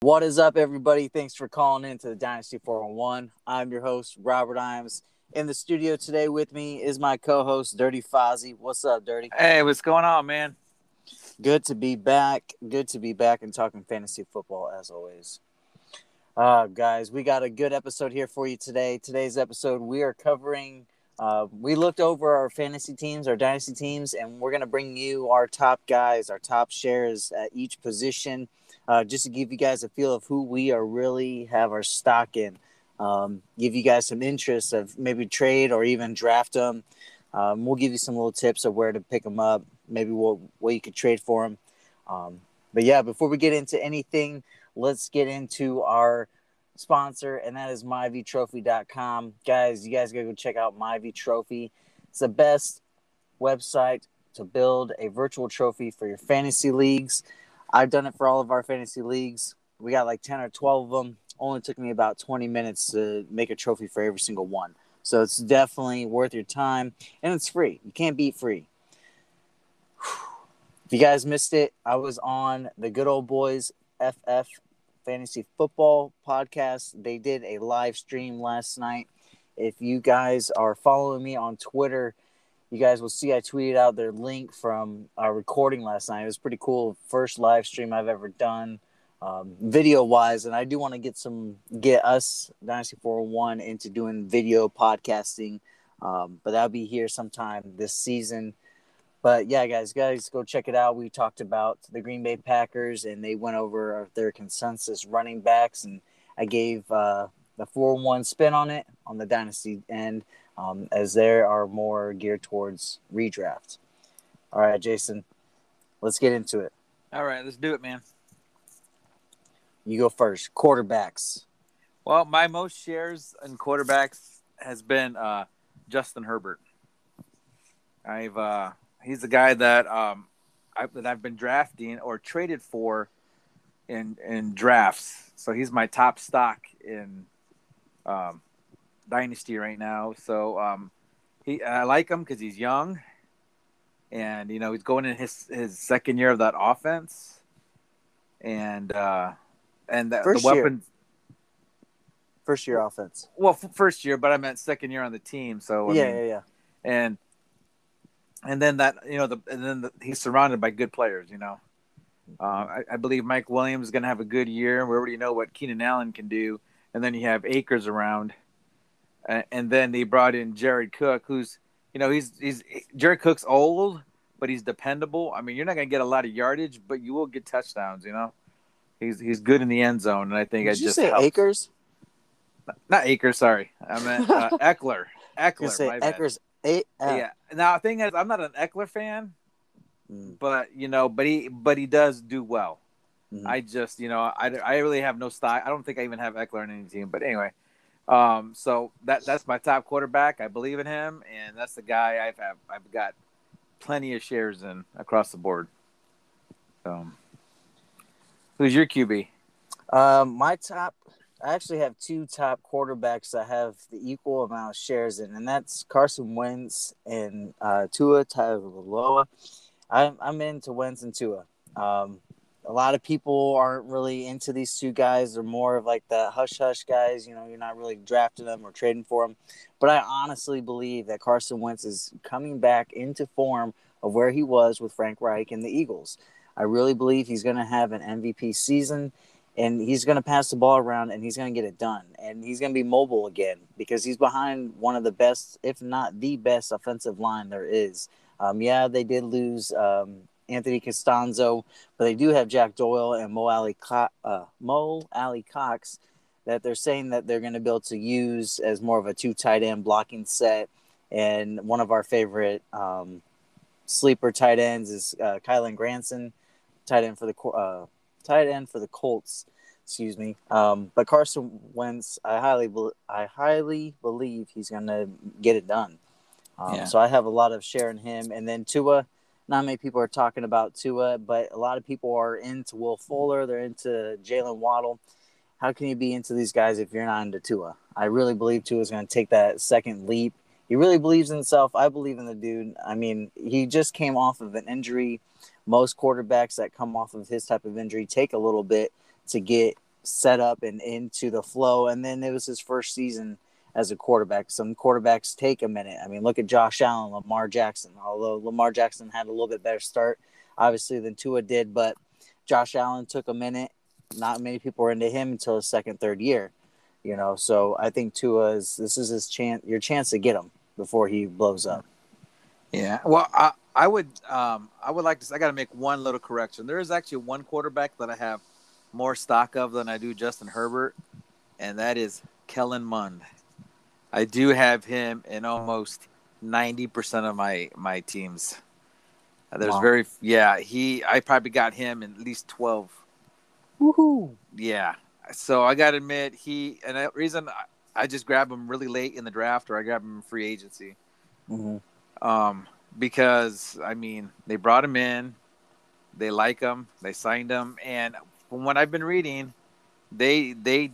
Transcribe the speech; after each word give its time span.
What 0.00 0.22
is 0.22 0.38
up, 0.38 0.56
everybody? 0.56 1.08
Thanks 1.08 1.34
for 1.34 1.48
calling 1.48 1.90
in 1.90 1.98
to 1.98 2.10
the 2.10 2.14
Dynasty 2.14 2.60
411. 2.64 3.32
I'm 3.44 3.72
your 3.72 3.80
host, 3.80 4.16
Robert 4.22 4.56
Imes. 4.56 5.02
In 5.32 5.48
the 5.48 5.54
studio 5.54 5.96
today 5.96 6.28
with 6.28 6.52
me 6.52 6.80
is 6.80 7.00
my 7.00 7.16
co 7.16 7.42
host, 7.42 7.76
Dirty 7.76 8.02
Fozzie. 8.02 8.54
What's 8.56 8.84
up, 8.84 9.04
Dirty? 9.04 9.30
Hey, 9.36 9.64
what's 9.64 9.82
going 9.82 10.04
on, 10.04 10.26
man? 10.26 10.54
Good 11.42 11.64
to 11.64 11.74
be 11.74 11.96
back. 11.96 12.52
Good 12.68 12.86
to 12.88 13.00
be 13.00 13.14
back 13.14 13.42
and 13.42 13.52
talking 13.52 13.82
fantasy 13.82 14.24
football 14.32 14.70
as 14.70 14.90
always. 14.90 15.40
Uh, 16.36 16.68
guys, 16.68 17.10
we 17.10 17.24
got 17.24 17.42
a 17.42 17.50
good 17.50 17.72
episode 17.72 18.12
here 18.12 18.28
for 18.28 18.46
you 18.46 18.56
today. 18.56 19.00
Today's 19.02 19.36
episode, 19.36 19.80
we 19.80 20.02
are 20.02 20.14
covering. 20.14 20.86
Uh, 21.18 21.46
we 21.60 21.74
looked 21.74 22.00
over 22.00 22.36
our 22.36 22.50
fantasy 22.50 22.94
teams, 22.94 23.26
our 23.26 23.36
dynasty 23.36 23.72
teams, 23.72 24.12
and 24.12 24.38
we're 24.38 24.50
going 24.50 24.60
to 24.60 24.66
bring 24.66 24.96
you 24.96 25.30
our 25.30 25.46
top 25.46 25.80
guys, 25.86 26.28
our 26.28 26.38
top 26.38 26.70
shares 26.70 27.32
at 27.32 27.48
each 27.54 27.80
position, 27.80 28.48
uh, 28.86 29.02
just 29.02 29.24
to 29.24 29.30
give 29.30 29.50
you 29.50 29.56
guys 29.56 29.82
a 29.82 29.88
feel 29.88 30.14
of 30.14 30.24
who 30.26 30.42
we 30.42 30.70
are 30.72 30.84
really 30.84 31.46
have 31.46 31.72
our 31.72 31.82
stock 31.82 32.36
in. 32.36 32.58
Um, 33.00 33.42
give 33.58 33.74
you 33.74 33.82
guys 33.82 34.06
some 34.06 34.22
interest 34.22 34.72
of 34.72 34.98
maybe 34.98 35.26
trade 35.26 35.72
or 35.72 35.84
even 35.84 36.14
draft 36.14 36.52
them. 36.52 36.84
Um, 37.32 37.66
we'll 37.66 37.76
give 37.76 37.92
you 37.92 37.98
some 37.98 38.14
little 38.14 38.32
tips 38.32 38.64
of 38.64 38.74
where 38.74 38.92
to 38.92 39.00
pick 39.00 39.22
them 39.22 39.38
up, 39.38 39.62
maybe 39.88 40.10
what, 40.10 40.38
what 40.58 40.74
you 40.74 40.80
could 40.80 40.94
trade 40.94 41.20
for 41.20 41.42
them. 41.44 41.58
Um, 42.06 42.40
but 42.72 42.84
yeah, 42.84 43.02
before 43.02 43.28
we 43.28 43.36
get 43.36 43.52
into 43.52 43.82
anything, 43.82 44.42
let's 44.74 45.08
get 45.08 45.28
into 45.28 45.82
our 45.82 46.28
sponsor, 46.80 47.36
and 47.36 47.56
that 47.56 47.70
is 47.70 47.84
myvtrophy.com. 47.84 49.34
Guys, 49.46 49.86
you 49.86 49.92
guys 49.92 50.12
gotta 50.12 50.24
go 50.24 50.32
check 50.32 50.56
out 50.56 50.78
myvtrophy. 50.78 51.70
It's 52.08 52.20
the 52.20 52.28
best 52.28 52.82
website 53.40 54.06
to 54.34 54.44
build 54.44 54.92
a 54.98 55.08
virtual 55.08 55.48
trophy 55.48 55.90
for 55.90 56.06
your 56.06 56.18
fantasy 56.18 56.70
leagues. 56.70 57.22
I've 57.72 57.90
done 57.90 58.06
it 58.06 58.14
for 58.16 58.26
all 58.26 58.40
of 58.40 58.50
our 58.50 58.62
fantasy 58.62 59.02
leagues. 59.02 59.54
We 59.78 59.90
got 59.90 60.06
like 60.06 60.22
10 60.22 60.40
or 60.40 60.48
12 60.48 60.92
of 60.92 61.04
them. 61.04 61.16
Only 61.38 61.60
took 61.60 61.78
me 61.78 61.90
about 61.90 62.18
20 62.18 62.48
minutes 62.48 62.86
to 62.92 63.26
make 63.30 63.50
a 63.50 63.56
trophy 63.56 63.88
for 63.88 64.02
every 64.02 64.20
single 64.20 64.46
one. 64.46 64.74
So 65.02 65.22
it's 65.22 65.36
definitely 65.36 66.06
worth 66.06 66.34
your 66.34 66.44
time 66.44 66.94
and 67.22 67.34
it's 67.34 67.48
free. 67.48 67.80
You 67.84 67.92
can't 67.92 68.16
beat 68.16 68.34
free. 68.34 68.66
If 70.86 70.92
you 70.92 70.98
guys 70.98 71.26
missed 71.26 71.52
it, 71.52 71.74
I 71.84 71.96
was 71.96 72.18
on 72.18 72.70
the 72.78 72.90
Good 72.90 73.06
Old 73.06 73.26
Boys 73.26 73.72
FF 74.00 74.48
Fantasy 75.06 75.46
Football 75.56 76.12
podcast. 76.26 77.00
They 77.00 77.18
did 77.18 77.44
a 77.44 77.58
live 77.58 77.96
stream 77.96 78.40
last 78.40 78.76
night. 78.76 79.06
If 79.56 79.80
you 79.80 80.00
guys 80.00 80.50
are 80.50 80.74
following 80.74 81.22
me 81.22 81.36
on 81.36 81.56
Twitter, 81.56 82.16
you 82.72 82.80
guys 82.80 83.00
will 83.00 83.08
see 83.08 83.32
I 83.32 83.40
tweeted 83.40 83.76
out 83.76 83.94
their 83.94 84.10
link 84.10 84.52
from 84.52 85.08
our 85.16 85.32
recording 85.32 85.82
last 85.82 86.08
night. 86.08 86.22
It 86.22 86.26
was 86.26 86.38
pretty 86.38 86.58
cool. 86.60 86.96
First 87.08 87.38
live 87.38 87.66
stream 87.66 87.92
I've 87.92 88.08
ever 88.08 88.28
done, 88.28 88.80
um, 89.22 89.52
video 89.62 90.02
wise, 90.02 90.44
and 90.44 90.56
I 90.56 90.64
do 90.64 90.76
want 90.76 90.94
to 90.94 90.98
get 90.98 91.16
some 91.16 91.56
get 91.80 92.04
us 92.04 92.50
Dynasty 92.64 92.96
411 93.00 93.60
into 93.60 93.88
doing 93.88 94.28
video 94.28 94.68
podcasting. 94.68 95.60
Um, 96.02 96.40
but 96.42 96.50
that'll 96.50 96.68
be 96.68 96.84
here 96.84 97.06
sometime 97.06 97.62
this 97.76 97.94
season. 97.94 98.54
But 99.26 99.50
yeah, 99.50 99.66
guys, 99.66 99.92
guys, 99.92 100.28
go 100.28 100.44
check 100.44 100.68
it 100.68 100.76
out. 100.76 100.94
We 100.94 101.10
talked 101.10 101.40
about 101.40 101.80
the 101.90 102.00
Green 102.00 102.22
Bay 102.22 102.36
Packers, 102.36 103.04
and 103.04 103.24
they 103.24 103.34
went 103.34 103.56
over 103.56 104.08
their 104.14 104.30
consensus 104.30 105.04
running 105.04 105.40
backs, 105.40 105.82
and 105.82 106.00
I 106.38 106.44
gave 106.44 106.88
uh, 106.92 107.26
the 107.58 107.66
four 107.66 107.96
one 107.96 108.22
spin 108.22 108.54
on 108.54 108.70
it 108.70 108.86
on 109.04 109.18
the 109.18 109.26
dynasty 109.26 109.82
end, 109.88 110.22
um, 110.56 110.86
as 110.92 111.12
there 111.12 111.44
are 111.44 111.66
more 111.66 112.12
geared 112.12 112.42
towards 112.42 113.00
redraft. 113.12 113.78
All 114.52 114.60
right, 114.60 114.80
Jason, 114.80 115.24
let's 116.00 116.20
get 116.20 116.32
into 116.32 116.60
it. 116.60 116.72
All 117.12 117.24
right, 117.24 117.44
let's 117.44 117.56
do 117.56 117.74
it, 117.74 117.82
man. 117.82 118.02
You 119.84 119.98
go 119.98 120.08
first. 120.08 120.54
Quarterbacks. 120.54 121.46
Well, 122.04 122.26
my 122.26 122.46
most 122.46 122.80
shares 122.80 123.34
in 123.44 123.58
quarterbacks 123.58 124.42
has 124.58 124.82
been 124.82 125.16
uh, 125.16 125.46
Justin 125.88 126.22
Herbert. 126.22 126.60
I've 128.04 128.38
uh, 128.38 128.70
he's 129.06 129.20
the 129.22 129.28
guy 129.28 129.54
that 129.54 129.86
um 129.86 130.26
I, 130.76 130.86
that 130.94 131.06
I've 131.06 131.22
been 131.22 131.36
drafting 131.36 131.98
or 132.00 132.18
traded 132.18 132.60
for 132.60 133.08
in 133.88 134.18
in 134.26 134.54
drafts. 134.54 135.30
So 135.36 135.52
he's 135.52 135.70
my 135.70 135.86
top 135.86 136.18
stock 136.18 136.58
in 136.84 137.26
um, 138.04 138.40
dynasty 139.08 139.56
right 139.58 139.78
now. 139.78 140.14
So 140.24 140.58
um, 140.58 140.90
he 141.44 141.62
I 141.62 141.84
like 141.84 142.10
him 142.10 142.20
because 142.20 142.40
he's 142.40 142.58
young, 142.58 143.00
and 144.10 144.50
you 144.50 144.58
know 144.58 144.72
he's 144.72 144.82
going 144.82 145.04
in 145.04 145.16
his 145.16 145.46
his 145.48 145.78
second 145.78 146.18
year 146.18 146.30
of 146.30 146.38
that 146.38 146.54
offense, 146.58 147.40
and 148.40 148.92
uh, 148.92 149.32
and 149.88 150.12
the, 150.12 150.22
the 150.24 150.40
weapons. 150.44 150.84
First 152.44 152.68
year 152.68 152.78
offense. 152.80 153.28
Well, 153.36 153.58
f- 153.60 153.74
first 153.74 154.04
year, 154.04 154.16
but 154.16 154.30
I 154.30 154.36
meant 154.36 154.60
second 154.60 154.92
year 154.92 155.02
on 155.02 155.10
the 155.10 155.18
team. 155.18 155.60
So 155.60 155.90
I 155.90 155.94
yeah, 155.94 156.06
mean, 156.06 156.16
yeah, 156.16 156.24
yeah. 156.26 156.40
And 156.84 157.18
and 158.48 158.60
then 158.60 158.78
that 158.78 158.96
you 159.08 159.18
know 159.18 159.26
the 159.26 159.38
and 159.50 159.64
then 159.64 159.80
the, 159.82 159.92
he's 160.02 160.20
surrounded 160.20 160.60
by 160.60 160.70
good 160.70 160.92
players. 160.92 161.30
You 161.30 161.38
know, 161.38 161.60
uh, 162.40 162.44
I, 162.44 162.82
I, 162.92 162.96
believe 162.96 163.24
Mike 163.24 163.48
Williams 163.48 163.86
is 163.86 163.90
going 163.90 164.02
to 164.02 164.08
have 164.08 164.20
a 164.20 164.24
good 164.24 164.48
year. 164.48 164.84
We 164.84 164.96
already 164.96 165.16
know 165.16 165.32
what 165.32 165.52
Keenan 165.52 165.80
Allen 165.80 166.12
can 166.12 166.28
do, 166.28 166.60
and 166.94 167.02
then 167.02 167.14
you 167.14 167.22
have 167.22 167.44
Akers 167.44 167.86
around, 167.86 168.32
uh, 169.28 169.42
and 169.52 169.70
then 169.70 169.92
they 169.92 170.04
brought 170.04 170.34
in 170.34 170.56
Jared 170.56 170.92
Cook, 170.92 171.24
who's 171.26 171.58
you 171.94 172.00
know 172.00 172.10
he's 172.10 172.32
he's 172.38 172.62
Jared 172.96 173.20
Cook's 173.20 173.44
old, 173.46 174.02
but 174.38 174.48
he's 174.48 174.62
dependable. 174.62 175.32
I 175.34 175.40
mean, 175.40 175.56
you're 175.56 175.66
not 175.66 175.76
going 175.76 175.88
to 175.88 175.90
get 175.90 176.00
a 176.00 176.06
lot 176.06 176.24
of 176.24 176.30
yardage, 176.32 176.80
but 176.86 177.00
you 177.00 177.14
will 177.14 177.26
get 177.26 177.46
touchdowns. 177.46 178.04
You 178.04 178.12
know, 178.12 178.32
he's 179.00 179.20
he's 179.20 179.40
good 179.40 179.62
in 179.62 179.68
the 179.68 179.82
end 179.82 180.02
zone, 180.02 180.28
and 180.32 180.36
I 180.36 180.44
think 180.44 180.66
Did 180.66 180.70
I 180.70 180.74
you 180.74 180.84
just 180.86 180.96
say 180.96 181.06
helps. 181.06 181.24
Akers. 181.24 181.70
Not 182.88 183.06
Akers, 183.06 183.36
sorry, 183.36 183.70
I 183.86 184.00
meant 184.00 184.28
uh, 184.28 184.50
Ekeler. 184.60 185.04
Ekeler, 185.38 185.70
say 185.70 185.86
my 185.86 186.00
Uh, 186.66 186.80
Yeah. 187.00 187.30
Now 187.54 187.74
the 187.76 187.80
thing 187.80 188.00
is, 188.00 188.10
I'm 188.14 188.28
not 188.28 188.40
an 188.40 188.52
Ekeler 188.58 188.88
fan, 188.88 189.32
Mm. 190.12 190.38
but 190.38 190.74
you 190.74 190.88
know, 190.88 191.08
but 191.08 191.26
he 191.26 191.48
but 191.48 191.78
he 191.78 191.86
does 191.86 192.20
do 192.20 192.42
well. 192.42 192.78
Mhm. 193.32 193.46
I 193.46 193.60
just 193.60 193.98
you 193.98 194.08
know 194.08 194.20
I, 194.20 194.50
I 194.64 194.78
really 194.78 195.00
have 195.00 195.18
no 195.18 195.28
style. 195.28 195.60
I 195.64 195.68
don't 195.68 195.84
think 195.84 195.98
I 195.98 196.04
even 196.04 196.18
have 196.20 196.34
Ekeler 196.34 196.62
on 196.62 196.70
any 196.70 196.84
team. 196.84 197.08
But 197.08 197.22
anyway, 197.22 197.50
um, 198.08 198.52
so 198.54 198.92
that 199.04 199.24
that's 199.24 199.46
my 199.46 199.58
top 199.58 199.84
quarterback. 199.84 200.40
I 200.40 200.48
believe 200.48 200.78
in 200.78 200.86
him, 200.86 201.22
and 201.32 201.56
that's 201.56 201.74
the 201.74 201.82
guy 201.82 202.26
I've 202.26 202.38
have, 202.38 202.56
I've 202.70 202.90
got 202.92 203.14
plenty 203.80 204.14
of 204.14 204.22
shares 204.22 204.62
in 204.62 204.84
across 204.96 205.30
the 205.32 205.38
board. 205.38 205.66
So, 206.84 207.06
who's 208.58 208.74
your 208.74 208.86
QB? 208.86 209.28
Um, 209.92 210.34
my 210.34 210.56
top, 210.56 210.94
I 211.46 211.54
actually 211.54 211.78
have 211.78 211.96
two 212.00 212.26
top 212.26 212.60
quarterbacks 212.60 213.30
that 213.30 213.46
have 213.46 213.76
the 213.92 214.00
equal 214.02 214.42
amount 214.42 214.70
of 214.70 214.76
shares 214.76 215.20
in, 215.20 215.32
and 215.32 215.46
that's 215.46 215.84
Carson 215.88 216.34
Wentz 216.34 216.92
and 217.06 217.54
uh, 217.60 217.86
Tua 217.92 218.24
Tagovailoa. 218.24 219.26
I'm 219.88 220.16
I'm 220.20 220.40
into 220.40 220.72
Wentz 220.72 221.04
and 221.04 221.14
Tua. 221.14 221.44
Um, 221.76 222.18
a 222.64 222.72
lot 222.72 222.96
of 222.96 223.02
people 223.04 223.54
aren't 223.54 223.86
really 223.86 224.26
into 224.26 224.52
these 224.52 224.74
two 224.76 224.90
guys. 224.90 225.34
They're 225.34 225.44
more 225.44 225.76
of 225.76 225.84
like 225.84 226.02
the 226.08 226.30
hush 226.30 226.58
hush 226.58 226.82
guys. 226.82 227.28
You 227.28 227.36
know, 227.36 227.46
you're 227.46 227.58
not 227.58 227.76
really 227.76 227.94
drafting 227.94 228.46
them 228.46 228.62
or 228.64 228.72
trading 228.72 229.04
for 229.04 229.24
them. 229.24 229.36
But 229.78 229.90
I 229.90 230.00
honestly 230.00 230.60
believe 230.60 231.06
that 231.06 231.20
Carson 231.20 231.60
Wentz 231.60 231.84
is 231.84 232.12
coming 232.24 232.58
back 232.58 232.92
into 232.92 233.28
form 233.36 233.72
of 234.02 234.12
where 234.12 234.32
he 234.32 234.42
was 234.42 234.80
with 234.80 234.92
Frank 234.92 235.20
Reich 235.20 235.52
and 235.52 235.62
the 235.62 235.70
Eagles. 235.70 236.18
I 236.56 236.64
really 236.64 236.94
believe 236.94 237.28
he's 237.28 237.44
going 237.44 237.54
to 237.54 237.64
have 237.64 237.92
an 237.92 238.02
MVP 238.02 238.56
season 238.56 239.12
and 239.56 239.80
he's 239.80 240.04
going 240.04 240.16
to 240.16 240.22
pass 240.22 240.50
the 240.50 240.56
ball 240.56 240.76
around 240.76 241.10
and 241.10 241.24
he's 241.24 241.36
going 241.36 241.52
to 241.52 241.60
get 241.60 241.66
it 241.66 241.78
done 241.78 242.04
and 242.18 242.44
he's 242.44 242.60
going 242.60 242.70
to 242.70 242.74
be 242.74 242.82
mobile 242.82 243.26
again 243.26 243.58
because 243.76 244.04
he's 244.04 244.16
behind 244.16 244.74
one 244.78 244.96
of 244.96 245.04
the 245.04 245.12
best 245.12 245.58
if 245.62 245.80
not 245.80 246.20
the 246.20 246.36
best 246.36 246.72
offensive 246.72 247.18
line 247.18 247.48
there 247.48 247.66
is 247.66 248.08
um, 248.40 248.60
yeah 248.60 248.88
they 248.88 249.04
did 249.04 249.24
lose 249.24 249.72
um, 249.72 250.16
anthony 250.48 250.80
castonzo 250.80 251.64
but 251.96 252.04
they 252.04 252.14
do 252.14 252.28
have 252.28 252.48
jack 252.48 252.74
doyle 252.74 253.14
and 253.14 253.32
mo 253.32 253.48
alie, 253.48 253.76
Co- 253.80 254.08
uh, 254.24 254.44
mo 254.60 255.02
alie-cox 255.12 255.98
that 256.44 256.62
they're 256.62 256.74
saying 256.74 257.10
that 257.10 257.26
they're 257.26 257.40
going 257.40 257.54
to 257.54 257.60
be 257.60 257.70
able 257.70 257.80
to 257.80 257.96
use 257.96 258.60
as 258.60 258.80
more 258.80 258.98
of 258.98 259.06
a 259.06 259.14
two 259.14 259.34
tight 259.34 259.62
end 259.62 259.84
blocking 259.84 260.24
set 260.24 260.68
and 261.10 261.60
one 261.66 261.80
of 261.80 261.90
our 261.90 262.02
favorite 262.02 262.62
um, 262.72 263.22
sleeper 263.86 264.32
tight 264.32 264.58
ends 264.58 264.90
is 264.90 265.14
uh, 265.22 265.38
kylen 265.44 265.74
granson 265.74 266.32
tight 266.84 267.02
end 267.02 267.18
for 267.18 267.26
the 267.26 267.48
uh, 267.48 267.86
tight 268.26 268.48
end 268.48 268.68
for 268.68 268.80
the 268.80 268.88
Colts. 268.88 269.46
Excuse 269.86 270.18
me. 270.18 270.34
Um, 270.50 270.90
but 270.96 271.06
Carson 271.06 271.60
Wentz, 271.72 272.18
I 272.24 272.40
highly, 272.40 272.66
be- 272.66 272.90
I 273.08 273.26
highly 273.26 273.94
believe 274.02 274.48
he's 274.52 274.68
gonna 274.68 275.06
get 275.40 275.54
it 275.54 275.66
done. 275.66 275.98
Um, 276.58 276.74
Yeah. 276.74 276.84
So 276.86 276.98
I 276.98 277.06
have 277.06 277.24
a 277.24 277.30
lot 277.30 277.52
of 277.52 277.62
share 277.64 277.88
in 277.88 277.98
him. 277.98 278.32
And 278.32 278.48
then 278.48 278.64
Tua, 278.64 279.06
not 279.46 279.64
many 279.64 279.76
people 279.76 280.00
are 280.00 280.08
talking 280.08 280.42
about 280.42 280.74
Tua, 280.74 281.18
but 281.18 281.52
a 281.52 281.56
lot 281.56 281.78
of 281.78 281.86
people 281.86 282.16
are 282.16 282.36
into 282.36 282.74
Will 282.74 282.96
Fuller. 282.96 283.46
They're 283.46 283.60
into 283.60 284.18
Jaylen 284.24 284.56
Waddle. 284.56 284.98
How 285.58 285.72
can 285.72 285.86
you 285.86 285.94
be 285.94 286.12
into 286.12 286.34
these 286.34 286.52
guys 286.52 286.78
if 286.80 286.92
you're 286.92 287.06
not 287.06 287.24
into 287.24 287.38
Tua? 287.38 287.76
I 287.96 288.06
really 288.06 288.34
believe 288.34 288.64
Tua 288.64 288.80
is 288.80 288.90
going 288.90 289.06
to 289.06 289.12
take 289.12 289.30
that 289.30 289.60
second 289.60 290.08
leap 290.08 290.34
he 290.68 290.74
really 290.74 290.98
believes 290.98 291.30
in 291.30 291.36
himself. 291.36 291.74
I 291.74 291.88
believe 291.88 292.18
in 292.18 292.26
the 292.26 292.34
dude. 292.34 292.74
I 292.84 292.94
mean, 292.94 293.30
he 293.36 293.66
just 293.66 293.94
came 293.94 294.16
off 294.16 294.40
of 294.40 294.54
an 294.54 294.68
injury. 294.68 295.20
Most 295.64 295.96
quarterbacks 295.96 296.56
that 296.56 296.74
come 296.74 296.96
off 296.96 297.14
of 297.14 297.28
his 297.28 297.46
type 297.46 297.64
of 297.64 297.78
injury 297.78 298.06
take 298.06 298.32
a 298.32 298.38
little 298.38 298.64
bit 298.64 298.92
to 299.28 299.40
get 299.40 299.76
set 300.02 300.40
up 300.40 300.62
and 300.62 300.80
into 300.80 301.30
the 301.30 301.42
flow. 301.42 301.88
And 301.88 302.04
then 302.04 302.22
it 302.22 302.32
was 302.32 302.46
his 302.46 302.60
first 302.60 302.94
season 302.94 303.38
as 303.74 303.90
a 303.90 303.96
quarterback. 303.96 304.50
Some 304.50 304.74
quarterbacks 304.74 305.36
take 305.36 305.62
a 305.62 305.68
minute. 305.68 305.98
I 306.02 306.08
mean, 306.08 306.22
look 306.22 306.38
at 306.38 306.46
Josh 306.46 306.80
Allen, 306.80 307.12
Lamar 307.12 307.48
Jackson. 307.48 307.92
Although 308.02 308.36
Lamar 308.36 308.72
Jackson 308.72 309.10
had 309.10 309.26
a 309.26 309.30
little 309.30 309.48
bit 309.48 309.62
better 309.62 309.80
start, 309.80 310.18
obviously, 310.56 310.98
than 310.98 311.14
Tua 311.14 311.42
did, 311.42 311.74
but 311.74 311.96
Josh 312.46 312.74
Allen 312.74 313.06
took 313.06 313.28
a 313.28 313.34
minute. 313.34 313.70
Not 314.16 314.40
many 314.40 314.58
people 314.58 314.84
were 314.84 314.92
into 314.92 315.10
him 315.10 315.32
until 315.32 315.56
his 315.56 315.66
second, 315.66 316.00
third 316.00 316.20
year. 316.20 316.52
You 317.02 317.16
know, 317.16 317.36
so 317.36 317.76
I 317.78 317.90
think 317.90 318.14
Tua 318.14 318.52
is 318.52 318.76
this 318.76 318.98
is 318.98 319.10
his 319.10 319.28
chance, 319.28 319.64
your 319.64 319.78
chance 319.78 320.10
to 320.10 320.18
get 320.18 320.34
him 320.34 320.50
before 320.76 321.06
he 321.06 321.26
blows 321.26 321.66
up. 321.66 321.84
Yeah. 322.72 322.98
Well, 323.04 323.28
I, 323.32 323.52
I 323.74 323.86
would 323.88 324.08
um, 324.28 324.70
I 324.84 324.90
would 324.90 325.04
like 325.04 325.20
to. 325.20 325.34
I 325.34 325.38
got 325.38 325.48
to 325.48 325.52
make 325.52 325.72
one 325.74 326.02
little 326.02 326.18
correction. 326.18 326.66
There 326.66 326.78
is 326.78 326.90
actually 326.90 327.18
one 327.18 327.44
quarterback 327.44 327.96
that 327.98 328.10
I 328.10 328.16
have 328.16 328.40
more 328.96 329.14
stock 329.14 329.54
of 329.54 329.72
than 329.72 329.88
I 329.88 329.98
do 329.98 330.14
Justin 330.14 330.48
Herbert, 330.48 330.96
and 331.58 331.78
that 331.78 331.98
is 331.98 332.22
Kellen 332.46 332.84
Mond. 332.84 333.20
I 334.12 334.24
do 334.24 334.48
have 334.48 334.84
him 334.84 335.22
in 335.28 335.44
almost 335.44 336.08
ninety 336.40 336.86
percent 336.86 337.26
of 337.26 337.36
my 337.36 337.70
my 337.76 338.00
teams. 338.00 338.56
There's 339.56 339.72
wow. 339.72 339.80
very 339.80 340.06
yeah 340.20 340.58
he 340.58 341.04
I 341.04 341.20
probably 341.20 341.50
got 341.50 341.74
him 341.74 342.02
in 342.02 342.14
at 342.14 342.20
least 342.20 342.48
twelve. 342.48 342.90
Woohoo! 343.80 344.34
Yeah, 344.56 344.94
so 345.32 345.62
I 345.62 345.74
got 345.74 345.90
to 345.90 345.98
admit, 345.98 346.34
he 346.34 346.80
and 346.86 346.96
the 346.96 347.10
reason 347.14 347.48
I 347.94 348.06
just 348.06 348.24
grabbed 348.24 348.50
him 348.50 348.68
really 348.68 348.88
late 348.88 349.14
in 349.14 349.24
the 349.24 349.30
draft, 349.30 349.70
or 349.70 349.78
I 349.78 349.82
grabbed 349.82 350.04
him 350.04 350.16
in 350.16 350.22
free 350.22 350.46
agency, 350.46 350.96
mm-hmm. 351.50 352.26
um, 352.26 352.66
because 352.98 353.78
I 353.84 353.92
mean 353.92 354.30
they 354.46 354.56
brought 354.56 354.84
him 354.84 354.96
in, 354.96 355.34
they 356.16 356.30
like 356.30 356.60
him, 356.60 356.88
they 357.02 357.12
signed 357.12 357.50
him, 357.50 357.76
and 357.84 358.16
from 358.48 358.64
what 358.64 358.76
I've 358.76 358.90
been 358.90 359.04
reading, 359.04 359.52
they 360.12 360.52
they 360.52 360.92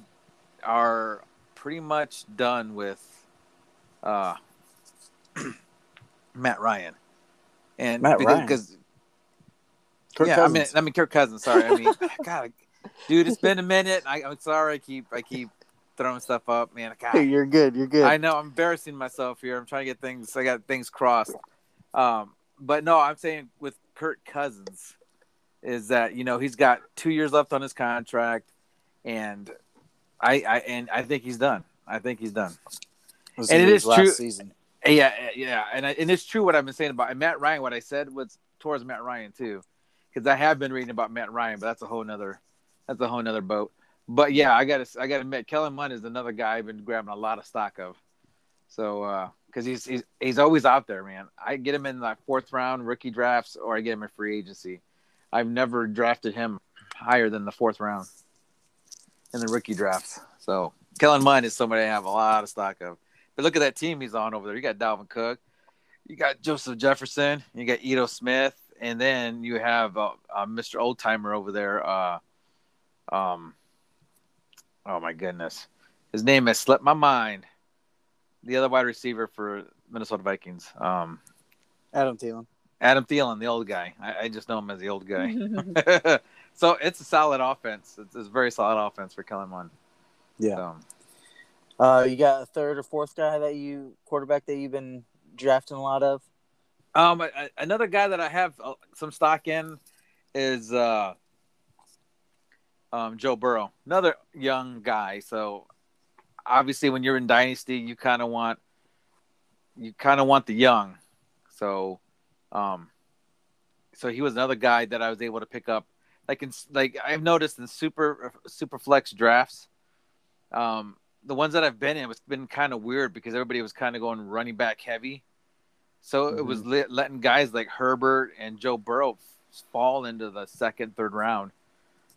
are 0.62 1.22
pretty 1.54 1.80
much 1.80 2.24
done 2.34 2.74
with 2.74 3.00
uh, 4.02 4.34
Matt 6.34 6.60
Ryan, 6.60 6.94
and 7.78 8.02
Matt 8.02 8.18
because, 8.18 8.34
Ryan. 8.34 8.46
Because, 8.46 8.76
yeah, 10.26 10.36
Cousins. 10.36 10.56
I 10.56 10.58
mean, 10.58 10.66
I 10.74 10.80
mean 10.80 10.92
Kirk 10.92 11.10
Cousins. 11.10 11.42
Sorry, 11.42 11.64
I 11.64 11.76
mean, 11.76 11.92
God, 12.24 12.52
dude, 13.08 13.28
it's 13.28 13.38
been 13.38 13.58
a 13.58 13.62
minute. 13.62 14.02
I, 14.06 14.22
am 14.22 14.38
sorry. 14.38 14.74
I 14.74 14.78
keep 14.78 15.06
I 15.12 15.22
keep 15.22 15.48
throwing 15.96 16.20
stuff 16.20 16.48
up, 16.48 16.74
man. 16.74 16.94
God, 17.00 17.12
hey, 17.12 17.24
you're 17.24 17.46
good. 17.46 17.76
You're 17.76 17.86
good. 17.86 18.04
I 18.04 18.16
know. 18.16 18.36
I'm 18.36 18.46
embarrassing 18.46 18.96
myself 18.96 19.40
here. 19.40 19.56
I'm 19.56 19.66
trying 19.66 19.82
to 19.82 19.86
get 19.86 20.00
things. 20.00 20.36
I 20.36 20.44
got 20.44 20.64
things 20.64 20.90
crossed. 20.90 21.36
Um, 21.94 22.32
but 22.58 22.84
no, 22.84 22.98
I'm 22.98 23.16
saying 23.16 23.50
with 23.60 23.76
Kirk 23.94 24.18
Cousins 24.24 24.96
is 25.62 25.88
that 25.88 26.14
you 26.14 26.24
know 26.24 26.38
he's 26.38 26.56
got 26.56 26.80
two 26.96 27.10
years 27.10 27.32
left 27.32 27.52
on 27.52 27.62
his 27.62 27.72
contract, 27.72 28.50
and 29.04 29.50
I, 30.20 30.44
I 30.46 30.58
and 30.58 30.90
I 30.90 31.02
think 31.02 31.22
he's 31.22 31.38
done. 31.38 31.64
I 31.86 31.98
think 31.98 32.20
he's 32.20 32.32
done. 32.32 32.56
and 33.36 33.50
it 33.50 33.68
is 33.68 33.84
true. 33.84 34.08
Season. 34.08 34.52
Yeah, 34.84 35.12
yeah, 35.36 35.64
and 35.72 35.86
I, 35.86 35.92
and 35.92 36.10
it's 36.10 36.24
true 36.24 36.42
what 36.44 36.56
I've 36.56 36.64
been 36.64 36.74
saying 36.74 36.90
about 36.90 37.10
and 37.10 37.18
Matt 37.18 37.40
Ryan. 37.40 37.62
What 37.62 37.72
I 37.72 37.78
said 37.78 38.12
was 38.12 38.36
towards 38.58 38.84
Matt 38.84 39.02
Ryan 39.02 39.32
too, 39.32 39.62
because 40.12 40.26
I 40.26 40.34
have 40.34 40.58
been 40.58 40.72
reading 40.72 40.90
about 40.90 41.12
Matt 41.12 41.32
Ryan, 41.32 41.60
but 41.60 41.66
that's 41.66 41.82
a 41.82 41.86
whole 41.86 42.02
nother 42.02 42.40
that's 42.88 43.00
a 43.00 43.08
whole 43.08 43.22
nother 43.22 43.40
boat. 43.40 43.72
But 44.08 44.32
yeah, 44.32 44.54
I 44.54 44.64
gotta 44.64 44.86
I 44.98 45.06
gotta 45.06 45.20
admit, 45.20 45.46
Kellen 45.46 45.74
Mond 45.74 45.92
is 45.92 46.04
another 46.04 46.32
guy 46.32 46.56
I've 46.56 46.66
been 46.66 46.82
grabbing 46.82 47.12
a 47.12 47.16
lot 47.16 47.38
of 47.38 47.46
stock 47.46 47.78
of. 47.78 47.96
So 48.68 49.30
because 49.46 49.66
uh, 49.66 49.70
he's 49.70 49.84
he's 49.84 50.02
he's 50.18 50.38
always 50.38 50.64
out 50.64 50.86
there, 50.86 51.04
man. 51.04 51.28
I 51.44 51.56
get 51.56 51.74
him 51.74 51.86
in 51.86 52.00
the 52.00 52.16
fourth 52.26 52.52
round 52.52 52.86
rookie 52.86 53.10
drafts, 53.10 53.56
or 53.56 53.76
I 53.76 53.80
get 53.80 53.92
him 53.92 54.02
in 54.02 54.08
free 54.16 54.38
agency. 54.38 54.80
I've 55.32 55.48
never 55.48 55.86
drafted 55.86 56.34
him 56.34 56.60
higher 56.94 57.30
than 57.30 57.44
the 57.44 57.52
fourth 57.52 57.80
round 57.80 58.06
in 59.32 59.40
the 59.40 59.48
rookie 59.48 59.74
drafts. 59.74 60.20
So 60.38 60.72
Kellen 60.98 61.22
Mond 61.22 61.46
is 61.46 61.54
somebody 61.54 61.82
I 61.82 61.86
have 61.86 62.04
a 62.04 62.10
lot 62.10 62.42
of 62.42 62.50
stock 62.50 62.80
of. 62.80 62.98
But 63.34 63.44
look 63.44 63.56
at 63.56 63.60
that 63.60 63.76
team 63.76 64.00
he's 64.00 64.14
on 64.14 64.34
over 64.34 64.46
there. 64.46 64.56
You 64.56 64.62
got 64.62 64.78
Dalvin 64.78 65.08
Cook, 65.08 65.40
you 66.06 66.16
got 66.16 66.42
Joseph 66.42 66.76
Jefferson, 66.76 67.42
you 67.54 67.64
got 67.64 67.82
Edo 67.82 68.06
Smith, 68.06 68.54
and 68.80 69.00
then 69.00 69.42
you 69.42 69.58
have 69.58 69.96
uh, 69.96 70.10
uh, 70.34 70.46
Mr. 70.46 70.78
Oldtimer 70.80 71.34
over 71.34 71.52
there. 71.52 71.86
Uh, 71.86 72.18
um, 73.10 73.54
oh 74.84 75.00
my 75.00 75.12
goodness, 75.12 75.66
his 76.12 76.22
name 76.22 76.46
has 76.46 76.58
slipped 76.58 76.84
my 76.84 76.92
mind. 76.92 77.46
The 78.44 78.56
other 78.56 78.68
wide 78.68 78.86
receiver 78.86 79.28
for 79.28 79.64
Minnesota 79.90 80.22
Vikings, 80.22 80.68
um, 80.78 81.20
Adam 81.94 82.18
Thielen. 82.18 82.46
Adam 82.82 83.04
Thielen, 83.04 83.38
the 83.38 83.46
old 83.46 83.66
guy. 83.66 83.94
I, 84.02 84.24
I 84.24 84.28
just 84.28 84.48
know 84.48 84.58
him 84.58 84.68
as 84.70 84.80
the 84.80 84.88
old 84.88 85.06
guy. 85.06 85.32
so 86.54 86.76
it's 86.82 87.00
a 87.00 87.04
solid 87.04 87.40
offense. 87.40 87.96
It's, 87.98 88.14
it's, 88.14 88.26
a 88.26 88.30
very 88.30 88.50
solid 88.50 88.84
offense 88.84 89.14
for 89.14 89.22
Kellen 89.22 89.48
Mond. 89.48 89.70
Yeah. 90.38 90.56
So. 90.56 90.76
Uh, 91.78 92.04
you 92.04 92.16
got 92.16 92.42
a 92.42 92.46
third 92.46 92.78
or 92.78 92.82
fourth 92.82 93.16
guy 93.16 93.38
that 93.38 93.54
you 93.54 93.94
quarterback 94.04 94.46
that 94.46 94.56
you've 94.56 94.72
been 94.72 95.04
drafting 95.36 95.76
a 95.76 95.82
lot 95.82 96.02
of. 96.02 96.22
Um, 96.94 97.22
another 97.56 97.86
guy 97.86 98.08
that 98.08 98.20
I 98.20 98.28
have 98.28 98.52
uh, 98.62 98.74
some 98.94 99.12
stock 99.12 99.48
in 99.48 99.78
is 100.34 100.72
uh, 100.72 101.14
um, 102.92 103.16
Joe 103.16 103.36
Burrow, 103.36 103.72
another 103.86 104.16
young 104.34 104.82
guy. 104.82 105.20
So 105.20 105.66
obviously, 106.44 106.90
when 106.90 107.02
you're 107.02 107.16
in 107.16 107.26
dynasty, 107.26 107.76
you 107.76 107.96
kind 107.96 108.20
of 108.20 108.28
want 108.28 108.58
you 109.76 109.92
kind 109.94 110.20
of 110.20 110.26
want 110.26 110.46
the 110.46 110.54
young. 110.54 110.98
So, 111.56 112.00
um, 112.52 112.88
so 113.94 114.08
he 114.08 114.22
was 114.22 114.34
another 114.34 114.54
guy 114.54 114.84
that 114.86 115.02
I 115.02 115.10
was 115.10 115.20
able 115.22 115.40
to 115.40 115.46
pick 115.46 115.68
up. 115.68 115.86
Like 116.28 116.42
in 116.42 116.52
like 116.70 116.96
I've 117.04 117.22
noticed 117.22 117.58
in 117.58 117.66
super 117.66 118.32
super 118.46 118.78
flex 118.78 119.10
drafts, 119.10 119.66
um, 120.52 120.96
the 121.24 121.34
ones 121.34 121.54
that 121.54 121.64
I've 121.64 121.80
been 121.80 121.96
in, 121.96 122.10
it's 122.10 122.20
been 122.20 122.46
kind 122.46 122.72
of 122.72 122.82
weird 122.82 123.12
because 123.12 123.34
everybody 123.34 123.60
was 123.60 123.72
kind 123.72 123.96
of 123.96 124.02
going 124.02 124.20
running 124.20 124.56
back 124.56 124.80
heavy. 124.80 125.24
So 126.00 126.26
mm-hmm. 126.26 126.38
it 126.38 126.46
was 126.46 126.62
mm-hmm. 126.62 126.92
letting 126.92 127.20
guys 127.20 127.52
like 127.52 127.68
Herbert 127.68 128.32
and 128.38 128.58
Joe 128.58 128.76
Burrow 128.76 129.18
fall 129.72 130.04
into 130.04 130.30
the 130.30 130.46
second, 130.46 130.96
third 130.96 131.12
round. 131.12 131.50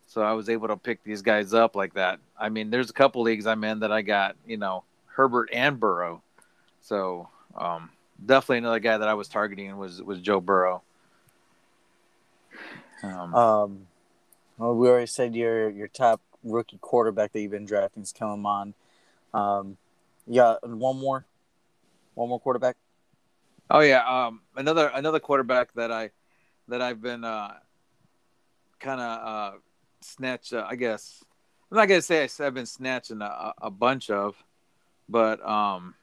So 0.08 0.22
I 0.22 0.34
was 0.34 0.50
able 0.50 0.68
to 0.68 0.78
pick 0.78 1.04
these 1.04 1.22
guys 1.22 1.54
up 1.54 1.76
like 1.76 1.96
that. 1.96 2.20
I 2.40 2.50
mean, 2.50 2.70
there's 2.70 2.90
a 2.90 2.94
couple 2.94 3.24
leagues 3.24 3.48
I'm 3.48 3.64
in 3.64 3.80
that 3.80 3.92
I 3.92 4.02
got, 4.02 4.36
you 4.46 4.58
know, 4.58 4.84
Herbert 5.08 5.50
and 5.52 5.80
Burrow. 5.80 6.22
So 6.81 7.30
um, 7.56 7.90
definitely 8.24 8.60
another 8.60 8.80
guy 8.80 8.98
that 8.98 9.08
I 9.08 9.14
was 9.14 9.28
targeting 9.28 9.76
was 9.78 10.02
was 10.02 10.19
Joe 10.22 10.42
Burrow. 10.42 10.81
Um, 13.04 13.36
um 13.36 13.88
well, 14.57 14.76
we 14.76 14.88
already 14.88 15.07
said 15.07 15.36
your 15.36 15.69
your 15.69 15.88
top 15.88 16.22
rookie 16.44 16.78
quarterback 16.80 17.34
that 17.34 17.42
you've 17.42 17.52
been 17.52 17.66
drafting 17.66 18.04
is 18.04 18.12
Kellen 18.12 18.40
Mond. 18.40 18.74
Um, 19.34 19.78
yeah, 20.28 20.56
one 20.64 20.98
more, 20.98 21.26
one 22.14 22.30
more 22.30 22.40
quarterback. 22.40 22.78
Oh 23.69 23.81
yeah, 23.81 24.04
um, 24.06 24.42
another 24.56 24.92
another 24.94 25.19
quarterback 25.19 25.74
that 25.74 25.92
I 25.92 26.12
that 26.68 26.81
I've 26.81 27.02
been 27.02 27.24
uh, 27.24 27.56
kind 28.80 29.02
of 29.02 29.28
uh, 29.28 29.57
snatched. 30.02 30.54
Uh, 30.54 30.66
I 30.68 30.76
guess 30.76 31.24
I'm 31.72 31.78
not 31.78 31.88
gonna 31.88 32.02
say 32.02 32.30
I've 32.40 32.54
been 32.54 32.66
snatching 32.66 33.22
a, 33.22 33.54
a 33.57 33.72
bunch 33.72 34.10
of, 34.10 34.42
but 35.10 35.45
um, 35.48 35.95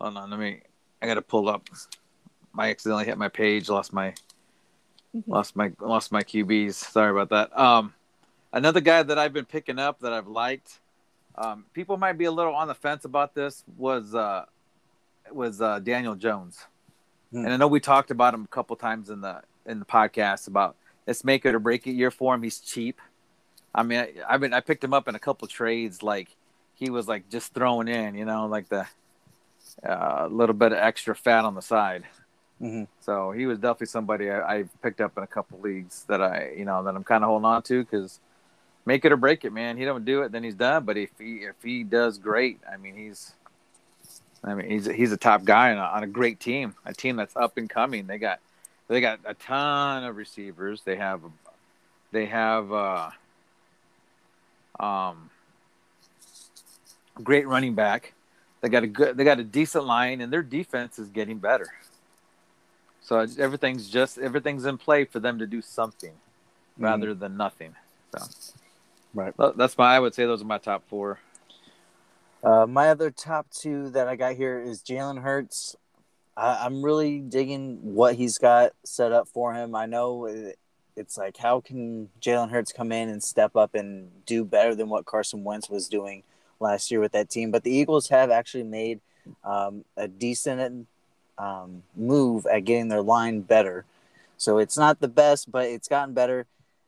hold 0.00 0.16
on, 0.16 0.30
let 0.30 0.38
me. 0.40 0.60
I 1.00 1.06
gotta 1.06 1.22
pull 1.22 1.48
up. 1.48 1.68
I 2.56 2.70
accidentally 2.70 3.04
hit 3.04 3.18
my 3.18 3.28
page. 3.28 3.68
Lost 3.68 3.92
my 3.92 4.14
mm-hmm. 5.14 5.30
lost 5.30 5.56
my 5.56 5.72
lost 5.80 6.12
my 6.12 6.22
QBs. 6.22 6.74
Sorry 6.74 7.10
about 7.10 7.30
that. 7.30 7.58
Um, 7.58 7.94
another 8.52 8.80
guy 8.80 9.02
that 9.02 9.18
I've 9.18 9.32
been 9.32 9.44
picking 9.44 9.78
up 9.78 10.00
that 10.00 10.12
I've 10.12 10.28
liked. 10.28 10.80
Um, 11.36 11.66
people 11.72 11.96
might 11.96 12.18
be 12.18 12.24
a 12.24 12.32
little 12.32 12.54
on 12.54 12.66
the 12.66 12.74
fence 12.74 13.04
about 13.04 13.34
this. 13.34 13.64
Was 13.76 14.14
uh, 14.14 14.46
was 15.30 15.60
uh, 15.60 15.78
Daniel 15.78 16.14
Jones, 16.14 16.66
hmm. 17.30 17.44
and 17.44 17.52
I 17.52 17.56
know 17.56 17.68
we 17.68 17.80
talked 17.80 18.10
about 18.10 18.34
him 18.34 18.42
a 18.42 18.48
couple 18.48 18.74
times 18.76 19.10
in 19.10 19.20
the 19.20 19.42
in 19.66 19.78
the 19.78 19.84
podcast 19.84 20.48
about 20.48 20.76
this 21.06 21.24
make 21.24 21.46
it 21.46 21.54
or 21.54 21.58
break 21.58 21.86
it 21.86 21.92
year 21.92 22.10
for 22.10 22.34
him. 22.34 22.42
He's 22.42 22.60
cheap. 22.60 23.00
I 23.74 23.82
mean, 23.82 24.00
I, 24.00 24.12
I've 24.28 24.40
been 24.40 24.52
I 24.52 24.60
picked 24.60 24.82
him 24.82 24.92
up 24.92 25.08
in 25.08 25.14
a 25.14 25.18
couple 25.18 25.46
trades. 25.46 26.02
Like 26.02 26.28
he 26.74 26.90
was 26.90 27.06
like 27.06 27.28
just 27.30 27.54
throwing 27.54 27.88
in, 27.88 28.14
you 28.14 28.24
know, 28.24 28.46
like 28.46 28.68
the 28.68 28.86
a 29.82 30.24
uh, 30.24 30.28
little 30.28 30.54
bit 30.54 30.72
of 30.72 30.78
extra 30.78 31.14
fat 31.14 31.44
on 31.44 31.54
the 31.54 31.62
side. 31.62 32.04
Mm-hmm. 32.60 32.84
So 33.00 33.30
he 33.30 33.46
was 33.46 33.58
definitely 33.58 33.86
somebody 33.86 34.30
I, 34.30 34.58
I, 34.58 34.64
picked 34.82 35.00
up 35.00 35.16
in 35.16 35.22
a 35.22 35.28
couple 35.28 35.60
leagues 35.60 36.04
that 36.08 36.20
I, 36.20 36.54
you 36.56 36.64
know, 36.64 36.82
that 36.82 36.96
I'm 36.96 37.04
kind 37.04 37.22
of 37.22 37.28
holding 37.28 37.44
on 37.44 37.62
to 37.64 37.84
because 37.84 38.18
make 38.84 39.04
it 39.04 39.12
or 39.12 39.16
break 39.16 39.44
it, 39.44 39.52
man. 39.52 39.76
He 39.76 39.84
don't 39.84 40.04
do 40.04 40.22
it, 40.22 40.32
then 40.32 40.42
he's 40.42 40.56
done. 40.56 40.84
But 40.84 40.96
if 40.96 41.10
he 41.18 41.36
if 41.36 41.54
he 41.62 41.84
does 41.84 42.18
great, 42.18 42.58
I 42.70 42.76
mean, 42.76 42.96
he's 42.96 43.32
I 44.42 44.54
mean, 44.54 44.70
he's 44.70 44.86
he's 44.86 45.12
a 45.12 45.16
top 45.16 45.44
guy 45.44 45.72
on 45.72 45.78
a, 45.78 45.82
on 45.82 46.02
a 46.02 46.06
great 46.06 46.40
team, 46.40 46.74
a 46.84 46.92
team 46.92 47.16
that's 47.16 47.36
up 47.36 47.56
and 47.56 47.68
coming. 47.68 48.06
They 48.06 48.18
got 48.18 48.40
they 48.88 49.00
got 49.00 49.20
a 49.24 49.34
ton 49.34 50.04
of 50.04 50.16
receivers. 50.16 50.82
They 50.82 50.96
have 50.96 51.20
they 52.12 52.26
have 52.26 52.72
uh, 52.72 53.10
um 54.80 55.30
great 57.22 57.46
running 57.46 57.74
back. 57.74 58.14
They 58.60 58.68
got 58.68 58.82
a 58.82 58.86
good, 58.86 59.16
they 59.16 59.24
got 59.24 59.38
a 59.38 59.44
decent 59.44 59.84
line, 59.84 60.20
and 60.20 60.32
their 60.32 60.42
defense 60.42 60.98
is 60.98 61.08
getting 61.08 61.38
better. 61.38 61.68
So 63.00 63.24
everything's 63.38 63.88
just 63.88 64.18
everything's 64.18 64.66
in 64.66 64.78
play 64.78 65.04
for 65.04 65.20
them 65.20 65.38
to 65.38 65.46
do 65.46 65.62
something 65.62 66.12
mm-hmm. 66.12 66.84
rather 66.84 67.14
than 67.14 67.36
nothing. 67.36 67.74
So, 68.16 68.54
right. 69.14 69.34
That's 69.56 69.78
my. 69.78 69.96
I 69.96 70.00
would 70.00 70.14
say 70.14 70.24
those 70.24 70.42
are 70.42 70.46
my 70.46 70.58
top 70.58 70.82
four. 70.88 71.18
Uh, 72.42 72.66
my 72.66 72.90
other 72.90 73.10
top 73.10 73.48
two 73.50 73.90
that 73.90 74.08
I 74.08 74.16
got 74.16 74.36
here 74.36 74.60
is 74.60 74.82
Jalen 74.82 75.22
Hurts. 75.22 75.76
I, 76.36 76.66
am 76.66 76.84
really 76.84 77.18
digging 77.18 77.78
what 77.82 78.14
he's 78.14 78.38
got 78.38 78.72
set 78.84 79.12
up 79.12 79.26
for 79.26 79.54
him. 79.54 79.74
I 79.74 79.86
know 79.86 80.52
it's 80.96 81.16
like 81.16 81.36
how 81.36 81.60
can 81.60 82.10
Jalen 82.20 82.50
Hurts 82.50 82.72
come 82.72 82.92
in 82.92 83.08
and 83.08 83.22
step 83.22 83.56
up 83.56 83.74
and 83.74 84.10
do 84.24 84.44
better 84.44 84.74
than 84.74 84.88
what 84.88 85.04
Carson 85.04 85.42
Wentz 85.42 85.68
was 85.68 85.88
doing 85.88 86.22
last 86.60 86.90
year 86.90 87.00
with 87.00 87.12
that 87.12 87.30
team? 87.30 87.50
But 87.50 87.64
the 87.64 87.72
Eagles 87.72 88.08
have 88.08 88.30
actually 88.30 88.64
made 88.64 89.00
um, 89.44 89.84
a 89.96 90.08
decent 90.08 90.86
um, 91.38 91.82
move 91.96 92.46
at 92.46 92.64
getting 92.64 92.88
their 92.88 93.02
line 93.02 93.40
better. 93.40 93.84
So 94.36 94.58
it's 94.58 94.78
not 94.78 95.00
the 95.00 95.08
best, 95.08 95.50
but 95.50 95.66
it's 95.66 95.88
gotten 95.88 96.14
better. 96.14 96.46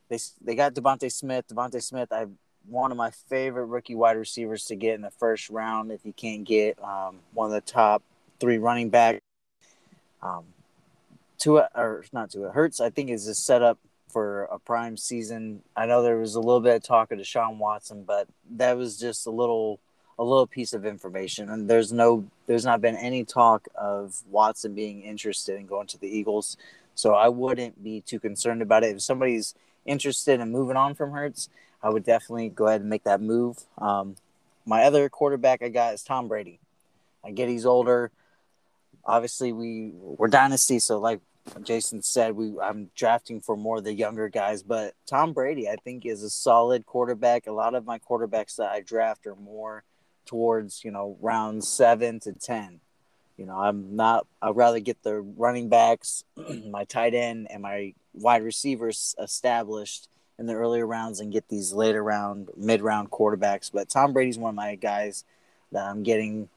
They 0.09 0.19
they 0.43 0.55
got 0.55 0.75
DeVonta 0.75 1.11
Smith. 1.11 1.47
DeVonta 1.49 1.83
Smith, 1.83 2.13
I 2.13 2.27
one 2.69 2.91
of 2.91 2.97
my 2.97 3.11
favorite 3.11 3.67
rookie 3.67 3.95
wide 3.95 4.17
receivers 4.17 4.65
to 4.67 4.77
get 4.77 4.95
in 4.95 5.03
the 5.03 5.11
first 5.11 5.51
round. 5.51 5.91
If 5.91 6.05
you 6.05 6.13
can't 6.13 6.45
get 6.45 6.83
um, 6.83 7.21
one 7.33 7.47
of 7.47 7.53
the 7.53 7.61
top 7.61 8.03
three 8.39 8.59
running 8.59 8.91
back, 8.91 9.21
um, 10.23 10.45
Tua 11.39 11.69
or 11.75 12.05
not 12.13 12.31
Tua 12.31 12.51
Hurts, 12.51 12.81
I 12.81 12.91
think 12.91 13.11
is 13.11 13.27
a 13.27 13.35
setup 13.35 13.79
for 14.11 14.45
a 14.45 14.59
prime 14.59 14.97
season. 14.97 15.63
I 15.77 15.87
know 15.87 16.03
there 16.03 16.19
was 16.19 16.35
a 16.35 16.41
little 16.41 16.61
bit 16.61 16.77
of 16.77 16.83
talk 16.83 17.11
of 17.13 17.19
Deshaun 17.19 17.59
Watson, 17.59 18.05
but 18.05 18.29
that 18.53 18.77
was 18.77 18.99
just 18.99 19.27
a 19.27 19.31
little 19.31 19.81
a 20.19 20.25
little 20.25 20.47
piece 20.47 20.75
of 20.75 20.85
information. 20.85 21.49
And 21.49 21.69
there's 21.69 21.93
no 21.93 22.27
there's 22.47 22.65
not 22.65 22.81
been 22.81 22.97
any 22.97 23.25
talk 23.25 23.69
of 23.75 24.23
Watson 24.31 24.75
being 24.75 25.03
interested 25.03 25.59
in 25.59 25.67
going 25.67 25.87
to 25.89 25.99
the 25.99 26.09
Eagles. 26.09 26.57
So 26.95 27.15
I 27.15 27.29
wouldn't 27.29 27.83
be 27.83 28.03
too 28.03 28.21
concerned 28.21 28.61
about 28.61 28.85
it. 28.85 28.97
If 28.97 29.03
somebody's 29.03 29.55
interested 29.87 30.41
in 30.41 30.51
moving 30.51 30.77
on 30.77 30.95
from 30.95 31.13
Hurts, 31.13 31.49
I 31.83 31.89
would 31.89 32.05
definitely 32.05 32.51
go 32.51 32.67
ahead 32.67 32.83
and 32.83 32.91
make 32.91 33.05
that 33.05 33.21
move. 33.21 33.59
Um, 33.79 34.17
my 34.67 34.85
other 34.85 35.09
quarterback 35.09 35.63
I 35.63 35.69
got 35.69 35.95
is 35.95 36.03
Tom 36.03 36.29
Brady. 36.29 36.61
I 37.25 37.31
get 37.31 37.49
he's 37.49 37.67
older. 37.67 38.11
Obviously, 39.05 39.53
we 39.53 39.93
we're 39.95 40.29
dynasty, 40.29 40.79
so 40.79 40.99
like 40.99 41.21
Jason 41.63 42.03
said, 42.03 42.37
we 42.37 42.53
I'm 42.61 42.91
drafting 42.95 43.41
for 43.41 43.57
more 43.57 43.79
of 43.79 43.85
the 43.85 43.93
younger 43.93 44.29
guys. 44.29 44.63
But 44.63 44.95
Tom 45.07 45.33
Brady, 45.33 45.69
I 45.69 45.77
think, 45.77 46.07
is 46.07 46.23
a 46.23 46.31
solid 46.31 46.87
quarterback. 46.87 47.47
A 47.47 47.53
lot 47.53 47.75
of 47.75 47.85
my 47.85 47.99
quarterbacks 47.99 48.57
that 48.57 48.71
I 48.71 48.81
draft 48.81 49.27
are 49.27 49.37
more 49.37 49.85
towards 50.27 50.85
you 50.85 50.91
know 50.91 51.17
round 51.21 51.65
seven 51.65 52.21
to 52.21 52.33
ten. 52.33 52.81
You 53.37 53.47
know, 53.47 53.57
I'm 53.57 53.97
not. 53.97 54.27
I'd 54.43 54.57
rather 54.57 54.81
get 54.81 55.03
the 55.03 55.21
running 55.21 55.69
backs, 55.69 56.25
my 56.71 56.85
tight 56.85 57.15
end, 57.15 57.49
and 57.51 57.63
my 57.63 57.95
wide 58.15 58.43
receivers 58.43 59.15
established 59.19 60.09
in 60.39 60.47
the 60.47 60.55
earlier 60.55 60.87
rounds 60.87 61.21
and 61.21 61.33
get 61.33 61.49
these 61.49 61.73
later 61.73 62.03
round, 62.03 62.49
mid 62.57 62.81
round 62.81 63.11
quarterbacks. 63.11 63.71
But 63.73 63.89
Tom 63.89 64.13
Brady's 64.13 64.39
one 64.39 64.51
of 64.51 64.55
my 64.55 64.75
guys 64.75 65.25
that 65.73 65.85
I'm 65.85 66.03
getting 66.03 66.49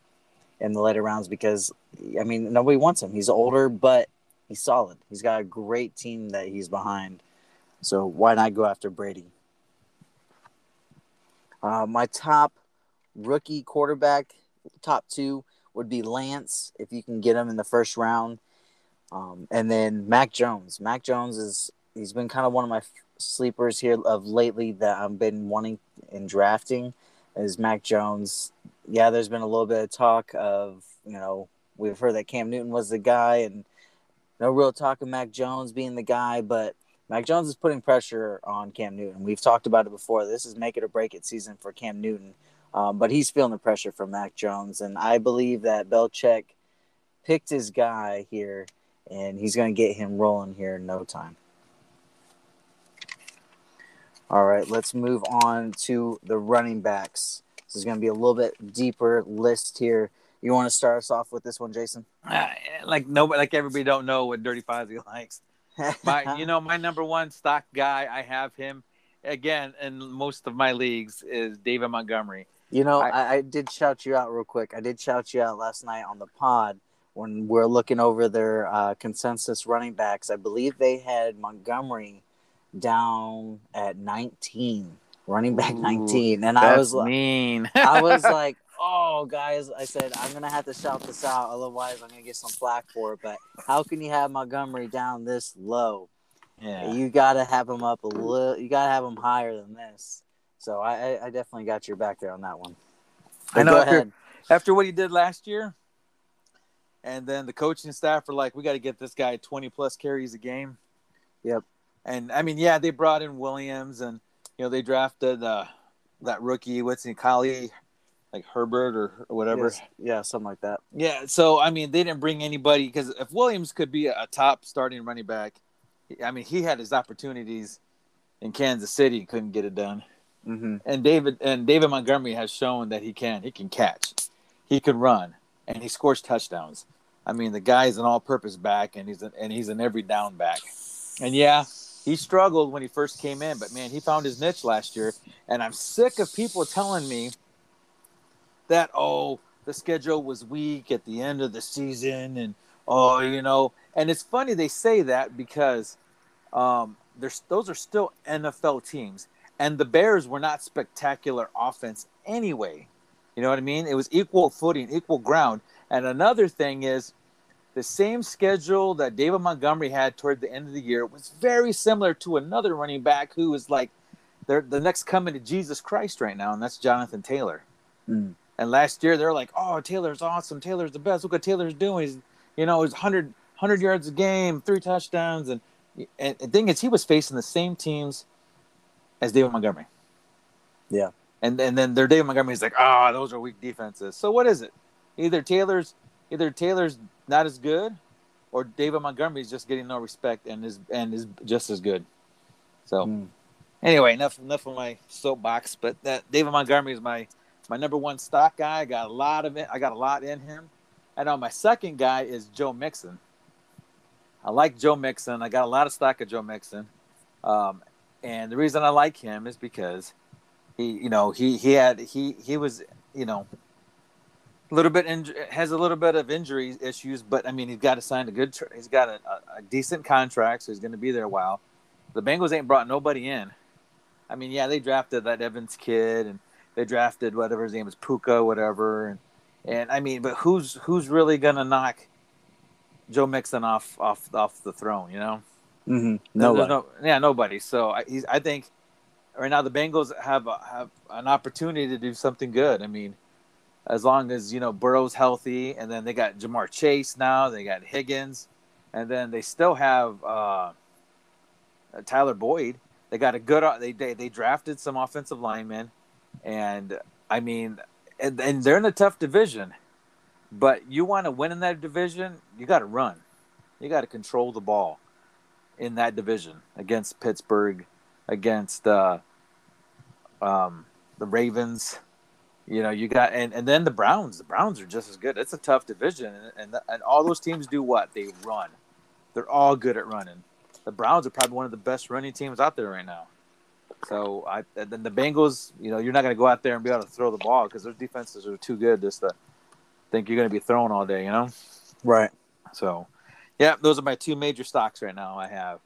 in 0.60 0.74
the 0.74 0.82
later 0.82 1.02
rounds 1.02 1.28
because, 1.28 1.72
I 2.20 2.24
mean, 2.24 2.52
nobody 2.54 2.78
wants 2.78 3.04
him. 3.04 3.12
He's 3.12 3.30
older, 3.30 3.70
but 3.70 4.08
he's 4.48 4.62
solid. 4.62 4.98
He's 5.10 5.22
got 5.22 5.42
a 5.42 5.44
great 5.44 5.96
team 5.96 6.30
that 6.30 6.48
he's 6.48 6.70
behind. 6.70 7.22
So 7.82 8.06
why 8.06 8.34
not 8.36 8.54
go 8.54 8.66
after 8.66 8.90
Brady? 8.90 9.26
Uh, 11.62 11.86
my 11.86 12.06
top 12.08 12.54
rookie 13.16 13.64
quarterback, 13.64 14.34
top 14.82 15.06
two, 15.10 15.44
would 15.74 15.90
be 15.90 16.02
Lance 16.02 16.72
if 16.78 16.92
you 16.92 17.02
can 17.02 17.22
get 17.22 17.36
him 17.36 17.50
in 17.50 17.56
the 17.56 17.64
first 17.64 17.98
round. 17.98 18.40
Um, 19.12 19.48
and 19.52 19.70
then 19.70 20.08
Mac 20.10 20.32
Jones. 20.32 20.80
Mac 20.80 21.04
Jones 21.04 21.38
is 21.38 21.72
he's 21.94 22.14
been 22.14 22.28
kind 22.28 22.46
of 22.46 22.54
one 22.54 22.64
of 22.64 22.70
my 22.70 22.82
sleepers 23.18 23.80
here 23.80 23.98
of 24.06 24.26
lately 24.26 24.72
that 24.74 24.98
I've 24.98 25.20
been 25.20 25.50
wanting 25.50 25.80
in 26.12 26.28
drafting 26.28 26.94
is 27.36 27.58
Mac 27.58 27.84
Jones. 27.84 28.52
Yeah, 28.88 29.10
there's 29.10 29.30
been 29.30 29.42
a 29.42 29.48
little 29.48 29.66
bit 29.66 29.84
of 29.84 29.90
talk 29.90 30.32
of, 30.34 30.84
you 31.06 31.14
know, 31.14 31.48
we've 31.78 31.98
heard 31.98 32.16
that 32.16 32.28
Cam 32.28 32.50
Newton 32.50 32.72
was 32.72 32.90
the 32.90 32.98
guy 32.98 33.38
and 33.38 33.66
no 34.44 34.52
real 34.52 34.74
talk 34.74 35.02
of 35.02 35.08
Mac 35.08 35.32
Jones 35.32 35.72
being 35.72 35.96
the 35.96 36.04
guy, 36.04 36.42
but 36.42 36.76
Mac 37.08 37.26
Jones 37.26 37.48
is 37.48 37.56
putting 37.56 37.80
pressure 37.80 38.42
on 38.44 38.72
Cam 38.72 38.98
Newton. 38.98 39.24
We've 39.24 39.40
talked 39.40 39.68
about 39.68 39.88
it 39.88 39.92
before. 39.92 40.26
This 40.26 40.46
is 40.46 40.58
make 40.58 40.76
it 40.76 40.84
or 40.84 40.90
break 40.90 41.14
it 41.14 41.26
season 41.26 41.58
for 41.62 41.72
Cam 41.72 42.02
Newton, 42.02 42.34
um, 42.74 42.98
but 42.98 43.10
he's 43.10 43.30
feeling 43.30 43.52
the 43.52 43.58
pressure 43.58 43.94
from 43.94 44.12
Mac 44.12 44.36
Jones, 44.36 44.82
and 44.82 44.98
I 44.98 45.18
believe 45.18 45.62
that 45.62 45.90
Belichick 45.90 46.44
picked 47.26 47.50
his 47.50 47.72
guy 47.72 48.28
here, 48.30 48.66
and 49.10 49.40
he's 49.40 49.56
going 49.56 49.74
to 49.74 49.82
get 49.82 49.96
him 49.96 50.18
rolling 50.18 50.56
here 50.56 50.76
in 50.76 50.86
no 50.86 51.06
time. 51.06 51.38
All 54.30 54.44
right, 54.44 54.70
let's 54.70 54.94
move 54.94 55.24
on 55.24 55.72
to 55.84 56.20
the 56.22 56.38
running 56.38 56.82
backs. 56.82 57.44
This 57.68 57.78
is 57.78 57.86
going 57.86 57.96
to 57.96 58.02
be 58.02 58.08
a 58.08 58.14
little 58.14 58.36
bit 58.36 58.74
deeper 58.74 59.24
list 59.26 59.80
here. 59.80 60.12
You 60.44 60.52
want 60.54 60.66
to 60.66 60.76
start 60.76 60.98
us 60.98 61.10
off 61.10 61.32
with 61.32 61.42
this 61.44 61.58
one, 61.58 61.72
Jason? 61.72 62.06
Uh, 62.30 62.50
like 62.84 63.08
nobody, 63.08 63.38
like 63.38 63.54
everybody 63.54 63.86
don't 63.86 64.06
know 64.06 64.26
what 64.26 64.44
Dirty 64.44 64.62
Fozzie 64.62 65.04
likes. 65.08 65.42
my, 66.04 66.36
you 66.38 66.46
know, 66.46 66.60
my 66.60 66.76
number 66.76 67.02
one 67.02 67.32
stock 67.32 67.64
guy, 67.74 68.10
I 68.12 68.24
have 68.24 68.54
him 68.56 68.84
again 69.24 69.74
in 69.82 70.00
most 70.00 70.46
of 70.46 70.54
my 70.54 70.74
leagues 70.74 71.24
is 71.24 71.58
David 71.58 71.88
Montgomery. 71.88 72.46
You 72.70 72.84
know, 72.84 73.00
I, 73.00 73.36
I 73.36 73.42
did 73.42 73.72
shout 73.72 74.06
you 74.06 74.18
out 74.18 74.34
real 74.34 74.44
quick. 74.44 74.74
I 74.76 74.82
did 74.82 75.00
shout 75.00 75.34
you 75.34 75.42
out 75.42 75.58
last 75.58 75.86
night 75.86 76.04
on 76.04 76.20
the 76.20 76.26
pod 76.26 76.78
when 77.14 77.48
we're 77.48 77.66
looking 77.66 78.02
over 78.02 78.28
their 78.28 78.68
uh, 78.68 78.96
consensus 78.96 79.66
running 79.66 79.94
backs. 79.94 80.30
I 80.30 80.36
believe 80.36 80.78
they 80.78 80.98
had 80.98 81.40
Montgomery 81.40 82.22
down 82.78 83.62
at 83.74 83.96
19, 83.96 84.98
running 85.26 85.56
back 85.56 85.76
19, 85.76 86.44
and 86.44 86.58
I 86.58 86.78
was 86.78 86.94
like, 86.94 87.08
mean. 87.08 87.72
I 87.76 88.02
was 88.02 88.24
like, 88.24 88.58
oh 88.84 89.26
guys, 89.26 89.70
I 89.72 89.86
said 89.86 90.12
I'm 90.18 90.34
gonna 90.34 90.50
have 90.50 90.66
to 90.66 90.74
shout 90.74 91.02
this 91.04 91.24
out, 91.24 91.50
otherwise 91.50 92.02
I'm 92.02 92.10
gonna 92.10 92.22
get 92.22 92.36
some 92.36 92.52
flack 92.52 92.90
for 92.94 93.14
it. 93.14 93.20
But 93.24 93.38
how 93.66 93.84
can 93.84 94.02
you 94.02 94.10
have 94.10 94.32
Montgomery 94.32 94.88
down 94.88 95.26
this 95.26 95.54
low? 95.58 96.10
Yeah, 96.62 96.94
you 96.94 97.10
gotta 97.10 97.46
have 97.46 97.70
him 97.70 97.84
up 97.84 98.04
a 98.04 98.08
little. 98.08 98.58
You 98.58 98.70
gotta 98.70 98.92
have 98.92 99.04
him 99.04 99.16
higher 99.16 99.56
than 99.56 99.74
this. 99.74 100.22
So 100.60 100.80
I, 100.80 101.26
I 101.26 101.30
definitely 101.30 101.66
got 101.66 101.88
your 101.88 101.98
back 101.98 102.20
there 102.20 102.32
on 102.32 102.42
that 102.42 102.60
one. 102.60 102.76
But 103.54 103.60
I 103.60 103.64
know 103.64 103.78
after, 103.78 104.12
after 104.50 104.74
what 104.74 104.86
he 104.86 104.92
did 104.92 105.12
last 105.12 105.48
year, 105.48 105.76
and 107.04 107.28
then 107.28 107.46
the 107.46 107.54
coaching 107.54 107.92
staff 107.92 108.28
were 108.28 108.34
like, 108.34 108.56
"We 108.56 108.64
got 108.64 108.74
to 108.74 108.80
get 108.80 109.00
this 109.00 109.14
guy 109.14 109.38
20 109.38 109.70
plus 109.70 109.96
carries 109.96 110.34
a 110.34 110.38
game." 110.38 110.78
Yep. 111.44 111.64
And 112.06 112.32
I 112.32 112.42
mean, 112.42 112.58
yeah, 112.58 112.80
they 112.80 112.92
brought 112.92 113.22
in 113.22 113.38
Williams, 113.38 114.02
and 114.02 114.20
you 114.58 114.66
know 114.66 114.70
they 114.70 114.82
drafted 114.82 115.44
uh, 115.44 115.66
that 116.22 116.42
rookie, 116.42 116.82
what's 116.82 117.04
he, 117.04 117.14
Khalil, 117.14 117.70
like 118.34 118.46
Herbert 118.46 118.96
or, 118.96 119.26
or 119.30 119.38
whatever. 119.38 119.66
Yes. 119.66 119.82
Yeah, 119.98 120.22
something 120.24 120.48
like 120.48 120.62
that. 120.62 120.80
Yeah. 120.92 121.28
So 121.28 121.60
I 121.60 121.70
mean, 121.70 121.92
they 121.92 122.04
didn't 122.04 122.20
bring 122.20 122.44
anybody 122.44 122.88
because 122.88 123.10
if 123.20 123.32
Williams 123.32 123.72
could 123.72 123.92
be 123.92 124.08
a 124.08 124.28
top 124.32 124.66
starting 124.66 125.06
running 125.06 125.26
back, 125.26 125.54
I 126.24 126.32
mean, 126.32 126.44
he 126.44 126.64
had 126.64 126.80
his 126.80 126.92
opportunities 126.92 127.80
in 128.42 128.52
Kansas 128.52 128.92
City, 128.92 129.20
and 129.20 129.28
couldn't 129.28 129.52
get 129.52 129.64
it 129.64 129.76
done. 129.76 130.04
Mm-hmm. 130.46 130.78
And 130.86 131.04
David 131.04 131.38
and 131.40 131.66
David 131.66 131.90
Montgomery 131.90 132.34
has 132.34 132.52
shown 132.52 132.90
that 132.90 133.04
he 133.04 133.14
can. 133.14 133.44
He 133.44 133.52
can 133.52 133.70
catch, 133.70 134.14
he 134.68 134.82
can 134.82 135.00
run, 135.00 135.36
and 135.68 135.82
he 135.82 135.88
scores 135.88 136.22
touchdowns. 136.22 136.86
I 137.26 137.32
mean, 137.32 137.54
the 137.54 137.62
guy 137.62 137.86
is 137.86 137.98
an 137.98 138.04
all-purpose 138.04 138.58
back, 138.58 138.98
and 138.98 139.08
he's 139.08 139.22
an, 139.22 139.32
and 139.40 139.54
he's 139.54 139.70
an 139.70 139.80
every 139.80 140.02
down 140.02 140.36
back. 140.36 140.60
And 141.22 141.34
yeah, 141.34 141.64
he 142.04 142.18
struggled 142.18 142.74
when 142.74 142.82
he 142.82 142.90
first 142.90 143.22
came 143.22 143.42
in, 143.42 143.58
but 143.60 143.72
man, 143.72 143.90
he 143.90 144.02
found 144.02 144.26
his 144.26 144.42
niche 144.42 144.66
last 144.66 144.98
year. 144.98 145.14
And 145.48 145.64
I'm 145.64 145.72
sick 145.72 146.20
of 146.20 146.34
people 146.34 146.66
telling 146.66 147.08
me 147.08 147.32
that 148.68 148.90
oh, 148.94 149.40
the 149.66 149.74
schedule 149.74 150.24
was 150.24 150.46
weak 150.46 150.92
at 150.92 151.06
the 151.06 151.22
end 151.22 151.42
of 151.42 151.54
the 151.54 151.62
season, 151.62 152.38
and 152.38 152.56
oh, 152.88 153.20
you 153.20 153.42
know. 153.42 153.72
And 153.96 154.10
it's 154.10 154.24
funny 154.24 154.54
they 154.54 154.68
say 154.68 155.02
that 155.04 155.38
because 155.38 155.98
um, 156.52 156.98
there's 157.20 157.44
those 157.48 157.70
are 157.70 157.76
still 157.76 158.14
NFL 158.28 158.90
teams, 158.90 159.28
and 159.60 159.78
the 159.78 159.86
Bears 159.86 160.28
were 160.28 160.40
not 160.40 160.64
spectacular 160.64 161.50
offense 161.56 162.08
anyway. 162.26 162.88
You 163.36 163.42
know 163.42 163.50
what 163.50 163.58
I 163.58 163.62
mean? 163.62 163.88
It 163.88 163.96
was 163.96 164.10
equal 164.12 164.50
footing, 164.50 164.92
equal 164.92 165.18
ground. 165.18 165.62
And 165.90 166.06
another 166.06 166.48
thing 166.48 166.84
is 166.84 167.14
the 167.74 167.84
same 167.84 168.22
schedule 168.22 168.94
that 168.96 169.16
David 169.16 169.40
Montgomery 169.40 169.90
had 169.90 170.18
toward 170.18 170.42
the 170.42 170.52
end 170.52 170.68
of 170.68 170.74
the 170.74 170.82
year 170.82 171.06
was 171.06 171.32
very 171.42 171.72
similar 171.72 172.14
to 172.16 172.38
another 172.38 172.76
running 172.76 173.02
back 173.02 173.34
who 173.34 173.54
is 173.54 173.70
like 173.70 173.90
they're 174.46 174.62
the 174.62 174.80
next 174.80 175.04
coming 175.04 175.34
to 175.34 175.40
Jesus 175.40 175.82
Christ 175.82 176.22
right 176.22 176.38
now, 176.38 176.54
and 176.54 176.62
that's 176.62 176.78
Jonathan 176.78 177.22
Taylor. 177.22 177.64
Mm. 178.10 178.36
And 178.64 178.72
last 178.72 179.04
year 179.04 179.18
they're 179.18 179.34
like, 179.34 179.52
"Oh, 179.56 179.82
Taylor's 179.82 180.22
awesome. 180.22 180.60
Taylor's 180.60 180.92
the 180.92 181.00
best. 181.00 181.24
Look 181.24 181.34
what 181.34 181.44
Taylor's 181.44 181.74
doing. 181.74 182.08
He's, 182.08 182.18
you 182.56 182.66
know, 182.66 182.82
he's 182.82 182.94
100, 182.94 183.26
100 183.26 183.82
yards 183.82 184.08
a 184.08 184.12
game, 184.12 184.62
three 184.62 184.80
touchdowns." 184.80 185.50
And, 185.50 185.62
and 186.18 186.38
the 186.40 186.48
thing 186.48 186.70
is, 186.70 186.82
he 186.82 186.88
was 186.88 187.04
facing 187.04 187.36
the 187.36 187.44
same 187.44 187.76
teams 187.76 188.26
as 189.22 189.32
David 189.32 189.52
Montgomery. 189.52 189.86
Yeah. 190.90 191.10
And 191.42 191.60
and 191.60 191.78
then 191.78 191.94
their 191.94 192.08
David 192.08 192.24
Montgomery 192.24 192.54
is 192.54 192.62
like, 192.62 192.74
"Ah, 192.80 193.10
oh, 193.10 193.14
those 193.14 193.34
are 193.34 193.40
weak 193.40 193.60
defenses." 193.62 194.16
So 194.16 194.32
what 194.32 194.48
is 194.48 194.62
it? 194.62 194.74
either 195.18 195.42
Taylor's 195.42 195.96
either 196.32 196.52
Taylor's 196.52 196.98
not 197.28 197.46
as 197.46 197.58
good, 197.58 197.96
or 198.52 198.64
David 198.64 199.02
Montgomery 199.02 199.42
is 199.42 199.50
just 199.50 199.68
getting 199.68 199.88
no 199.88 199.98
respect 199.98 200.48
and 200.48 200.66
is 200.66 200.80
and 200.92 201.14
is 201.14 201.28
just 201.46 201.70
as 201.70 201.80
good. 201.80 202.06
So 202.86 203.06
mm. 203.06 203.28
anyway, 203.82 204.14
enough 204.14 204.40
enough 204.40 204.66
of 204.66 204.76
my 204.76 204.98
soapbox. 205.08 205.76
But 205.76 206.02
that 206.04 206.30
David 206.32 206.52
Montgomery 206.52 206.94
is 206.94 207.02
my 207.02 207.28
my 207.70 207.78
number 207.78 207.98
one 207.98 208.18
stock 208.20 208.58
guy. 208.58 208.80
I 208.80 208.86
got 208.86 209.10
a 209.10 209.14
lot 209.14 209.46
of 209.46 209.58
it. 209.58 209.68
I 209.72 209.80
got 209.80 209.92
a 209.92 209.98
lot 209.98 210.24
in 210.24 210.40
him. 210.40 210.70
And 211.16 211.30
on 211.30 211.40
my 211.40 211.50
second 211.50 211.98
guy 211.98 212.24
is 212.24 212.46
Joe 212.48 212.74
Mixon. 212.74 213.20
I 214.44 214.52
like 214.52 214.78
Joe 214.78 214.96
Mixon. 214.96 215.42
I 215.42 215.50
got 215.50 215.64
a 215.64 215.68
lot 215.68 215.88
of 215.88 215.94
stock 215.94 216.20
of 216.22 216.28
Joe 216.28 216.42
Mixon. 216.42 216.88
Um, 217.44 217.84
and 218.24 218.52
the 218.52 218.58
reason 218.58 218.84
I 218.84 218.90
like 218.90 219.18
him 219.18 219.48
is 219.48 219.56
because 219.56 220.14
he, 220.76 220.92
you 220.92 221.10
know, 221.10 221.32
he 221.32 221.58
he 221.58 221.74
had 221.74 222.00
he 222.00 222.36
he 222.44 222.58
was, 222.58 222.82
you 223.14 223.26
know, 223.26 223.46
a 224.72 224.76
little 224.76 224.92
bit 224.92 225.06
in, 225.06 225.34
has 225.50 225.72
a 225.72 225.78
little 225.78 225.98
bit 225.98 226.16
of 226.16 226.32
injury 226.32 226.76
issues, 226.82 227.22
but 227.22 227.48
I 227.48 227.52
mean, 227.52 227.70
he's 227.70 227.78
got 227.78 227.96
to 227.96 228.02
sign 228.02 228.28
a 228.28 228.32
good. 228.32 228.58
He's 228.74 228.88
got 228.88 229.08
a, 229.08 229.20
a, 229.30 229.60
a 229.60 229.62
decent 229.62 230.04
contract, 230.04 230.64
so 230.64 230.72
he's 230.72 230.80
going 230.80 230.94
to 230.94 230.98
be 230.98 231.12
there 231.12 231.26
a 231.26 231.30
while. 231.30 231.60
The 232.14 232.24
Bengals 232.24 232.52
ain't 232.52 232.68
brought 232.68 232.88
nobody 232.88 233.30
in. 233.30 233.52
I 234.30 234.36
mean, 234.36 234.52
yeah, 234.52 234.68
they 234.68 234.80
drafted 234.80 235.26
that 235.26 235.42
Evans 235.42 235.78
kid, 235.78 236.26
and 236.26 236.40
they 236.76 236.86
drafted 236.86 237.36
whatever 237.36 237.64
his 237.64 237.74
name 237.74 237.88
is, 237.88 237.96
Puka, 237.96 238.44
whatever, 238.44 239.08
and 239.08 239.20
and 239.66 239.92
I 239.92 240.00
mean, 240.00 240.22
but 240.22 240.36
who's 240.38 240.76
who's 240.84 241.08
really 241.10 241.38
going 241.38 241.56
to 241.56 241.64
knock 241.64 242.08
Joe 243.10 243.28
Mixon 243.28 243.64
off 243.64 244.00
off 244.00 244.34
off 244.34 244.64
the 244.64 244.74
throne? 244.74 245.12
You 245.12 245.20
know, 245.20 245.42
mm-hmm. 245.88 246.16
nobody. 246.34 246.70
No, 246.70 246.86
yeah, 247.02 247.20
nobody. 247.20 247.60
So 247.60 247.92
I, 247.92 248.04
he's, 248.08 248.26
I 248.26 248.40
think 248.40 248.66
right 249.38 249.50
now 249.50 249.62
the 249.62 249.72
Bengals 249.72 250.12
have 250.22 250.48
a, 250.48 250.60
have 250.70 250.90
an 251.10 251.28
opportunity 251.28 251.88
to 251.88 251.98
do 251.98 252.14
something 252.14 252.52
good. 252.52 252.82
I 252.82 252.88
mean, 252.88 253.16
as 253.88 254.04
long 254.04 254.32
as 254.32 254.54
you 254.54 254.60
know 254.60 254.74
Burrow's 254.74 255.14
healthy, 255.14 255.76
and 255.76 255.90
then 255.90 256.04
they 256.06 256.14
got 256.14 256.38
Ja'Marr 256.38 256.70
Chase 256.70 257.18
now, 257.18 257.50
they 257.50 257.64
got 257.64 257.84
Higgins, 257.84 258.48
and 258.94 259.10
then 259.10 259.32
they 259.32 259.42
still 259.42 259.76
have 259.76 260.24
uh, 260.24 260.72
Tyler 262.06 262.34
Boyd. 262.34 262.78
They 263.10 263.18
got 263.18 263.36
a 263.36 263.40
good. 263.40 263.64
They 263.80 263.92
they, 263.92 264.14
they 264.14 264.30
drafted 264.30 264.80
some 264.80 264.98
offensive 264.98 265.40
linemen, 265.40 265.92
and 266.44 267.00
I 267.30 267.40
mean, 267.40 267.80
and, 268.20 268.40
and 268.40 268.64
they're 268.64 268.78
in 268.78 268.86
a 268.86 268.92
tough 268.92 269.20
division. 269.20 269.74
But 270.52 270.90
you 270.90 271.04
want 271.04 271.26
to 271.26 271.32
win 271.32 271.52
in 271.52 271.62
that 271.62 271.82
division, 271.82 272.36
you 272.60 272.66
got 272.66 272.80
to 272.80 272.86
run. 272.86 273.22
You 273.80 273.90
got 273.90 274.02
to 274.02 274.08
control 274.08 274.52
the 274.52 274.62
ball 274.62 275.00
in 275.78 275.96
that 275.96 276.16
division 276.16 276.62
against 276.78 277.20
Pittsburgh, 277.20 277.86
against 278.28 278.88
uh, 278.88 279.20
um, 280.42 280.86
the 281.18 281.26
Ravens. 281.26 282.00
You 282.68 282.84
know, 282.84 282.92
you 282.92 283.08
got 283.08 283.34
and, 283.34 283.54
and 283.54 283.68
then 283.68 283.84
the 283.84 283.92
Browns. 283.92 284.38
The 284.38 284.44
Browns 284.44 284.80
are 284.80 284.86
just 284.86 285.10
as 285.10 285.18
good. 285.18 285.38
It's 285.38 285.54
a 285.54 285.58
tough 285.58 285.86
division, 285.86 286.34
and 286.34 286.52
and, 286.56 286.76
and 286.88 287.02
all 287.02 287.24
those 287.24 287.40
teams 287.40 287.68
do 287.68 287.82
what 287.82 288.14
they 288.14 288.28
run. 288.46 288.70
They're 289.34 289.50
all 289.50 289.76
good 289.76 289.98
at 289.98 290.06
running. 290.06 290.44
The 290.86 290.92
Browns 290.92 291.26
are 291.26 291.32
probably 291.32 291.56
one 291.56 291.66
of 291.66 291.72
the 291.72 291.78
best 291.78 292.10
running 292.10 292.34
teams 292.34 292.60
out 292.60 292.76
there 292.76 292.90
right 292.90 293.06
now. 293.06 293.28
So 294.08 294.44
I 294.48 294.64
then 294.76 295.04
the 295.04 295.12
Bengals, 295.12 295.72
you 295.80 295.92
know, 295.92 295.98
you're 295.98 296.14
not 296.14 296.24
going 296.24 296.36
to 296.36 296.38
go 296.38 296.48
out 296.48 296.64
there 296.64 296.76
and 296.76 296.84
be 296.84 296.90
able 296.90 297.04
to 297.04 297.10
throw 297.10 297.32
the 297.32 297.38
ball 297.38 297.66
because 297.66 297.84
their 297.84 297.94
defenses 297.94 298.46
are 298.46 298.58
too 298.58 298.76
good 298.76 299.02
just 299.02 299.22
to 299.22 299.30
think 300.12 300.28
you're 300.28 300.36
going 300.36 300.50
to 300.50 300.54
be 300.54 300.60
throwing 300.60 300.92
all 300.92 301.06
day. 301.06 301.26
You 301.26 301.32
know, 301.32 301.50
right? 302.04 302.32
So, 302.74 303.08
yeah, 303.60 303.76
those 303.82 304.00
are 304.00 304.02
my 304.02 304.16
two 304.16 304.36
major 304.36 304.64
stocks 304.64 305.02
right 305.02 305.16
now. 305.16 305.38
I 305.38 305.48
have. 305.48 305.80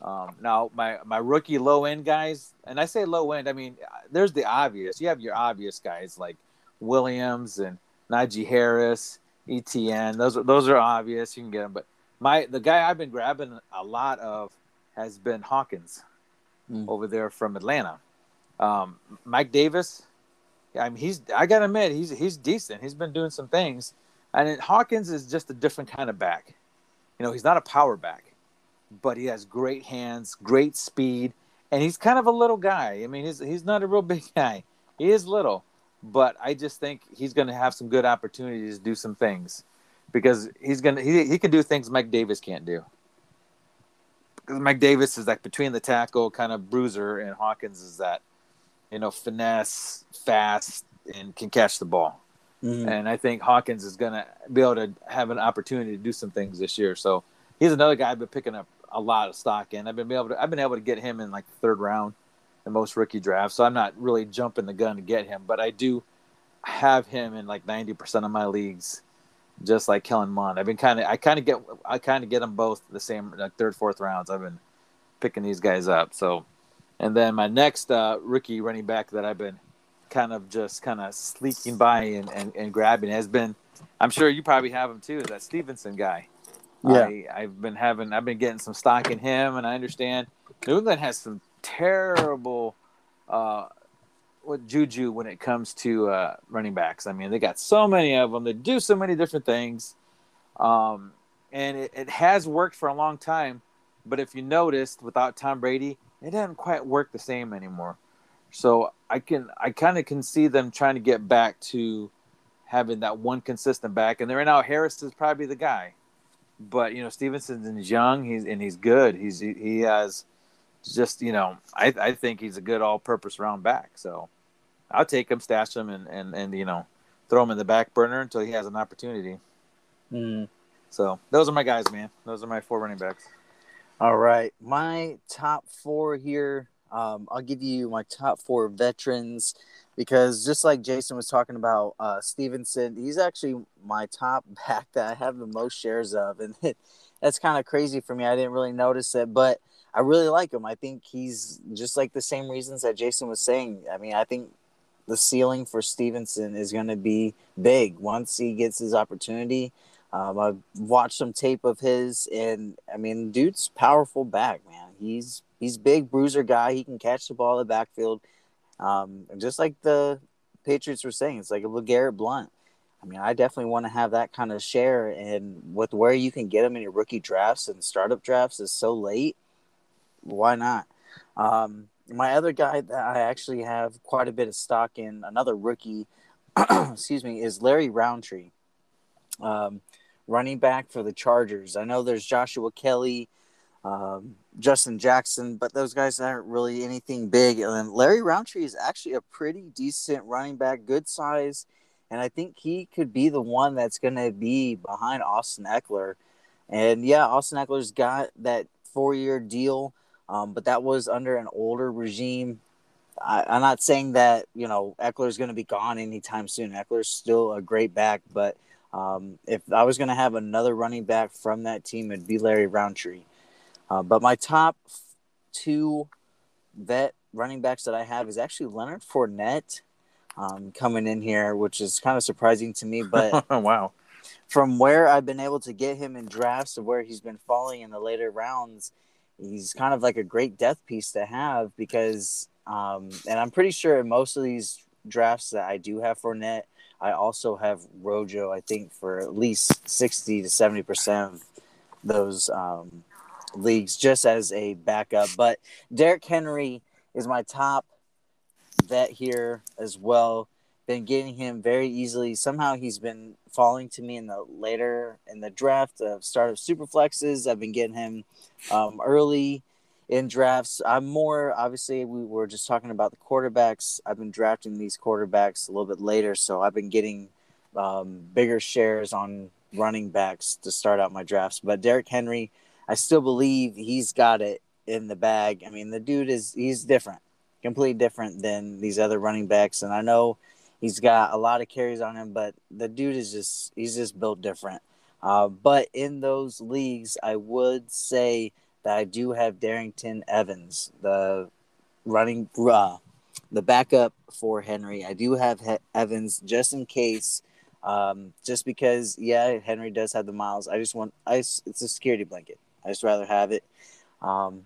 Um, 0.00 0.36
now 0.40 0.70
my 0.74 0.98
my 1.04 1.18
rookie 1.18 1.58
low 1.58 1.84
end 1.84 2.04
guys, 2.04 2.54
and 2.64 2.78
I 2.78 2.84
say 2.84 3.04
low 3.04 3.32
end, 3.32 3.48
I 3.48 3.52
mean 3.52 3.76
there's 4.12 4.32
the 4.32 4.44
obvious. 4.44 5.00
You 5.00 5.08
have 5.08 5.20
your 5.20 5.36
obvious 5.36 5.80
guys 5.80 6.18
like 6.18 6.36
Williams 6.78 7.58
and 7.58 7.78
Najee 8.08 8.46
Harris, 8.46 9.18
ETN. 9.48 10.16
Those 10.16 10.36
are 10.36 10.44
those 10.44 10.68
are 10.68 10.76
obvious. 10.76 11.36
You 11.36 11.42
can 11.42 11.50
get 11.50 11.62
them, 11.62 11.72
but 11.72 11.84
my 12.20 12.46
the 12.48 12.60
guy 12.60 12.88
I've 12.88 12.98
been 12.98 13.10
grabbing 13.10 13.58
a 13.72 13.82
lot 13.82 14.20
of 14.20 14.52
has 14.94 15.18
been 15.18 15.42
Hawkins 15.42 16.04
mm. 16.70 16.86
over 16.88 17.06
there 17.06 17.30
from 17.30 17.56
Atlanta. 17.56 17.98
Um, 18.60 18.96
Mike 19.24 19.52
Davis, 19.52 20.02
I 20.78 20.88
mean, 20.88 20.98
he's 20.98 21.22
I 21.34 21.46
gotta 21.46 21.66
admit 21.66 21.92
he's 21.92 22.10
he's 22.10 22.36
decent. 22.36 22.82
He's 22.82 22.94
been 22.94 23.12
doing 23.12 23.30
some 23.30 23.48
things, 23.48 23.94
and 24.34 24.60
Hawkins 24.60 25.10
is 25.10 25.30
just 25.30 25.50
a 25.50 25.54
different 25.54 25.90
kind 25.90 26.10
of 26.10 26.18
back. 26.18 26.54
You 27.18 27.26
know, 27.26 27.32
he's 27.32 27.44
not 27.44 27.56
a 27.56 27.60
power 27.60 27.96
back, 27.96 28.24
but 29.02 29.16
he 29.16 29.26
has 29.26 29.44
great 29.44 29.84
hands, 29.84 30.36
great 30.42 30.76
speed, 30.76 31.32
and 31.70 31.82
he's 31.82 31.96
kind 31.96 32.18
of 32.18 32.26
a 32.26 32.30
little 32.30 32.56
guy. 32.56 33.00
I 33.02 33.06
mean, 33.06 33.24
he's 33.24 33.38
he's 33.38 33.64
not 33.64 33.82
a 33.82 33.86
real 33.86 34.02
big 34.14 34.24
guy. 34.34 34.64
He 34.98 35.10
is 35.10 35.26
little, 35.26 35.64
but 36.02 36.36
I 36.42 36.54
just 36.54 36.80
think 36.80 37.02
he's 37.16 37.32
going 37.32 37.48
to 37.48 37.54
have 37.54 37.74
some 37.74 37.88
good 37.88 38.04
opportunities 38.04 38.78
to 38.78 38.84
do 38.84 38.94
some 38.94 39.14
things 39.14 39.64
because 40.12 40.48
he's 40.60 40.80
gonna 40.80 41.02
he, 41.02 41.26
he 41.26 41.38
can 41.38 41.50
do 41.50 41.62
things 41.62 41.90
Mike 41.90 42.10
Davis 42.10 42.40
can't 42.40 42.64
do 42.64 42.84
Mike 44.48 44.80
Davis 44.80 45.18
is 45.18 45.26
like 45.26 45.42
between 45.42 45.72
the 45.72 45.80
tackle 45.80 46.30
kind 46.30 46.52
of 46.52 46.70
bruiser, 46.70 47.18
and 47.18 47.34
Hawkins 47.34 47.80
is 47.80 47.98
that 47.98 48.22
you 48.90 48.98
know 48.98 49.10
finesse, 49.10 50.04
fast, 50.24 50.84
and 51.14 51.34
can 51.34 51.50
catch 51.50 51.78
the 51.78 51.84
ball. 51.84 52.20
Mm-hmm. 52.62 52.88
And 52.88 53.08
I 53.08 53.16
think 53.16 53.42
Hawkins 53.42 53.84
is 53.84 53.96
going 53.96 54.14
to 54.14 54.26
be 54.52 54.62
able 54.62 54.74
to 54.76 54.92
have 55.06 55.30
an 55.30 55.38
opportunity 55.38 55.92
to 55.92 55.96
do 55.96 56.12
some 56.12 56.30
things 56.30 56.58
this 56.58 56.76
year. 56.76 56.96
So 56.96 57.22
he's 57.60 57.72
another 57.72 57.94
guy 57.94 58.10
I've 58.10 58.18
been 58.18 58.28
picking 58.28 58.54
up 58.56 58.66
a 58.90 59.00
lot 59.00 59.28
of 59.28 59.36
stock 59.36 59.74
in. 59.74 59.86
I've 59.86 59.94
been 59.94 60.10
able 60.10 60.30
to 60.30 60.42
I've 60.42 60.50
been 60.50 60.58
able 60.58 60.74
to 60.74 60.80
get 60.80 60.98
him 60.98 61.20
in 61.20 61.30
like 61.30 61.46
the 61.46 61.56
third 61.60 61.78
round 61.78 62.14
in 62.66 62.72
most 62.72 62.96
rookie 62.96 63.20
drafts. 63.20 63.54
So 63.54 63.64
I'm 63.64 63.74
not 63.74 63.94
really 63.96 64.24
jumping 64.24 64.66
the 64.66 64.72
gun 64.72 64.96
to 64.96 65.02
get 65.02 65.26
him, 65.26 65.42
but 65.46 65.60
I 65.60 65.70
do 65.70 66.02
have 66.64 67.06
him 67.06 67.34
in 67.34 67.46
like 67.46 67.66
90% 67.66 68.24
of 68.24 68.30
my 68.30 68.46
leagues 68.46 69.02
just 69.64 69.88
like 69.88 70.04
Kellen 70.04 70.30
Mond. 70.30 70.58
I've 70.58 70.66
been 70.66 70.76
kind 70.76 71.00
of, 71.00 71.06
I 71.06 71.16
kind 71.16 71.38
of 71.38 71.44
get, 71.44 71.56
I 71.84 71.98
kind 71.98 72.24
of 72.24 72.30
get 72.30 72.40
them 72.40 72.54
both 72.54 72.82
the 72.90 73.00
same, 73.00 73.34
like 73.36 73.56
third, 73.56 73.74
fourth 73.74 74.00
rounds. 74.00 74.30
I've 74.30 74.40
been 74.40 74.58
picking 75.20 75.42
these 75.42 75.60
guys 75.60 75.88
up. 75.88 76.14
So, 76.14 76.46
and 77.00 77.16
then 77.16 77.34
my 77.34 77.48
next 77.48 77.90
uh, 77.90 78.18
rookie 78.22 78.60
running 78.60 78.86
back 78.86 79.10
that 79.10 79.24
I've 79.24 79.38
been 79.38 79.58
kind 80.10 80.32
of 80.32 80.48
just 80.48 80.82
kind 80.82 81.00
of 81.00 81.14
sleeking 81.14 81.76
by 81.76 82.04
and, 82.04 82.30
and, 82.32 82.56
and 82.56 82.72
grabbing 82.72 83.10
has 83.10 83.28
been, 83.28 83.54
I'm 84.00 84.10
sure 84.10 84.28
you 84.28 84.42
probably 84.42 84.70
have 84.70 84.90
him 84.90 85.00
too, 85.00 85.22
that 85.22 85.42
Stevenson 85.42 85.96
guy. 85.96 86.28
Yeah. 86.82 87.06
I, 87.06 87.26
I've 87.34 87.60
been 87.60 87.74
having, 87.74 88.12
I've 88.12 88.24
been 88.24 88.38
getting 88.38 88.58
some 88.58 88.74
stock 88.74 89.10
in 89.10 89.18
him, 89.18 89.56
and 89.56 89.66
I 89.66 89.74
understand 89.74 90.28
New 90.66 90.78
England 90.78 91.00
has 91.00 91.18
some 91.18 91.40
terrible 91.62 92.74
uh, 93.28 93.66
with 94.48 94.66
Juju 94.66 95.12
when 95.12 95.26
it 95.26 95.38
comes 95.38 95.74
to 95.74 96.08
uh, 96.08 96.36
running 96.48 96.74
backs. 96.74 97.06
I 97.06 97.12
mean, 97.12 97.30
they 97.30 97.38
got 97.38 97.58
so 97.58 97.86
many 97.86 98.16
of 98.16 98.32
them. 98.32 98.44
They 98.44 98.52
do 98.54 98.80
so 98.80 98.96
many 98.96 99.14
different 99.14 99.44
things, 99.44 99.94
um, 100.58 101.12
and 101.52 101.76
it, 101.76 101.92
it, 101.94 102.08
has 102.08 102.48
worked 102.48 102.74
for 102.74 102.88
a 102.88 102.94
long 102.94 103.18
time. 103.18 103.62
But 104.04 104.20
if 104.20 104.34
you 104.34 104.42
noticed, 104.42 105.02
without 105.02 105.36
Tom 105.36 105.60
Brady, 105.60 105.98
it 106.22 106.30
doesn't 106.30 106.56
quite 106.56 106.84
work 106.84 107.12
the 107.12 107.18
same 107.18 107.52
anymore. 107.52 107.98
So 108.50 108.92
I 109.10 109.18
can, 109.18 109.50
I 109.58 109.70
kind 109.70 109.98
of 109.98 110.06
can 110.06 110.22
see 110.22 110.48
them 110.48 110.70
trying 110.70 110.94
to 110.94 111.00
get 111.00 111.28
back 111.28 111.60
to 111.60 112.10
having 112.64 113.00
that 113.00 113.18
one 113.18 113.40
consistent 113.42 113.94
back. 113.94 114.20
And 114.20 114.30
right 114.34 114.44
now, 114.44 114.62
Harris 114.62 115.02
is 115.02 115.12
probably 115.12 115.46
the 115.46 115.56
guy. 115.56 115.94
But 116.58 116.94
you 116.94 117.02
know, 117.02 117.08
Stevenson 117.08 117.78
is 117.78 117.90
young. 117.90 118.24
He's 118.24 118.44
and 118.44 118.60
he's 118.60 118.76
good. 118.76 119.14
He's 119.14 119.38
he, 119.38 119.52
he 119.52 119.80
has 119.80 120.24
just 120.82 121.22
you 121.22 121.32
know, 121.32 121.58
I 121.74 121.94
I 122.00 122.12
think 122.12 122.40
he's 122.40 122.56
a 122.56 122.60
good 122.60 122.80
all-purpose 122.80 123.38
round 123.38 123.62
back. 123.62 123.92
So 123.94 124.28
I'll 124.90 125.04
take 125.04 125.30
him, 125.30 125.40
stash 125.40 125.76
him, 125.76 125.88
and 125.88 126.06
and 126.08 126.34
and 126.34 126.56
you 126.56 126.64
know, 126.64 126.86
throw 127.28 127.42
him 127.42 127.50
in 127.50 127.58
the 127.58 127.64
back 127.64 127.94
burner 127.94 128.20
until 128.20 128.40
he 128.40 128.52
has 128.52 128.66
an 128.66 128.76
opportunity. 128.76 129.38
Mm. 130.12 130.48
So 130.90 131.18
those 131.30 131.48
are 131.48 131.52
my 131.52 131.62
guys, 131.62 131.90
man. 131.90 132.10
Those 132.24 132.42
are 132.42 132.46
my 132.46 132.60
four 132.60 132.80
running 132.80 132.98
backs. 132.98 133.28
All 134.00 134.16
right, 134.16 134.52
my 134.60 135.18
top 135.28 135.64
four 135.68 136.16
here. 136.16 136.68
Um, 136.90 137.28
I'll 137.30 137.42
give 137.42 137.62
you 137.62 137.90
my 137.90 138.02
top 138.04 138.40
four 138.40 138.68
veterans 138.68 139.54
because 139.96 140.46
just 140.46 140.64
like 140.64 140.80
Jason 140.80 141.16
was 141.16 141.26
talking 141.26 141.56
about 141.56 141.94
uh, 141.98 142.20
Stevenson, 142.20 142.96
he's 142.96 143.18
actually 143.18 143.56
my 143.84 144.06
top 144.06 144.44
back 144.68 144.86
that 144.94 145.10
I 145.10 145.14
have 145.14 145.36
the 145.36 145.46
most 145.46 145.78
shares 145.78 146.14
of, 146.14 146.40
and 146.40 146.54
it, 146.62 146.78
that's 147.20 147.38
kind 147.38 147.58
of 147.58 147.66
crazy 147.66 148.00
for 148.00 148.14
me. 148.14 148.24
I 148.24 148.36
didn't 148.36 148.52
really 148.52 148.72
notice 148.72 149.14
it, 149.14 149.34
but 149.34 149.60
I 149.92 150.00
really 150.00 150.28
like 150.28 150.52
him. 150.52 150.64
I 150.64 150.76
think 150.76 151.02
he's 151.04 151.60
just 151.74 151.96
like 151.96 152.12
the 152.12 152.22
same 152.22 152.48
reasons 152.48 152.82
that 152.82 152.96
Jason 152.96 153.26
was 153.26 153.40
saying. 153.40 153.82
I 153.92 153.98
mean, 153.98 154.14
I 154.14 154.22
think 154.24 154.48
the 155.08 155.16
ceiling 155.16 155.64
for 155.64 155.82
Stevenson 155.82 156.54
is 156.54 156.70
going 156.70 156.86
to 156.88 156.96
be 156.96 157.34
big 157.60 157.98
once 157.98 158.36
he 158.36 158.52
gets 158.52 158.78
his 158.78 158.94
opportunity. 158.94 159.72
Um, 160.12 160.38
I've 160.38 160.58
watched 160.78 161.16
some 161.16 161.32
tape 161.32 161.64
of 161.64 161.80
his, 161.80 162.28
and 162.32 162.78
I 162.92 162.98
mean, 162.98 163.30
dude's 163.30 163.70
powerful 163.74 164.24
back, 164.24 164.60
man. 164.70 164.90
He's 165.00 165.42
he's 165.58 165.76
big 165.76 166.10
bruiser 166.10 166.42
guy. 166.42 166.74
He 166.74 166.84
can 166.84 166.98
catch 166.98 167.28
the 167.28 167.34
ball 167.34 167.58
in 167.58 167.66
the 167.66 167.72
backfield, 167.72 168.20
um, 168.78 169.24
just 169.38 169.58
like 169.58 169.74
the 169.82 170.20
Patriots 170.64 171.04
were 171.04 171.10
saying. 171.10 171.38
It's 171.38 171.50
like 171.50 171.64
a 171.64 171.68
LeGarrette 171.68 172.16
Blunt. 172.16 172.50
I 173.02 173.06
mean, 173.06 173.20
I 173.20 173.32
definitely 173.32 173.70
want 173.70 173.86
to 173.86 173.92
have 173.92 174.10
that 174.12 174.32
kind 174.32 174.50
of 174.52 174.62
share, 174.62 175.08
and 175.08 175.74
with 175.74 175.92
where 175.92 176.12
you 176.12 176.32
can 176.32 176.48
get 176.48 176.64
him 176.64 176.76
in 176.76 176.82
your 176.82 176.90
rookie 176.90 177.20
drafts 177.20 177.68
and 177.68 177.82
startup 177.82 178.22
drafts 178.22 178.60
is 178.60 178.72
so 178.72 178.94
late. 178.94 179.36
Why 180.22 180.54
not? 180.54 180.86
Um, 181.36 181.88
my 182.08 182.34
other 182.34 182.52
guy 182.52 182.80
that 182.80 182.94
I 183.16 183.20
actually 183.20 183.62
have 183.62 184.02
quite 184.02 184.28
a 184.28 184.32
bit 184.32 184.48
of 184.48 184.54
stock 184.54 184.92
in, 184.98 185.22
another 185.24 185.56
rookie, 185.56 186.06
excuse 186.90 187.24
me, 187.24 187.42
is 187.42 187.62
Larry 187.62 187.90
Rountree, 187.90 188.50
Um, 189.40 189.80
running 190.26 190.58
back 190.58 190.90
for 190.90 191.02
the 191.02 191.12
Chargers. 191.12 191.76
I 191.76 191.84
know 191.84 192.02
there's 192.02 192.24
Joshua 192.24 192.70
Kelley, 192.72 193.28
um, 193.84 194.36
Justin 194.58 194.98
Jackson, 194.98 195.56
but 195.56 195.72
those 195.72 195.94
guys 195.94 196.20
aren't 196.20 196.46
really 196.46 196.84
anything 196.84 197.28
big. 197.28 197.60
And 197.60 197.90
Larry 197.92 198.22
Rountree 198.22 198.64
is 198.64 198.76
actually 198.76 199.14
a 199.14 199.20
pretty 199.20 199.62
decent 199.74 200.24
running 200.24 200.56
back, 200.56 200.84
good 200.84 201.08
size, 201.08 201.66
and 202.10 202.20
I 202.20 202.28
think 202.28 202.58
he 202.58 202.86
could 202.86 203.12
be 203.12 203.28
the 203.28 203.40
one 203.40 203.74
that's 203.74 203.98
going 203.98 204.16
to 204.16 204.32
be 204.32 204.74
behind 204.74 205.22
Austin 205.22 205.64
Ekeler. 205.64 206.14
And 206.68 207.04
yeah, 207.04 207.26
Austin 207.26 207.58
Ekeler's 207.58 207.92
got 207.92 208.30
that 208.40 208.66
four-year 208.92 209.40
deal, 209.40 209.94
um, 210.28 210.52
but 210.52 210.64
that 210.66 210.82
was 210.82 211.08
under 211.08 211.36
an 211.36 211.48
older 211.52 211.90
regime. 211.90 212.60
I, 213.20 213.56
am 213.56 213.62
not 213.62 213.82
saying 213.82 214.12
that 214.12 214.46
you 214.54 214.68
know 214.68 214.94
Ekeler's 215.00 215.38
going 215.38 215.48
to 215.48 215.54
be 215.54 215.64
gone 215.64 215.98
anytime 215.98 216.48
soon. 216.48 216.72
Ekeler's 216.72 217.08
still 217.08 217.52
a 217.52 217.62
great 217.62 217.94
back, 217.94 218.22
but 218.32 218.56
um, 218.92 219.38
if 219.46 219.62
I 219.72 219.84
was 219.84 219.98
going 219.98 220.08
to 220.08 220.14
have 220.14 220.34
another 220.34 220.74
running 220.74 221.04
back 221.04 221.32
from 221.32 221.64
that 221.64 221.84
team, 221.84 222.12
it'd 222.12 222.26
be 222.26 222.38
Larry 222.38 222.66
Rountree. 222.66 223.22
Uh, 223.90 224.02
but 224.02 224.22
my 224.22 224.34
top 224.36 224.76
two 225.52 226.08
vet 226.76 227.14
running 227.32 227.60
backs 227.60 227.84
that 227.84 227.94
I 227.94 228.04
have 228.04 228.28
is 228.28 228.38
actually 228.38 228.66
Leonard 228.66 229.02
Fournette 229.02 229.80
um, 230.36 230.72
coming 230.72 231.06
in 231.06 231.22
here, 231.22 231.54
which 231.56 231.80
is 231.80 232.00
kind 232.00 232.16
of 232.16 232.22
surprising 232.22 232.72
to 232.74 232.86
me. 232.86 233.02
But 233.02 233.48
wow, 233.50 233.92
from 234.46 234.78
where 234.78 235.08
I've 235.08 235.26
been 235.26 235.40
able 235.40 235.60
to 235.60 235.72
get 235.72 235.96
him 235.96 236.16
in 236.16 236.26
drafts 236.26 236.76
of 236.78 236.84
where 236.84 237.02
he's 237.02 237.20
been 237.20 237.38
falling 237.46 237.82
in 237.82 237.90
the 237.90 238.00
later 238.00 238.30
rounds, 238.30 238.92
he's 239.40 239.72
kind 239.72 239.94
of 239.94 240.02
like 240.02 240.16
a 240.16 240.22
great 240.24 240.58
death 240.58 240.84
piece 240.86 241.12
to 241.12 241.24
have 241.24 241.76
because, 241.76 242.48
um, 242.66 243.10
and 243.28 243.38
I'm 243.38 243.50
pretty 243.50 243.70
sure 243.70 243.98
in 243.98 244.08
most 244.08 244.36
of 244.36 244.42
these 244.42 244.78
drafts 245.06 245.50
that 245.50 245.68
I 245.68 245.78
do 245.78 246.00
have 246.00 246.20
Fournette, 246.20 246.64
I 247.00 247.12
also 247.12 247.56
have 247.56 247.80
Rojo. 248.02 248.50
I 248.52 248.60
think 248.60 248.92
for 248.92 249.20
at 249.20 249.36
least 249.36 249.88
sixty 249.88 250.42
to 250.42 250.50
seventy 250.50 250.82
percent 250.82 251.34
of 251.34 251.44
those 252.02 252.50
um, 252.50 253.04
leagues 253.54 253.96
just 253.96 254.26
as 254.26 254.52
a 254.52 254.74
backup. 254.74 255.28
But 255.36 255.60
Derrick 255.94 256.24
Henry 256.24 256.82
is 257.14 257.26
my 257.26 257.42
top 257.42 257.86
vet 258.84 259.10
here 259.10 259.62
as 259.78 259.96
well. 259.96 260.48
Been 260.86 261.04
getting 261.04 261.36
him 261.36 261.62
very 261.62 261.88
easily. 261.88 262.34
Somehow 262.34 262.74
he's 262.74 262.98
been 262.98 263.34
falling 263.52 263.88
to 263.90 264.02
me 264.02 264.16
in 264.16 264.26
the 264.26 264.44
later 264.48 265.18
in 265.30 265.40
the 265.40 265.50
draft 265.50 266.00
of 266.00 266.24
start 266.24 266.50
of 266.50 266.58
super 266.58 266.86
flexes. 266.86 267.50
I've 267.50 267.60
been 267.60 267.72
getting 267.72 267.96
him 267.96 268.24
um, 268.70 269.00
early 269.04 269.62
in 270.08 270.28
drafts. 270.28 270.80
I'm 270.86 271.06
more 271.06 271.52
obviously 271.56 272.04
we 272.04 272.24
were 272.24 272.46
just 272.46 272.66
talking 272.66 272.90
about 272.90 273.10
the 273.10 273.18
quarterbacks. 273.18 274.00
I've 274.06 274.18
been 274.18 274.30
drafting 274.30 274.78
these 274.78 274.96
quarterbacks 274.96 275.68
a 275.68 275.72
little 275.72 275.86
bit 275.86 276.00
later, 276.00 276.34
so 276.34 276.62
I've 276.62 276.74
been 276.74 276.90
getting 276.90 277.28
um, 277.76 278.22
bigger 278.32 278.60
shares 278.60 279.12
on 279.12 279.50
running 279.74 280.10
backs 280.10 280.56
to 280.62 280.70
start 280.70 280.98
out 280.98 281.12
my 281.12 281.22
drafts. 281.22 281.60
But 281.60 281.80
Derrick 281.80 282.08
Henry 282.08 282.50
I 282.88 282.94
still 282.94 283.20
believe 283.20 283.76
he's 283.76 284.12
got 284.12 284.40
it 284.40 284.62
in 284.86 285.08
the 285.08 285.16
bag. 285.16 285.62
I 285.66 285.70
mean, 285.70 285.90
the 285.90 286.00
dude 286.00 286.30
is 286.30 286.54
he's 286.54 286.84
different, 286.84 287.20
completely 287.62 287.94
different 287.94 288.42
than 288.42 288.80
these 288.80 288.98
other 288.98 289.18
running 289.18 289.46
backs. 289.46 289.82
And 289.82 289.92
I 289.92 290.00
know 290.00 290.38
he's 290.80 291.00
got 291.00 291.32
a 291.32 291.36
lot 291.36 291.60
of 291.60 291.68
carries 291.68 292.00
on 292.00 292.16
him, 292.16 292.32
but 292.32 292.54
the 292.70 292.88
dude 292.88 293.16
is 293.16 293.32
just 293.32 293.72
he's 293.74 293.96
just 293.96 294.18
built 294.18 294.40
different. 294.40 294.82
Uh, 295.22 295.48
but 295.48 295.88
in 295.92 296.20
those 296.20 296.60
leagues, 296.60 297.16
I 297.22 297.36
would 297.36 297.90
say 297.90 298.52
that 298.84 298.96
I 298.96 299.04
do 299.04 299.32
have 299.32 299.60
Darrynton 299.60 300.22
Evans, 300.28 300.92
the 301.02 301.50
running 302.04 302.48
uh, 302.56 302.98
the 303.50 303.62
backup 303.62 304.12
for 304.32 304.62
Henry. 304.62 305.04
I 305.04 305.14
do 305.14 305.34
have 305.34 305.60
he- 305.60 305.78
Evans 305.94 306.40
just 306.44 306.72
in 306.72 306.86
case. 306.86 307.42
Um, 307.82 308.32
just 308.44 308.64
because, 308.64 309.16
yeah, 309.18 309.58
Henry 309.58 309.90
does 309.90 310.12
have 310.12 310.26
the 310.26 310.32
miles. 310.32 310.66
I 310.66 310.78
just 310.78 310.96
want, 310.96 311.14
I, 311.24 311.36
it's 311.36 311.80
a 311.80 311.88
security 311.88 312.24
blanket. 312.24 312.58
I 312.84 312.88
just 312.88 313.04
rather 313.04 313.24
have 313.24 313.52
it. 313.52 313.62
Um, 314.20 314.64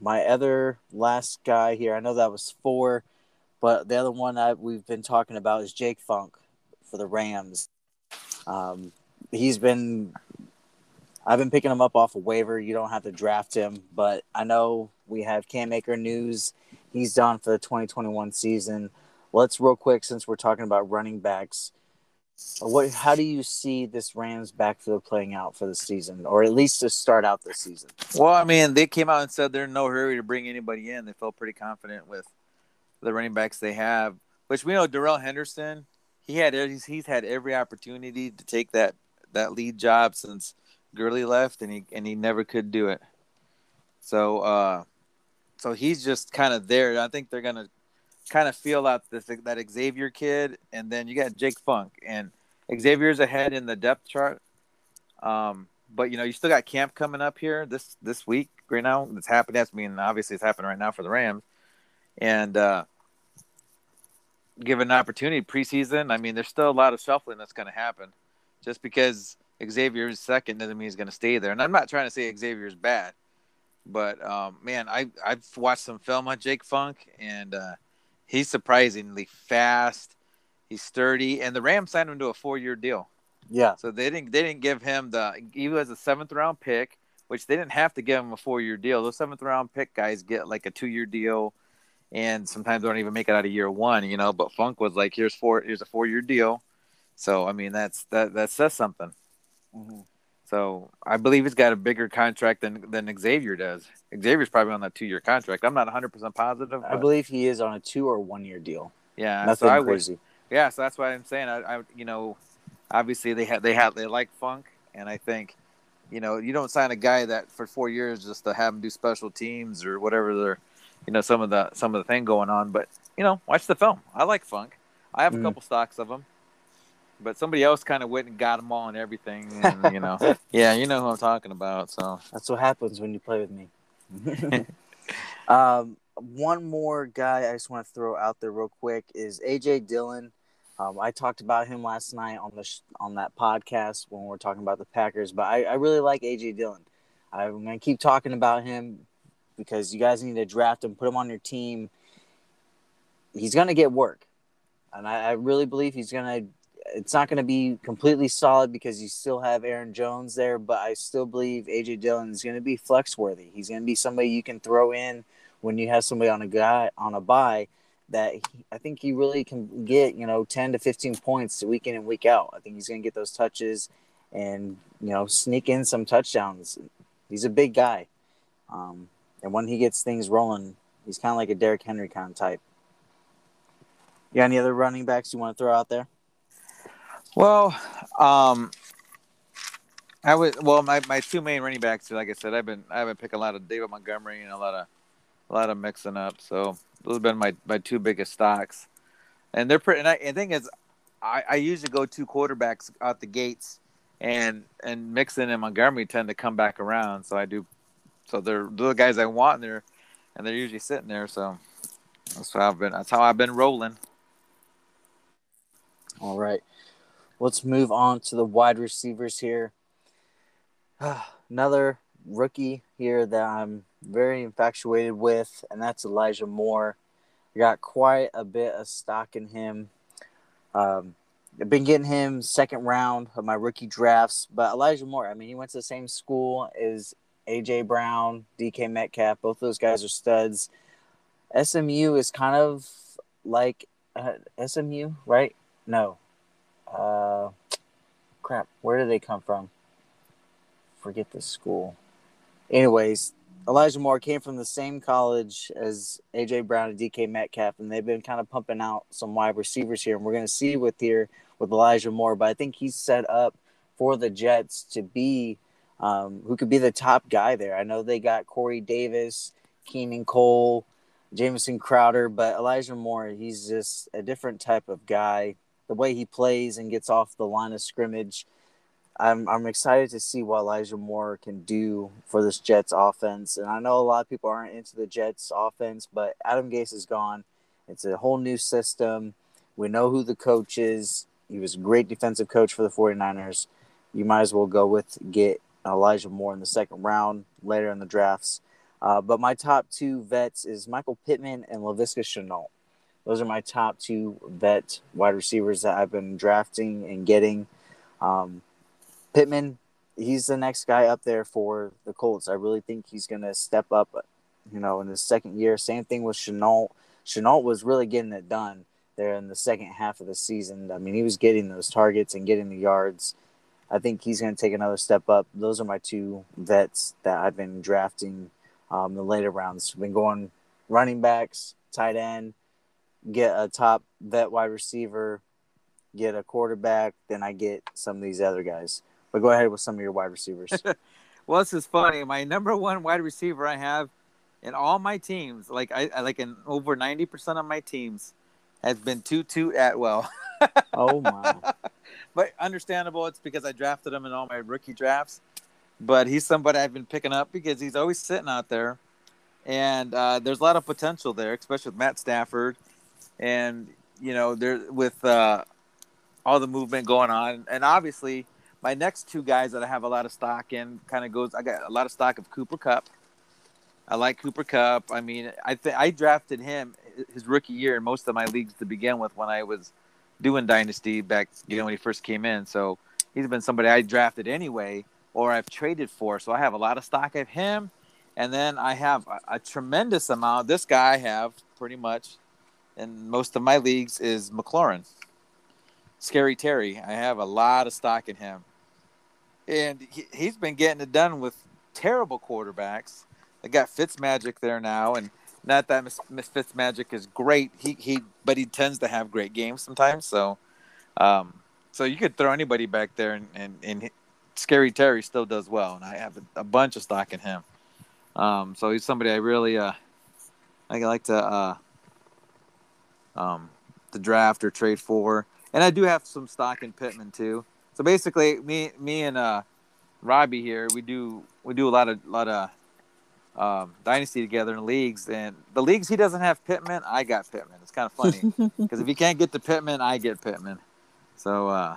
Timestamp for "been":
4.86-5.02, 9.58-10.14, 11.38-11.50, 192.66-192.82, 193.06-193.14, 197.22-197.38, 212.78-212.92, 213.36-213.52, 231.70-231.84, 258.04-258.22, 306.12-306.36, 327.56-327.80, 330.00-330.12, 348.98-349.22, 356.92-357.06, 383.46-383.60, 400.56-400.74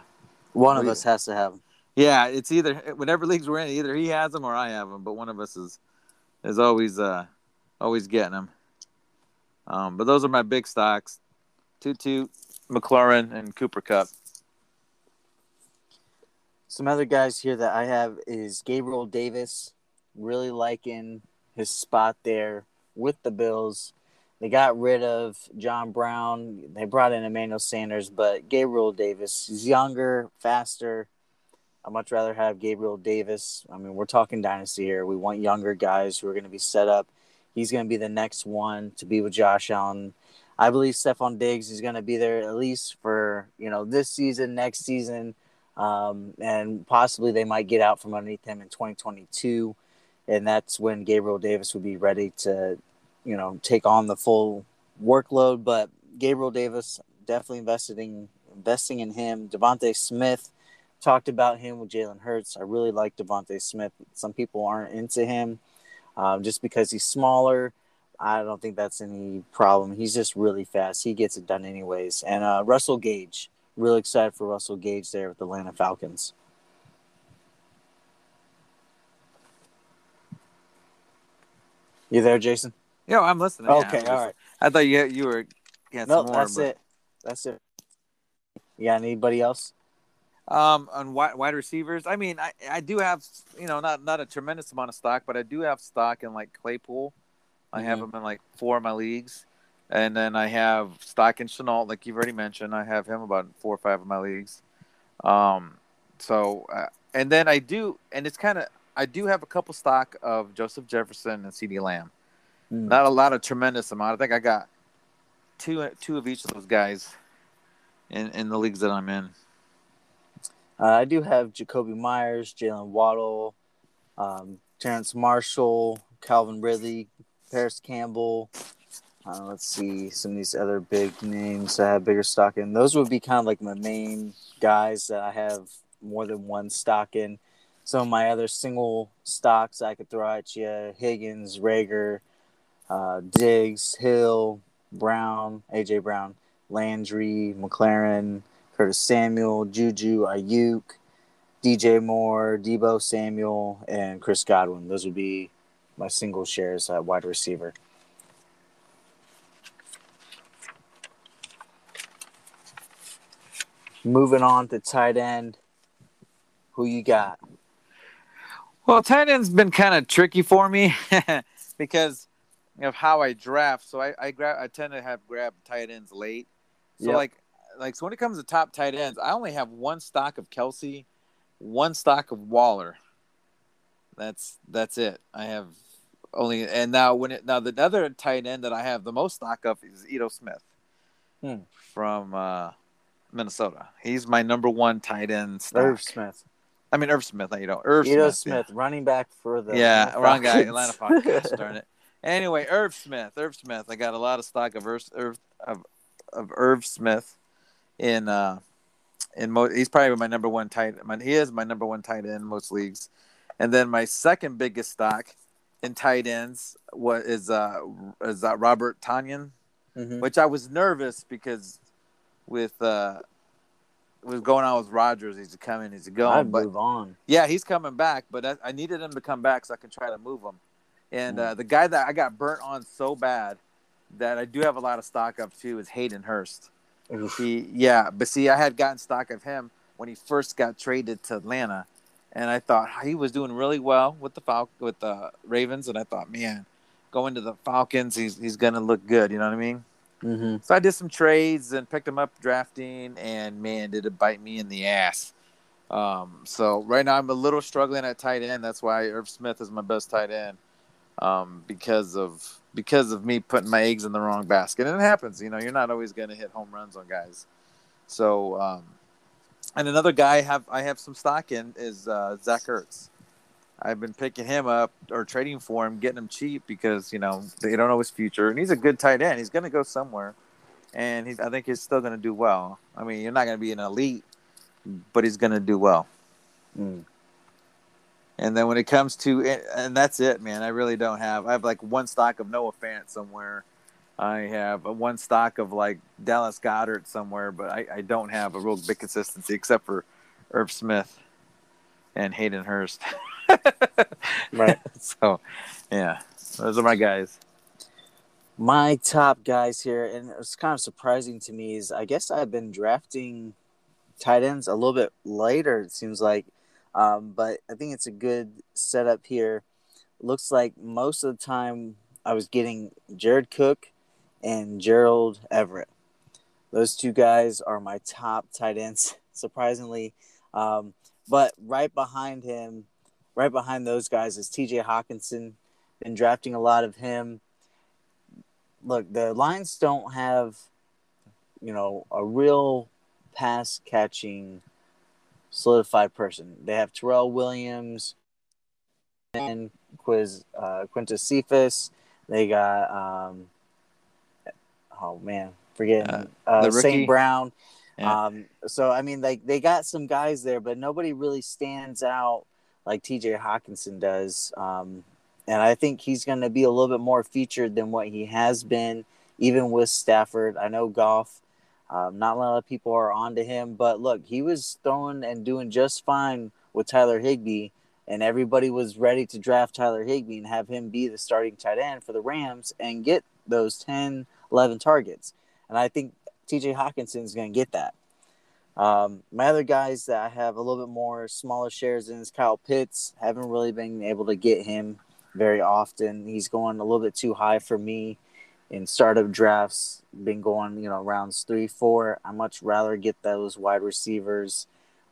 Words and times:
one 0.53 0.77
of 0.77 0.87
us 0.87 1.03
has 1.03 1.25
to 1.25 1.35
have 1.35 1.53
him. 1.53 1.61
Yeah, 1.95 2.27
it's 2.27 2.51
either 2.51 2.75
whatever 2.95 3.25
leagues 3.25 3.49
we're 3.49 3.59
in, 3.59 3.69
either 3.69 3.93
he 3.93 4.07
has 4.07 4.31
them 4.31 4.45
or 4.45 4.55
I 4.55 4.69
have 4.69 4.89
them, 4.89 5.03
but 5.03 5.13
one 5.13 5.27
of 5.27 5.39
us 5.39 5.57
is 5.57 5.79
is 6.43 6.57
always 6.57 6.97
uh 6.97 7.25
always 7.81 8.07
getting 8.07 8.31
them. 8.31 8.49
Um, 9.67 9.97
but 9.97 10.05
those 10.05 10.23
are 10.23 10.29
my 10.29 10.43
big 10.43 10.65
stocks: 10.65 11.19
Tutu, 11.81 12.27
McLaurin, 12.69 13.33
and 13.33 13.53
Cooper 13.53 13.81
Kupp. 13.81 14.07
Some 16.69 16.87
other 16.87 17.05
guys 17.05 17.39
here 17.39 17.55
that 17.57 17.73
I 17.73 17.85
have 17.85 18.17
is 18.27 18.61
Gabriel 18.61 19.05
Davis. 19.05 19.73
Really 20.15 20.51
liking 20.51 21.21
his 21.59 21.69
spot 21.69 22.15
there 22.23 22.63
with 22.95 23.21
the 23.21 23.31
Bills. 23.31 23.93
They 24.39 24.47
got 24.47 24.79
rid 24.79 25.03
of 25.03 25.37
John 25.57 25.91
Brown. 25.91 26.73
They 26.73 26.85
brought 26.85 27.11
in 27.11 27.23
Emmanuel 27.23 27.59
Sanders, 27.59 28.09
but 28.09 28.47
Gabriel 28.47 28.93
Davis 28.93 29.49
is 29.49 29.67
younger, 29.67 30.29
faster. 30.39 31.07
I'd 31.83 31.91
much 31.91 32.11
rather 32.11 32.33
have 32.33 32.59
Gabriel 32.59 32.95
Davis. 32.95 33.65
I 33.71 33.77
mean, 33.77 33.95
we're 33.95 34.05
talking 34.05 34.41
dynasty 34.41 34.85
here. 34.85 35.05
We 35.05 35.17
want 35.17 35.39
younger 35.39 35.75
guys 35.75 36.17
who 36.17 36.29
are 36.29 36.33
going 36.33 36.43
to 36.45 36.49
be 36.49 36.57
set 36.57 36.87
up. 36.87 37.07
He's 37.53 37.71
going 37.71 37.85
to 37.85 37.89
be 37.89 37.97
the 37.97 38.09
next 38.09 38.45
one 38.45 38.91
to 38.97 39.05
be 39.05 39.19
with 39.19 39.33
Josh 39.33 39.69
Allen. 39.69 40.13
I 40.57 40.69
believe 40.69 40.93
Stefon 40.93 41.39
Diggs 41.39 41.69
is 41.71 41.81
going 41.81 41.95
to 41.95 42.01
be 42.01 42.17
there 42.17 42.41
at 42.41 42.55
least 42.55 42.97
for 43.01 43.49
you 43.57 43.69
know 43.69 43.83
this 43.85 44.09
season, 44.09 44.55
next 44.55 44.85
season, 44.85 45.35
um, 45.75 46.33
and 46.39 46.87
possibly 46.87 47.31
they 47.31 47.45
might 47.45 47.67
get 47.67 47.81
out 47.81 48.01
from 48.01 48.13
underneath 48.13 48.45
him 48.45 48.61
in 48.61 48.69
2022, 48.69 49.75
and 50.29 50.47
that's 50.47 50.79
when 50.79 51.03
Gabriel 51.03 51.39
Davis 51.39 51.73
would 51.73 51.83
be 51.83 51.97
ready 51.97 52.31
to, 52.37 52.77
you 53.25 53.35
know, 53.35 53.59
take 53.63 53.85
on 53.85 54.05
the 54.05 54.15
full 54.15 54.65
workload. 55.03 55.63
But 55.63 55.89
Gabriel 56.19 56.51
Davis 56.51 56.99
definitely 57.25 57.59
investing 57.59 58.29
investing 58.55 58.99
in 58.99 59.11
him. 59.11 59.49
DeVonta 59.49 59.95
Smith 59.95 60.51
talked 61.01 61.29
about 61.29 61.59
him 61.59 61.79
with 61.79 61.89
Jalen 61.89 62.21
Hurts. 62.21 62.57
I 62.57 62.61
really 62.61 62.91
like 62.91 63.15
DeVonta 63.17 63.61
Smith. 63.61 63.91
Some 64.13 64.33
people 64.33 64.65
aren't 64.65 64.93
into 64.93 65.25
him 65.25 65.59
um, 66.15 66.43
just 66.43 66.61
because 66.61 66.91
he's 66.91 67.03
smaller. 67.03 67.73
I 68.19 68.43
don't 68.43 68.61
think 68.61 68.75
that's 68.75 69.01
any 69.01 69.43
problem. 69.51 69.95
He's 69.95 70.13
just 70.13 70.35
really 70.35 70.65
fast. 70.65 71.03
He 71.03 71.13
gets 71.13 71.37
it 71.37 71.47
done 71.47 71.65
anyways. 71.65 72.21
And 72.23 72.43
uh, 72.43 72.63
Russell 72.65 72.97
Gage, 72.97 73.49
really 73.77 73.99
excited 73.99 74.35
for 74.35 74.47
Russell 74.47 74.75
Gage 74.75 75.09
there 75.11 75.29
with 75.29 75.37
the 75.37 75.45
Atlanta 75.45 75.71
Falcons. 75.71 76.33
You 82.09 82.21
there, 82.21 82.39
Jason? 82.39 82.73
Yeah, 83.07 83.21
I'm 83.21 83.39
listening. 83.39 83.69
Okay, 83.71 84.01
yeah, 84.03 84.09
all 84.15 84.25
right. 84.25 84.35
I 84.61 84.69
thought 84.69 84.79
you 84.87 85.05
you 85.05 85.25
were. 85.25 85.45
Yeah, 85.91 86.05
No, 86.05 86.17
some 86.17 86.25
more, 86.27 86.35
that's 86.35 86.55
but- 86.55 86.65
it. 86.65 86.77
That's 87.23 87.45
it. 87.45 87.59
You 88.77 88.85
got 88.85 89.01
anybody 89.01 89.41
else? 89.41 89.73
Um, 90.47 90.89
on 90.91 91.13
wide, 91.13 91.35
wide 91.35 91.53
receivers, 91.53 92.07
I 92.07 92.15
mean, 92.15 92.39
I, 92.39 92.51
I 92.71 92.79
do 92.79 92.97
have 92.99 93.23
you 93.59 93.67
know 93.67 93.79
not 93.81 94.03
not 94.03 94.19
a 94.19 94.25
tremendous 94.25 94.71
amount 94.71 94.89
of 94.89 94.95
stock, 94.95 95.23
but 95.27 95.37
I 95.37 95.43
do 95.43 95.61
have 95.61 95.79
stock 95.79 96.23
in 96.23 96.33
like 96.33 96.49
Claypool. 96.61 97.13
I 97.71 97.81
have 97.83 97.99
Mhm. 97.99 98.03
him 98.05 98.11
in 98.15 98.23
like 98.23 98.41
four 98.57 98.77
of 98.77 98.83
my 98.83 98.91
leagues, 98.93 99.45
and 99.91 100.15
then 100.17 100.35
I 100.35 100.47
have 100.47 100.93
stock 101.01 101.39
in 101.39 101.47
Chenault, 101.47 101.83
like 101.83 102.07
you've 102.07 102.15
already 102.15 102.31
mentioned. 102.31 102.73
I 102.73 102.83
have 102.83 103.05
him 103.05 103.21
about 103.21 103.47
four 103.59 103.75
or 103.75 103.77
five 103.77 104.01
of 104.01 104.07
my 104.07 104.17
leagues. 104.17 104.63
Um, 105.23 105.77
so 106.17 106.65
uh, 106.73 106.87
and 107.13 107.31
then 107.31 107.47
I 107.47 107.59
do, 107.59 107.99
and 108.11 108.25
it's 108.25 108.37
kind 108.37 108.57
of 108.57 108.65
I 108.99 109.05
do 109.05 109.27
have 109.27 109.43
a 109.43 109.45
couple 109.45 109.73
stock 109.73 110.17
of 110.21 110.53
Joseph 110.53 110.85
Jefferson 110.85 111.45
and 111.45 111.53
CeeDee 111.53 111.81
Lamb. 111.81 112.11
Hmm. 112.67 112.89
Not 112.89 113.05
a 113.05 113.09
lot 113.09 113.31
of 113.31 113.41
tremendous 113.41 113.93
amount. 113.93 114.13
I 114.13 114.17
think 114.17 114.33
I 114.33 114.39
got 114.39 114.67
two 115.57 115.89
two 116.01 116.17
of 116.17 116.27
each 116.27 116.43
of 116.43 116.51
those 116.51 116.65
guys 116.65 117.15
in 118.09 118.29
in 118.31 118.49
the 118.49 118.59
leagues 118.59 118.81
that 118.81 118.91
I'm 118.91 119.07
in. 119.07 119.29
Uh, 120.77 120.87
I 120.87 121.05
do 121.05 121.21
have 121.21 121.53
Jakobi 121.53 121.95
Meyers, 121.95 122.53
Jaylen 122.53 122.87
Waddle, 122.87 123.55
um, 124.17 124.57
Terrace 124.79 125.15
Marshall, 125.15 125.99
Calvin 126.19 126.59
Ridley, 126.59 127.07
Parris 127.51 127.79
Campbell. 127.79 128.49
Uh, 129.25 129.45
let's 129.45 129.65
see 129.65 130.09
some 130.09 130.31
of 130.31 130.37
these 130.37 130.55
other 130.55 130.81
big 130.81 131.21
names 131.21 131.79
I 131.79 131.87
have 131.93 132.03
bigger 132.03 132.23
stock 132.23 132.57
in. 132.57 132.73
Those 132.73 132.95
would 132.95 133.09
be 133.09 133.21
kind 133.21 133.39
of 133.39 133.45
like 133.45 133.61
my 133.61 133.75
main 133.75 134.33
guys 134.59 135.07
that 135.07 135.21
I 135.21 135.31
have 135.31 135.69
more 136.01 136.27
than 136.27 136.47
one 136.47 136.69
stock 136.69 137.15
in. 137.15 137.39
Some 137.89 138.01
of 138.01 138.07
my 138.09 138.29
other 138.29 138.47
single 138.47 139.09
stocks 139.23 139.81
I 139.81 139.95
could 139.95 140.11
throw 140.11 140.29
at 140.29 140.55
you: 140.55 140.93
Higgins, 140.99 141.57
Reagor, 141.57 142.19
uh, 142.87 143.21
Diggs, 143.21 143.95
Hill, 143.95 144.59
Brown, 144.91 145.63
AJ 145.73 146.03
Brown, 146.03 146.35
Landry, 146.69 147.55
McLaurin, 147.59 148.43
Curtis 148.77 148.99
Samuel, 148.99 149.65
Juju, 149.65 150.27
Aiyuk, 150.27 150.83
DJ 151.63 151.99
Moore, 151.99 152.59
Deebo 152.61 153.01
Samuel, 153.01 153.83
and 153.87 154.21
Chris 154.21 154.43
Godwin. 154.43 154.87
Those 154.87 155.05
would 155.05 155.15
be 155.15 155.49
my 155.97 156.09
single 156.09 156.45
shares 156.45 156.91
at 156.91 157.05
wide 157.05 157.25
receiver. 157.25 157.73
Moving 164.03 164.43
on 164.43 164.67
to 164.67 164.79
tight 164.79 165.17
end. 165.17 165.57
Who 166.73 166.85
you 166.85 167.01
got? 167.01 167.39
Well, 168.89 169.03
tight 169.03 169.29
end's 169.29 169.49
been 169.51 169.69
kind 169.69 169.93
of 169.93 170.07
tricky 170.07 170.41
for 170.41 170.67
me 170.67 170.95
because 171.77 172.27
of 172.81 172.95
how 172.95 173.21
I 173.21 173.33
draft. 173.33 173.87
So 173.87 174.01
I 174.01 174.13
I 174.19 174.31
grab 174.31 174.57
I 174.59 174.65
tend 174.67 174.93
to 174.93 175.01
have 175.01 175.25
grab 175.27 175.53
tight 175.63 175.91
ends 175.91 176.11
late. 176.11 176.47
So 176.99 177.07
Yep. 177.09 177.15
like 177.15 177.31
like 177.77 177.95
so 177.95 178.05
when 178.07 178.13
it 178.13 178.17
comes 178.17 178.37
to 178.37 178.43
top 178.43 178.73
tight 178.73 178.95
ends, 178.95 179.19
I 179.19 179.31
only 179.31 179.51
have 179.51 179.69
one 179.69 179.99
stock 179.99 180.39
of 180.39 180.49
Kelce, 180.49 181.05
one 181.59 181.93
stock 181.93 182.31
of 182.31 182.39
Waller. 182.39 182.97
That's 184.17 184.57
that's 184.67 184.97
it. 184.97 185.21
I 185.35 185.45
have 185.45 185.67
only 186.33 186.67
and 186.67 186.91
now 186.91 187.13
when 187.13 187.31
it 187.31 187.45
now 187.45 187.59
the 187.59 187.73
other 187.81 188.09
tight 188.09 188.47
end 188.47 188.63
that 188.63 188.73
I 188.73 188.81
have 188.81 189.03
the 189.03 189.13
most 189.13 189.35
stock 189.35 189.65
of 189.65 189.77
is 189.83 190.05
Ito 190.09 190.29
Smith 190.29 190.63
Hmm. 191.41 191.57
from 191.93 192.33
uh, 192.33 192.71
Minnesota. 193.31 193.89
He's 194.01 194.25
my 194.27 194.41
number 194.41 194.67
one 194.67 194.99
tight 194.99 195.29
end 195.29 195.61
stock. 195.61 195.83
Irv 195.83 196.01
Smith. 196.01 196.43
I 196.91 196.97
mean 196.97 197.09
Irv 197.11 197.23
Smith. 197.23 197.53
You 197.59 197.67
know 197.67 197.81
Irv 197.85 198.07
Ito 198.07 198.31
Smith. 198.31 198.65
yeah. 198.69 198.75
Running 198.75 199.03
back 199.03 199.27
for 199.43 199.61
the 199.61 199.77
Yeah, 199.77 200.07
Atlanta 200.09 200.19
wrong 200.21 200.41
guy. 200.41 200.51
Falcons. 200.65 200.67
Atlanta 200.69 200.93
Falcons. 200.93 201.51
darn 201.57 201.75
it. 201.77 201.87
Anyway, 202.21 202.65
Irv 202.69 202.93
Smith. 202.93 203.31
Irv 203.37 203.55
Smith. 203.55 203.85
I 203.87 203.95
got 203.95 204.13
a 204.13 204.17
lot 204.17 204.39
of 204.39 204.45
stock 204.45 204.75
of 204.75 204.85
Irv, 204.85 205.03
of 205.61 205.85
of 206.33 206.51
Irv 206.53 206.85
Smith 206.85 207.37
in 207.97 208.27
uh 208.27 208.59
in 209.37 209.51
most. 209.51 209.73
he's 209.73 209.87
probably 209.87 210.13
my 210.17 210.27
number 210.27 210.49
one 210.49 210.67
tight. 210.67 210.95
My, 211.05 211.15
he 211.17 211.31
is 211.33 211.49
my 211.49 211.63
number 211.63 211.85
one 211.85 212.01
tight 212.01 212.25
end 212.25 212.35
in 212.35 212.43
most 212.43 212.73
leagues, 212.73 213.09
and 213.57 213.73
then 213.73 213.87
my 213.87 214.03
second 214.03 214.57
biggest 214.57 214.91
stock 214.91 215.33
in 215.81 215.93
tight 215.95 216.27
ends 216.27 216.75
what 216.91 217.21
is 217.21 217.49
uh 217.49 217.79
is 218.21 218.41
that 218.41 218.59
Robert 218.59 218.99
Tonyan, 218.99 219.51
Mhm. 219.95 220.19
which 220.19 220.37
I 220.37 220.45
was 220.45 220.69
nervous 220.69 221.23
because 221.23 221.79
with 222.47 222.81
uh 222.81 223.19
was 224.23 224.41
going 224.41 224.65
on 224.65 224.77
with 224.77 224.89
Rodgers. 224.89 225.37
He's 225.37 225.55
coming. 225.55 225.91
He's 225.91 226.09
going. 226.09 226.37
I'd 226.37 226.51
but 226.51 226.63
move 226.65 226.77
on. 226.77 227.15
yeah, 227.27 227.47
he's 227.47 227.63
coming 227.63 227.95
back, 227.95 228.25
but 228.29 228.45
I, 228.45 228.55
I 228.63 228.71
needed 228.71 229.01
him 229.01 229.11
to 229.11 229.21
come 229.21 229.41
back 229.41 229.65
so 229.65 229.73
I 229.73 229.77
can 229.77 229.89
try 229.89 230.09
to 230.09 230.17
move 230.17 230.41
him. 230.41 230.59
And 231.11 231.37
Mm. 231.37 231.41
uh, 231.51 231.53
the 231.55 231.63
guy 231.63 231.87
that 231.87 232.07
I 232.07 232.13
got 232.13 232.37
burnt 232.37 232.61
on 232.63 232.83
so 232.85 233.15
bad 233.15 233.57
that 234.17 234.37
I 234.37 234.45
do 234.45 234.59
have 234.61 234.75
a 234.75 234.79
lot 234.79 234.99
of 234.99 235.05
stock 235.05 235.39
of 235.39 235.57
too 235.59 235.79
is 235.79 235.89
Hayden 235.89 236.23
Hurst. 236.23 236.69
Oof. 237.13 237.37
He, 237.37 237.67
yeah, 237.73 238.09
but 238.11 238.27
see, 238.27 238.49
I 238.49 238.57
had 238.57 238.75
gotten 238.77 238.97
stock 238.99 239.31
of 239.31 239.43
him 239.43 239.71
when 239.97 240.09
he 240.09 240.15
first 240.15 240.55
got 240.55 240.77
traded 240.77 241.23
to 241.23 241.37
Atlanta, 241.37 241.85
and 242.33 242.49
I 242.49 242.59
thought 242.59 242.89
he 243.03 243.15
was 243.15 243.31
doing 243.31 243.51
really 243.51 243.79
well 243.79 244.15
with 244.19 244.35
the 244.35 244.41
Fal- 244.41 244.69
with 244.79 244.99
the 244.99 245.31
Ravens, 245.43 245.87
and 245.87 245.97
I 245.97 246.03
thought, 246.03 246.31
man, 246.31 246.65
going 247.11 247.33
to 247.35 247.41
the 247.41 247.55
Falcons, 247.65 248.15
he's 248.15 248.37
he's 248.37 248.57
gonna 248.57 248.79
look 248.79 249.05
good. 249.07 249.31
You 249.31 249.39
know 249.39 249.45
what 249.45 249.53
I 249.53 249.57
mean? 249.57 249.83
Mhm. 250.23 250.63
So 250.63 250.75
I 250.75 250.79
did 250.79 250.91
some 250.93 251.09
trades 251.09 251.73
and 251.73 251.89
picked 251.89 252.07
him 252.07 252.19
up 252.19 252.31
drafting, 252.41 253.15
and 253.17 253.61
man, 253.61 253.91
did 253.91 254.05
it 254.05 254.17
bite 254.17 254.41
me 254.41 254.59
in 254.59 254.69
the 254.69 254.87
ass. 254.87 255.33
Um, 255.89 256.41
so 256.45 256.83
right 256.83 257.05
now 257.05 257.17
I'm 257.17 257.29
a 257.29 257.33
little 257.33 257.61
struggling 257.61 258.05
at 258.05 258.17
tight 258.17 258.43
end. 258.43 258.63
That's 258.63 258.83
why 258.83 259.07
Irv 259.07 259.29
Smith 259.29 259.61
is 259.61 259.71
my 259.71 259.81
best 259.81 260.09
tight 260.09 260.29
end 260.31 260.57
um, 261.19 261.63
because 261.67 262.15
of 262.15 262.59
because 262.75 263.11
of 263.11 263.25
me 263.25 263.39
putting 263.39 263.69
my 263.69 263.81
eggs 263.83 264.05
in 264.05 264.11
the 264.11 264.19
wrong 264.19 264.45
basket. 264.45 264.87
And 264.87 264.95
it 264.97 265.03
happens, 265.03 265.41
you 265.41 265.49
know. 265.49 265.59
You're 265.59 265.71
not 265.71 265.89
always 265.89 266.13
going 266.13 266.29
to 266.29 266.35
hit 266.35 266.51
home 266.51 266.69
runs 266.71 266.95
on 266.95 267.07
guys. 267.07 267.47
So, 268.07 268.59
um, 268.61 268.83
and 269.75 269.87
another 269.87 270.11
guy 270.11 270.37
I 270.37 270.41
have 270.41 270.65
I 270.69 270.83
have 270.83 270.99
some 270.99 271.15
stock 271.15 271.51
in 271.51 271.73
is 271.77 272.07
uh, 272.07 272.37
Zach 272.43 272.63
Ertz. 272.63 273.09
I've 273.81 273.99
been 273.99 274.13
picking 274.13 274.45
him 274.45 274.67
up 274.67 274.91
or 275.09 275.23
trading 275.23 275.59
for 275.59 275.85
him, 275.85 275.99
getting 275.99 276.17
him 276.17 276.27
cheap 276.27 276.63
because 276.67 277.13
you 277.13 277.19
know 277.19 277.43
they 277.61 277.75
don't 277.75 277.87
know 277.87 277.99
his 277.99 278.09
future, 278.09 278.49
and 278.49 278.59
he's 278.59 278.71
a 278.71 278.75
good 278.75 278.99
tight 278.99 279.21
end. 279.21 279.39
He's 279.39 279.49
going 279.49 279.63
to 279.63 279.69
go 279.69 279.83
somewhere, 279.83 280.35
and 280.93 281.27
he's 281.27 281.39
I 281.39 281.49
think 281.49 281.65
he's 281.65 281.81
still 281.81 282.01
going 282.01 282.13
to 282.13 282.21
do 282.21 282.33
well. 282.33 282.79
I 282.95 283.03
mean, 283.03 283.21
you're 283.21 283.31
not 283.31 283.45
going 283.45 283.57
to 283.57 283.61
be 283.61 283.71
an 283.71 283.79
elite, 283.79 284.23
but 285.13 285.23
he's 285.23 285.37
going 285.37 285.53
to 285.53 285.59
do 285.59 285.77
well. 285.77 286.07
Mm. 286.77 287.05
And 288.37 288.55
then 288.55 288.67
when 288.67 288.77
it 288.77 288.85
comes 288.85 289.15
to 289.17 289.45
and 289.75 289.95
that's 289.95 290.19
it, 290.19 290.41
man. 290.41 290.63
I 290.63 290.69
really 290.69 290.95
don't 290.95 291.19
have. 291.19 291.45
I 291.45 291.53
have 291.53 291.63
like 291.63 291.83
one 291.83 292.07
stock 292.07 292.39
of 292.39 292.49
Noah 292.49 292.71
Fant 292.81 293.09
somewhere. 293.09 293.63
I 294.17 294.39
have 294.39 294.83
one 294.83 295.17
stock 295.17 295.57
of 295.57 295.71
like 295.71 295.99
Dallas 296.21 296.59
Goedert 296.59 297.07
somewhere, 297.07 297.51
but 297.51 297.69
I, 297.69 297.85
I 297.95 298.01
don't 298.01 298.29
have 298.29 298.55
a 298.55 298.59
real 298.59 298.75
big 298.75 298.99
consistency 298.99 299.53
except 299.53 299.85
for 299.85 300.03
Herb 300.51 300.71
Smith 300.71 301.19
and 302.15 302.33
Hayden 302.33 302.65
Hurst. 302.65 303.01
Right. 304.51 304.77
so, 304.99 305.39
yeah, 305.91 306.19
those 306.57 306.77
are 306.77 306.83
my 306.83 306.95
guys. 306.95 307.39
My 308.57 308.97
top 308.97 309.43
guys 309.43 309.81
here, 309.81 310.05
and 310.05 310.31
it's 310.37 310.55
kind 310.55 310.73
of 310.73 310.81
surprising 310.81 311.39
to 311.41 311.53
me, 311.53 311.75
is 311.75 311.91
I 311.91 312.05
guess 312.05 312.29
I've 312.29 312.51
been 312.51 312.71
drafting 312.71 313.53
tight 314.19 314.43
ends 314.43 314.67
a 314.67 314.73
little 314.73 314.93
bit 314.93 315.13
later, 315.23 315.81
it 315.81 315.91
seems 315.91 316.19
like. 316.19 316.45
Um, 316.93 317.33
but 317.35 317.59
I 317.69 317.75
think 317.75 317.93
it's 317.93 318.07
a 318.07 318.11
good 318.11 318.51
setup 318.73 319.25
here. 319.25 319.63
Looks 320.19 320.51
like 320.51 320.73
most 320.77 321.23
of 321.23 321.37
the 321.37 321.45
time 321.45 321.95
I 322.25 322.33
was 322.33 322.47
getting 322.47 322.91
Jared 323.15 323.49
Cook 323.49 323.87
and 324.43 324.81
Gerald 324.81 325.39
Everett. 325.49 325.87
Those 326.71 326.95
two 326.95 327.13
guys 327.13 327.61
are 327.61 327.79
my 327.79 327.99
top 328.05 328.47
tight 328.51 328.77
ends, 328.77 329.15
surprisingly. 329.33 330.13
Um, 330.53 330.93
But 331.29 331.53
right 331.63 331.93
behind 331.93 332.43
him, 332.43 332.85
right 333.39 333.53
behind 333.53 333.87
those 333.87 334.09
guys 334.09 334.37
is 334.37 334.49
T.J. 334.49 334.79
Hockenson. 334.79 335.53
Been 336.03 336.13
drafting 336.13 336.53
a 336.53 336.59
lot 336.59 336.83
of 336.83 336.97
him. 336.97 337.39
Look, 338.83 339.11
the 339.13 339.33
Lions 339.33 339.77
don't 339.77 340.13
have, 340.13 340.57
you 341.61 341.71
know, 341.71 342.05
a 342.11 342.23
real 342.23 342.89
pass 343.33 343.79
catching 343.85 344.61
solidified 345.51 346.13
person. 346.13 346.57
They 346.65 346.75
have 346.75 346.91
Tyrell 346.91 347.31
Williams 347.31 348.15
and 349.33 349.71
Quiz 349.99 350.43
uh, 350.57 350.83
Quintez 350.93 351.21
Cephus. 351.21 351.91
They 352.27 352.45
got 352.49 352.91
um, 352.91 353.47
oh 355.01 355.17
man, 355.19 355.51
forgetting 355.75 356.13
uh, 356.13 356.25
uh, 356.45 356.71
St. 356.71 357.07
Brown. 357.07 357.53
Yeah. 357.97 358.25
Um, 358.25 358.45
so 358.67 358.91
I 358.91 359.01
mean, 359.01 359.21
like 359.21 359.45
they 359.45 359.61
got 359.61 359.85
some 359.85 360.07
guys 360.07 360.43
there, 360.43 360.59
but 360.59 360.77
nobody 360.77 361.13
really 361.13 361.41
stands 361.41 362.03
out 362.03 362.43
like 362.89 363.03
T.J. 363.03 363.33
Hockenson 363.33 363.99
does. 363.99 364.51
Um, 364.57 365.03
and 365.47 365.61
I 365.61 365.75
think 365.75 366.01
he's 366.01 366.25
going 366.25 366.41
to 366.41 366.49
be 366.49 366.63
a 366.63 366.71
little 366.71 366.87
bit 366.97 367.03
more 367.03 367.23
featured 367.23 367.75
than 367.75 367.91
what 367.91 368.07
he 368.07 368.25
has 368.25 368.63
been, 368.63 369.05
even 369.37 369.69
with 369.69 369.89
Stafford. 369.89 370.57
I 370.57 370.69
know 370.69 370.89
Goff, 370.89 371.39
Um, 371.87 372.17
not 372.17 372.35
a 372.35 372.39
lot 372.39 372.57
of 372.57 372.67
people 372.67 372.91
are 372.93 373.11
onto 373.11 373.43
him, 373.43 373.75
but 373.75 374.01
look, 374.01 374.25
he 374.25 374.41
was 374.41 374.79
throwing 374.81 375.23
and 375.23 375.45
doing 375.45 375.69
just 375.69 376.03
fine 376.03 376.51
with 376.73 376.87
Tyler 376.87 377.19
Higbee, 377.19 377.69
and 378.07 378.23
everybody 378.23 378.71
was 378.71 378.97
ready 378.97 379.27
to 379.27 379.37
draft 379.37 379.75
Tyler 379.75 380.03
Higbee 380.03 380.39
and 380.39 380.47
have 380.47 380.67
him 380.67 380.89
be 380.89 381.07
the 381.07 381.17
starting 381.19 381.57
tight 381.57 381.77
end 381.77 382.03
for 382.03 382.11
the 382.13 382.21
Rams 382.21 382.73
and 382.79 383.05
get 383.05 383.23
those 383.47 383.77
10, 383.77 384.25
11 384.51 384.79
targets. 384.79 385.35
And 385.69 385.77
I 385.77 385.89
think 385.89 386.13
TJ 386.47 386.75
Hockenson 386.75 387.23
is 387.23 387.35
going 387.35 387.53
to 387.53 387.59
get 387.59 387.71
that. 387.71 387.93
Um, 388.77 389.23
my 389.31 389.47
other 389.47 389.63
guys 389.63 390.05
that 390.05 390.21
I 390.21 390.29
have 390.29 390.55
a 390.55 390.61
little 390.61 390.85
bit 390.85 390.91
more 390.91 391.27
smaller 391.27 391.69
shares 391.69 392.09
in 392.09 392.19
is 392.19 392.31
Kyle 392.31 392.57
Pitts. 392.57 393.13
Haven't 393.21 393.49
really 393.49 393.71
been 393.71 394.03
able 394.03 394.25
to 394.27 394.35
get 394.35 394.65
him 394.65 394.99
very 395.35 395.61
often. 395.61 396.27
He's 396.27 396.47
going 396.47 396.79
a 396.79 396.83
little 396.83 396.99
bit 396.99 397.15
too 397.15 397.33
high 397.33 397.59
for 397.59 397.77
me 397.77 398.17
in 398.69 398.87
startup 398.87 399.31
drafts. 399.31 400.01
Been 400.23 400.41
going, 400.41 400.81
you 400.81 400.89
know, 400.89 401.01
rounds 401.01 401.43
three, 401.43 401.67
four. 401.67 402.19
I 402.23 402.31
much 402.31 402.63
rather 402.63 402.95
get 402.95 403.21
those 403.21 403.57
wide 403.57 403.81
receivers 403.81 404.67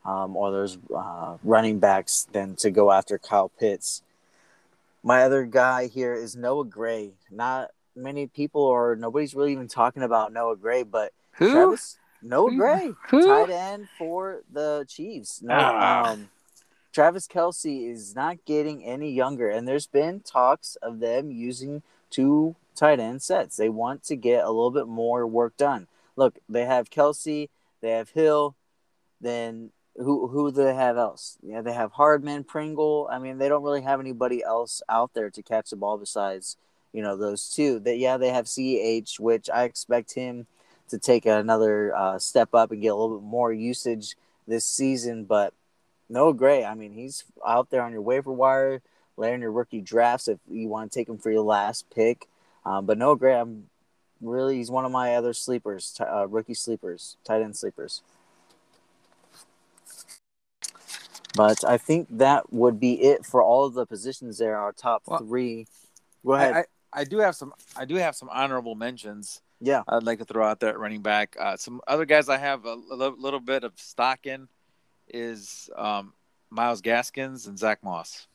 um, 0.06 0.36
or 0.36 0.52
those 0.52 0.78
uh, 0.96 1.38
running 1.44 1.80
backs 1.80 2.28
than 2.32 2.56
to 2.58 2.72
go 2.72 2.92
after 2.92 3.18
Kyle 3.18 3.50
Pitts. 3.50 4.02
My 5.04 5.24
other 5.24 5.46
guy 5.46 5.88
here 5.88 6.14
is 6.14 6.36
Noah 6.36 6.66
Gray. 6.66 7.12
Not 7.30 7.72
many 7.96 8.28
people 8.28 8.62
or 8.62 8.96
nobody's 8.96 9.36
really 9.36 9.52
even 9.52 9.68
talking 9.68 10.04
about 10.04 10.32
Noah 10.32 10.56
Gray, 10.56 10.84
but 10.84 11.12
who? 11.34 11.52
Travis, 11.52 11.98
Noah 12.28 12.56
Gray, 12.56 12.94
who? 13.10 13.26
tight 13.26 13.50
end 13.50 13.88
for 13.98 14.42
the 14.52 14.86
Chiefs. 14.88 15.42
No, 15.42 15.56
ah. 15.56 16.12
um, 16.12 16.30
Travis 16.94 17.28
Kelce 17.28 17.90
is 17.90 18.16
not 18.16 18.44
getting 18.46 18.84
any 18.84 19.12
younger, 19.12 19.50
and 19.50 19.68
there's 19.68 19.88
been 19.88 20.20
talks 20.22 20.78
of 20.82 21.00
them 21.00 21.32
using 21.32 21.84
two 22.10 22.56
tight 22.76 23.00
end 23.00 23.22
sets. 23.22 23.58
They 23.58 23.70
want 23.70 24.04
to 24.06 24.16
get 24.16 24.44
a 24.44 24.50
little 24.50 24.72
bit 24.72 24.88
more 24.88 25.26
work 25.28 25.58
done. 25.58 25.88
Look, 26.16 26.40
they 26.50 26.66
have 26.66 26.90
Kelce, 26.90 27.50
they 27.82 27.92
have 27.92 28.10
Hill, 28.10 28.56
then 29.22 29.72
who 29.96 30.28
who 30.28 30.52
do 30.52 30.64
they 30.64 30.76
have 30.76 30.98
else? 30.98 31.38
Yeah, 31.42 31.62
they 31.62 31.74
have 31.74 31.94
Hardman, 31.94 32.44
Pringle. 32.44 33.08
I 33.12 33.20
mean, 33.20 33.38
they 33.38 33.50
don't 33.50 33.64
really 33.64 33.82
have 33.82 34.00
anybody 34.00 34.44
else 34.44 34.82
out 34.88 35.14
there 35.14 35.30
to 35.30 35.42
catch 35.42 35.70
the 35.70 35.76
ball 35.76 35.98
besides 35.98 36.58
you 36.94 37.02
know 37.02 37.16
those 37.16 37.50
two. 37.50 37.80
That 37.80 37.98
yeah, 37.98 38.18
they 38.18 38.30
have 38.30 38.48
CH, 38.48 39.20
which 39.20 39.50
I 39.50 39.64
expect 39.64 40.14
him 40.14 40.48
to 40.90 40.98
take 40.98 41.26
another 41.26 41.96
uh, 41.96 42.20
step 42.20 42.54
up 42.54 42.72
and 42.72 42.82
get 42.82 42.90
a 42.90 42.96
little 42.96 43.20
bit 43.20 43.28
more 43.28 43.52
usage 43.52 44.16
this 44.48 44.66
season, 44.66 45.26
but 45.26 45.54
no, 46.10 46.32
Gray, 46.34 46.64
I 46.64 46.74
mean, 46.74 46.94
he's 46.94 47.26
out 47.46 47.70
there 47.70 47.82
on 47.82 47.92
your 47.92 48.02
waiver 48.02 48.32
wire, 48.32 48.82
laying 49.18 49.42
your 49.42 49.52
rookie 49.52 49.82
drafts 49.82 50.28
if 50.28 50.40
you 50.50 50.68
want 50.70 50.92
to 50.92 50.98
take 50.98 51.10
him 51.10 51.18
for 51.18 51.32
your 51.32 51.42
last 51.42 51.90
pick. 51.94 52.28
Um, 52.66 52.86
but 52.86 52.98
no, 52.98 53.16
Gray, 53.16 53.38
I'm 53.38 53.70
really, 54.22 54.58
he's 54.58 54.72
one 54.72 54.86
of 54.86 54.92
my 54.92 55.16
other 55.16 55.34
sleepers, 55.34 56.00
uh, 56.00 56.28
rookie 56.28 56.54
sleepers, 56.54 57.18
tight 57.24 57.42
end 57.42 57.58
sleepers. 57.58 58.02
But 61.36 61.64
I 61.64 61.78
think 61.78 62.08
that 62.18 62.52
would 62.52 62.80
be 62.80 63.02
it 63.02 63.26
for 63.26 63.44
all 63.44 63.66
of 63.66 63.74
the 63.74 63.86
positions 63.86 64.40
there. 64.40 64.58
Our 64.58 64.72
top 64.72 65.04
well, 65.06 65.20
three. 65.20 65.68
Go 66.26 66.34
ahead. 66.34 66.54
I, 66.54 66.60
I, 66.60 66.66
I, 66.94 67.04
do 67.04 67.20
have 67.20 67.36
some. 67.36 67.54
I 67.76 67.86
do 67.86 67.96
have 67.96 68.16
some 68.16 68.28
honorable 68.30 68.74
mentions. 68.74 69.42
Yeah, 69.60 69.84
I'd 69.88 70.04
like 70.04 70.20
to 70.20 70.26
throw 70.26 70.48
out 70.48 70.60
there 70.60 70.70
at 70.70 70.80
running 70.80 71.02
back. 71.02 71.36
Uh, 71.40 71.58
some 71.58 71.82
other 71.88 72.06
guys 72.06 72.30
I 72.30 72.38
have 72.38 72.66
a, 72.66 72.74
a 72.74 72.96
little 72.96 73.40
bit 73.40 73.64
of 73.64 73.74
stock 73.78 74.28
in 74.28 74.48
is 75.08 75.70
um, 75.76 76.14
Myles 76.50 76.82
Gaskins 76.82 77.48
and 77.48 77.58
Zach 77.58 77.84
Moss, 77.84 78.28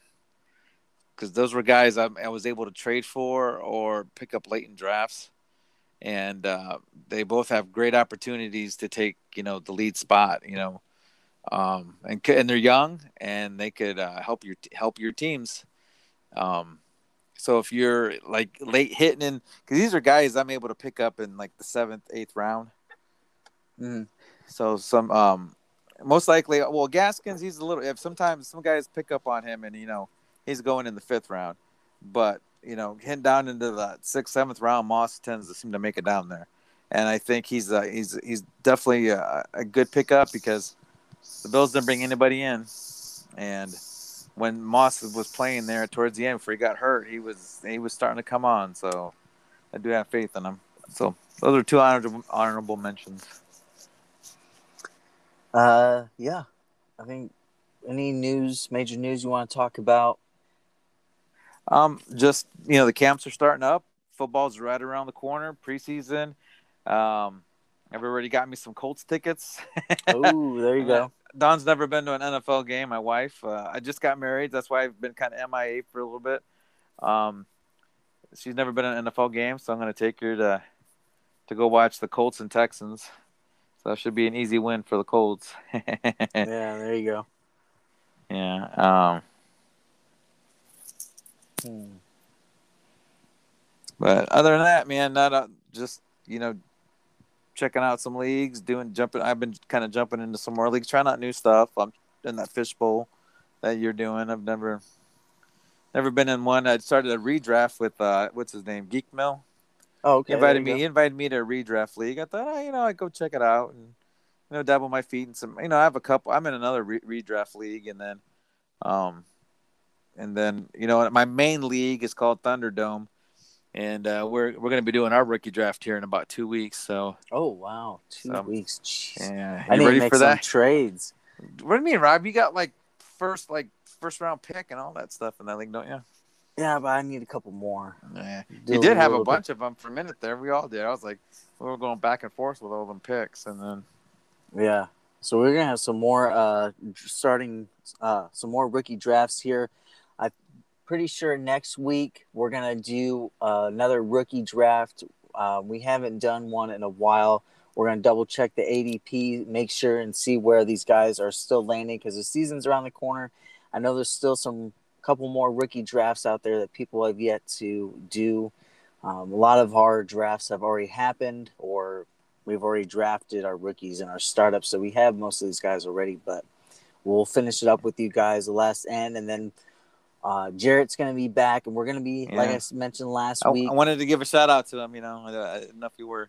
because 1.14 1.32
those 1.32 1.54
were 1.54 1.62
guys 1.62 1.96
I, 1.96 2.08
I, 2.22 2.28
was 2.28 2.44
able 2.44 2.64
to 2.64 2.72
trade 2.72 3.04
for 3.04 3.58
or 3.58 4.06
pick 4.16 4.34
up 4.34 4.50
late 4.50 4.66
in 4.66 4.74
drafts, 4.74 5.30
and 6.00 6.44
uh, 6.44 6.78
they 7.06 7.22
both 7.22 7.50
have 7.50 7.70
great 7.70 7.94
opportunities 7.94 8.76
to 8.78 8.88
take 8.88 9.16
you 9.36 9.44
know 9.44 9.60
the 9.60 9.72
lead 9.72 9.96
spot. 9.96 10.42
You 10.44 10.56
know, 10.56 10.82
um, 11.50 11.98
and 12.04 12.20
and 12.28 12.50
they're 12.50 12.56
young 12.56 13.00
and 13.16 13.60
they 13.60 13.70
could 13.70 13.98
uh, 13.98 14.20
help 14.20 14.44
your 14.44 14.56
help 14.72 14.98
your 14.98 15.12
teams. 15.12 15.64
Um, 16.36 16.80
so 17.43 17.59
if 17.59 17.72
you're 17.72 18.14
like 18.24 18.51
late 18.61 18.95
hitting 18.95 19.20
in, 19.20 19.43
because 19.64 19.76
these 19.76 19.97
are 19.97 20.01
guys 20.01 20.36
I'm 20.36 20.49
able 20.49 20.68
to 20.68 20.76
pick 20.76 21.01
up 21.01 21.18
in 21.18 21.36
like 21.36 21.51
the 21.59 21.64
seventh, 21.64 22.05
eighth 22.12 22.36
round. 22.36 22.70
Mm. 23.80 24.07
So 24.47 24.76
some 24.76 25.11
um, 25.11 25.57
most 26.05 26.28
likely, 26.28 26.61
well, 26.61 26.86
Gaskins, 26.86 27.40
he's 27.40 27.59
a 27.59 27.64
little. 27.64 27.82
If 27.82 27.99
sometimes 27.99 28.47
some 28.47 28.62
guys 28.62 28.86
pick 28.86 29.11
up 29.11 29.26
on 29.26 29.43
him, 29.43 29.64
and 29.64 29.74
you 29.74 29.86
know 29.86 30.09
he's 30.47 30.61
going 30.61 30.86
in 30.86 30.95
the 30.95 31.01
fifth 31.01 31.30
round, 31.30 31.57
but 32.01 32.40
you 32.62 32.76
know, 32.76 32.97
hitting 33.01 33.22
down 33.22 33.49
into 33.49 33.72
the 33.72 33.99
sixth, 34.03 34.32
seventh 34.32 34.61
round, 34.61 34.86
Moss 34.86 35.18
tends 35.18 35.49
to 35.49 35.55
seem 35.55 35.72
to 35.72 35.80
make 35.80 35.99
it 35.99 36.05
down 36.05 36.28
there, 36.28 36.47
and 36.93 37.09
I 37.09 37.18
think 37.18 37.47
he's 37.47 37.72
uh, 37.72 37.82
he's 37.82 38.16
he's 38.22 38.43
definitely 38.62 39.09
a, 39.09 39.45
a 39.53 39.64
good 39.64 39.90
pickup 39.90 40.30
because 40.30 40.76
the 41.43 41.49
Bills 41.49 41.72
didn't 41.72 41.86
bring 41.86 42.05
anybody 42.05 42.40
in, 42.40 42.66
and 43.36 43.74
when 44.35 44.62
Moss 44.62 45.03
was 45.14 45.28
playing 45.28 45.66
there 45.66 45.87
towards 45.87 46.16
the 46.16 46.26
end 46.26 46.39
before 46.39 46.53
he 46.53 46.59
got 46.59 46.78
hurt, 46.78 47.09
he 47.09 47.18
was 47.18 47.61
he 47.66 47.78
was 47.78 47.93
starting 47.93 48.16
to 48.16 48.22
come 48.22 48.45
on. 48.45 48.74
So 48.74 49.12
I 49.72 49.78
do 49.78 49.91
have 49.91 50.09
faith 50.09 50.37
in 50.37 50.45
him. 50.45 50.61
So 50.91 51.14
those 51.41 51.59
are 51.59 51.62
two 51.62 51.80
honorable 51.80 52.24
honorable 52.30 52.76
mentions. 52.76 53.24
Uh, 55.53 56.05
yeah, 56.16 56.45
I 56.99 57.05
think 57.05 57.33
any 57.87 58.12
news, 58.12 58.68
major 58.70 58.97
news 58.97 59.22
you 59.22 59.30
want 59.30 59.51
to 59.51 59.55
talk 59.55 59.78
about? 59.78 60.18
Um, 61.68 62.01
just 62.14 62.47
you 62.66 62.76
know, 62.76 62.87
the 62.87 62.93
camps 62.93 63.26
are 63.26 63.30
starting 63.30 63.62
up. 63.62 63.85
Football's 64.14 64.59
right 64.59 64.80
around 64.80 65.07
the 65.07 65.12
corner. 65.12 65.57
Preseason. 65.66 66.35
Um, 66.87 67.43
already 67.95 68.28
got 68.28 68.49
me 68.49 68.57
some 68.57 68.74
Colts 68.74 69.05
tickets. 69.05 69.61
oh, 70.09 70.61
there 70.61 70.76
you 70.76 70.87
go. 70.87 71.12
Don's 71.37 71.64
never 71.64 71.87
been 71.87 72.05
to 72.07 72.14
an 72.14 72.20
NFL 72.20 72.66
game. 72.66 72.91
My 72.91 72.99
wife. 72.99 73.43
Uh, 73.43 73.70
I 73.72 73.80
just 73.80 74.01
got 74.01 74.18
married. 74.18 74.53
That's 74.53 74.68
why 74.68 74.85
I've 74.85 75.01
been 75.01 75.14
kind 75.14 75.33
of 75.35 75.51
MIA 75.51 75.83
for 75.91 76.01
a 76.01 76.05
little 76.05 76.20
bit. 76.20 76.43
Um, 76.99 77.47
she's 78.37 78.55
never 78.55 78.72
been 78.72 78.85
in 78.85 78.99
an 78.99 79.05
NFL 79.07 79.33
game, 79.33 79.59
so 79.59 79.72
I'm 79.72 79.78
going 79.78 79.93
to 79.93 79.99
take 79.99 80.20
her 80.20 80.37
to 80.37 80.62
to 81.49 81.55
go 81.55 81.66
watch 81.66 82.01
the 82.01 82.09
Colts 82.09 82.41
and 82.41 82.51
Texans. 82.51 83.11
So 83.83 83.91
that 83.91 83.99
should 83.99 84.14
be 84.14 84.26
an 84.26 84.35
easy 84.35 84.59
win 84.59 84.83
for 84.83 84.97
the 84.97 85.05
Colts. 85.05 85.53
yeah, 85.74 85.83
there 86.35 86.95
you 86.95 87.11
go. 87.11 87.26
Yeah. 88.30 89.22
Um, 91.64 91.70
hmm. 91.70 91.91
But 93.99 94.28
other 94.30 94.53
than 94.53 94.64
that, 94.64 94.89
man, 94.89 95.12
not 95.12 95.33
uh, 95.33 95.47
just 95.72 96.01
you 96.26 96.39
know 96.39 96.57
checking 97.55 97.82
out 97.82 98.00
some 98.00 98.16
leagues, 98.16 98.61
doing 98.61 98.92
jumping. 98.92 99.22
I've 99.22 99.40
been 99.40 99.55
kind 99.68 99.84
of 99.84 99.90
jumping 99.90 100.20
into 100.20 100.38
some 100.38 100.55
more 100.55 100.70
leagues, 100.70 100.88
trying 100.88 101.07
out 101.07 101.20
new 101.20 101.32
stuff. 101.32 101.70
I'm 101.76 101.92
in 102.24 102.36
that 102.36 102.50
fishbowl 102.50 103.09
that 103.61 103.78
you're 103.78 103.92
doing. 103.92 104.30
I've 104.30 104.42
never 104.42 104.80
never 105.94 106.11
been 106.11 106.28
in 106.28 106.44
one. 106.44 106.66
I 106.66 106.78
started 106.78 107.12
a 107.12 107.18
redraft 107.18 107.80
with 107.80 108.00
uh, 108.00 108.30
what's 108.32 108.53
his 108.53 108.66
name, 108.66 108.86
Geek 108.86 109.12
Mill. 109.12 109.44
Oh, 110.05 110.18
okay. 110.18 110.32
He 110.32 110.34
invited 110.34 110.64
me. 110.64 110.74
He 110.74 110.84
invited 110.84 111.14
me 111.14 111.28
to 111.28 111.36
a 111.36 111.44
redraft 111.44 111.96
league. 111.96 112.18
I 112.18 112.24
thought, 112.24 112.46
oh, 112.46 112.62
you 112.62 112.72
know, 112.72 112.82
I'd 112.82 112.96
go 112.96 113.09
check 113.09 113.34
it 113.34 113.42
out 113.42 113.72
and 113.72 113.94
you 114.50 114.57
know 114.57 114.62
dabble 114.62 114.88
my 114.88 115.03
feet 115.03 115.28
in 115.28 115.34
some. 115.34 115.57
You 115.61 115.68
know, 115.68 115.78
I 115.78 115.84
have 115.84 115.96
a 115.96 116.00
couple. 116.00 116.32
I'm 116.32 116.46
in 116.46 116.55
another 116.55 116.82
re- 116.82 117.00
redraft 117.00 117.55
league, 117.55 117.86
and 117.86 118.00
then, 118.00 118.20
um, 118.82 119.24
and 120.16 120.36
then 120.36 120.68
you 120.74 120.86
know, 120.86 121.09
my 121.11 121.24
main 121.24 121.62
league 121.62 122.03
is 122.03 122.14
called 122.14 122.42
Thunderdome, 122.42 123.07
and 123.74 124.06
uh, 124.06 124.26
we're 124.30 124.52
we're 124.52 124.70
going 124.70 124.82
to 124.82 124.82
be 124.82 124.92
doing 124.92 125.12
our 125.12 125.24
rookie 125.24 125.50
draft 125.50 125.84
here 125.84 125.96
in 125.96 126.04
about 126.04 126.28
two 126.28 126.46
weeks. 126.46 126.78
So. 126.78 127.16
Oh 127.30 127.48
wow, 127.48 128.00
two 128.10 128.30
so, 128.30 128.42
weeks. 128.42 128.80
Jeez. 128.84 129.30
Yeah, 129.30 129.64
I 129.68 129.76
need 129.76 129.84
ready 129.84 129.98
to 129.98 130.04
make 130.04 130.12
for 130.12 130.18
that? 130.18 130.42
trades. 130.42 131.14
What 131.62 131.76
do 131.76 131.80
you 131.80 131.84
mean, 131.84 131.98
Rob? 131.98 132.24
You 132.26 132.32
got 132.32 132.54
like 132.54 132.72
first 132.98 133.50
like 133.50 133.68
first 134.00 134.20
round 134.20 134.42
pick 134.42 134.70
and 134.70 134.78
all 134.78 134.92
that 134.94 135.12
stuff 135.12 135.34
in 135.40 135.46
that 135.46 135.58
league, 135.58 135.72
don't 135.72 135.88
you? 135.88 136.02
Yeah, 136.58 136.78
but 136.78 136.88
I 136.88 137.02
need 137.02 137.22
a 137.22 137.26
couple 137.26 137.50
more. 137.50 137.96
Yeah. 138.14 138.42
You 138.66 138.78
did 138.80 138.96
have 138.98 139.12
a 139.12 139.24
bunch 139.24 139.46
bit. 139.46 139.54
of 139.54 139.58
them 139.60 139.74
for 139.74 139.88
a 139.88 139.90
minute 139.90 140.16
there. 140.20 140.36
We 140.36 140.50
all 140.50 140.68
did. 140.68 140.82
I 140.82 140.90
was 140.90 141.02
like, 141.02 141.18
we 141.58 141.66
were 141.66 141.78
going 141.78 141.98
back 141.98 142.24
and 142.24 142.32
forth 142.32 142.60
with 142.60 142.72
all 142.72 142.84
them 142.84 143.00
picks, 143.00 143.46
and 143.46 143.60
then 143.60 143.84
yeah, 144.54 144.86
So 145.20 145.38
we're 145.38 145.54
gonna 145.54 145.64
have 145.64 145.80
some 145.80 145.98
more 145.98 146.30
uh 146.30 146.72
starting 146.94 147.68
uh 148.00 148.26
some 148.32 148.50
more 148.50 148.68
rookie 148.68 148.96
drafts 148.96 149.40
here. 149.40 149.70
Pretty 150.85 151.07
sure 151.07 151.39
next 151.39 151.78
week 151.78 152.26
we're 152.33 152.51
gonna 152.51 152.74
do 152.74 153.30
uh, 153.41 153.66
another 153.68 154.03
rookie 154.03 154.43
draft. 154.43 155.05
Uh, 155.35 155.61
we 155.62 155.80
haven't 155.80 156.18
done 156.18 156.51
one 156.51 156.70
in 156.70 156.83
a 156.83 156.89
while. 156.89 157.43
We're 157.74 157.89
gonna 157.89 158.03
double 158.03 158.26
check 158.26 158.55
the 158.55 158.62
ADP, 158.62 159.47
make 159.47 159.70
sure 159.70 160.01
and 160.01 160.14
see 160.14 160.37
where 160.37 160.64
these 160.64 160.85
guys 160.85 161.20
are 161.20 161.30
still 161.30 161.64
landing 161.64 161.99
because 161.99 162.16
the 162.16 162.24
season's 162.24 162.66
around 162.66 162.85
the 162.85 162.91
corner. 162.91 163.30
I 163.72 163.78
know 163.78 163.95
there's 163.95 164.11
still 164.11 164.37
some 164.37 164.72
couple 165.03 165.28
more 165.28 165.53
rookie 165.53 165.83
drafts 165.83 166.26
out 166.26 166.43
there 166.43 166.61
that 166.61 166.72
people 166.72 167.05
have 167.07 167.20
yet 167.20 167.47
to 167.59 167.95
do. 168.09 168.53
Um, 169.03 169.33
a 169.33 169.37
lot 169.37 169.59
of 169.59 169.74
our 169.74 170.05
drafts 170.05 170.49
have 170.51 170.62
already 170.62 170.87
happened, 170.87 171.51
or 171.59 172.07
we've 172.45 172.62
already 172.62 172.85
drafted 172.85 173.45
our 173.45 173.57
rookies 173.57 174.01
and 174.01 174.09
our 174.09 174.20
startups, 174.20 174.68
so 174.68 174.78
we 174.78 174.91
have 174.93 175.16
most 175.16 175.43
of 175.43 175.49
these 175.49 175.61
guys 175.61 175.87
already. 175.87 176.20
But 176.24 176.45
we'll 177.05 177.26
finish 177.26 177.62
it 177.62 177.68
up 177.68 177.83
with 177.83 177.99
you 177.99 178.09
guys 178.09 178.47
the 178.47 178.53
last 178.53 178.87
end, 178.89 179.16
and 179.16 179.28
then 179.28 179.53
uh, 180.24 180.50
Jarrett's 180.52 180.96
going 180.96 181.10
to 181.10 181.16
be 181.16 181.28
back, 181.28 181.66
and 181.66 181.74
we're 181.74 181.84
going 181.84 181.96
to 181.98 182.02
be 182.02 182.28
Yeah. 182.30 182.36
like 182.36 182.50
I 182.50 182.60
mentioned 182.72 183.10
last 183.10 183.44
I, 183.44 183.50
week. 183.50 183.68
I 183.68 183.72
wanted 183.72 183.98
to 183.98 184.06
give 184.06 184.20
a 184.20 184.24
shout 184.24 184.50
out 184.50 184.66
to 184.68 184.76
them. 184.76 184.94
You 184.94 185.00
know, 185.00 185.24
I 185.26 185.60
didn't 185.60 185.78
know 185.78 185.86
if 185.86 185.92
you 185.98 186.06
were. 186.06 186.28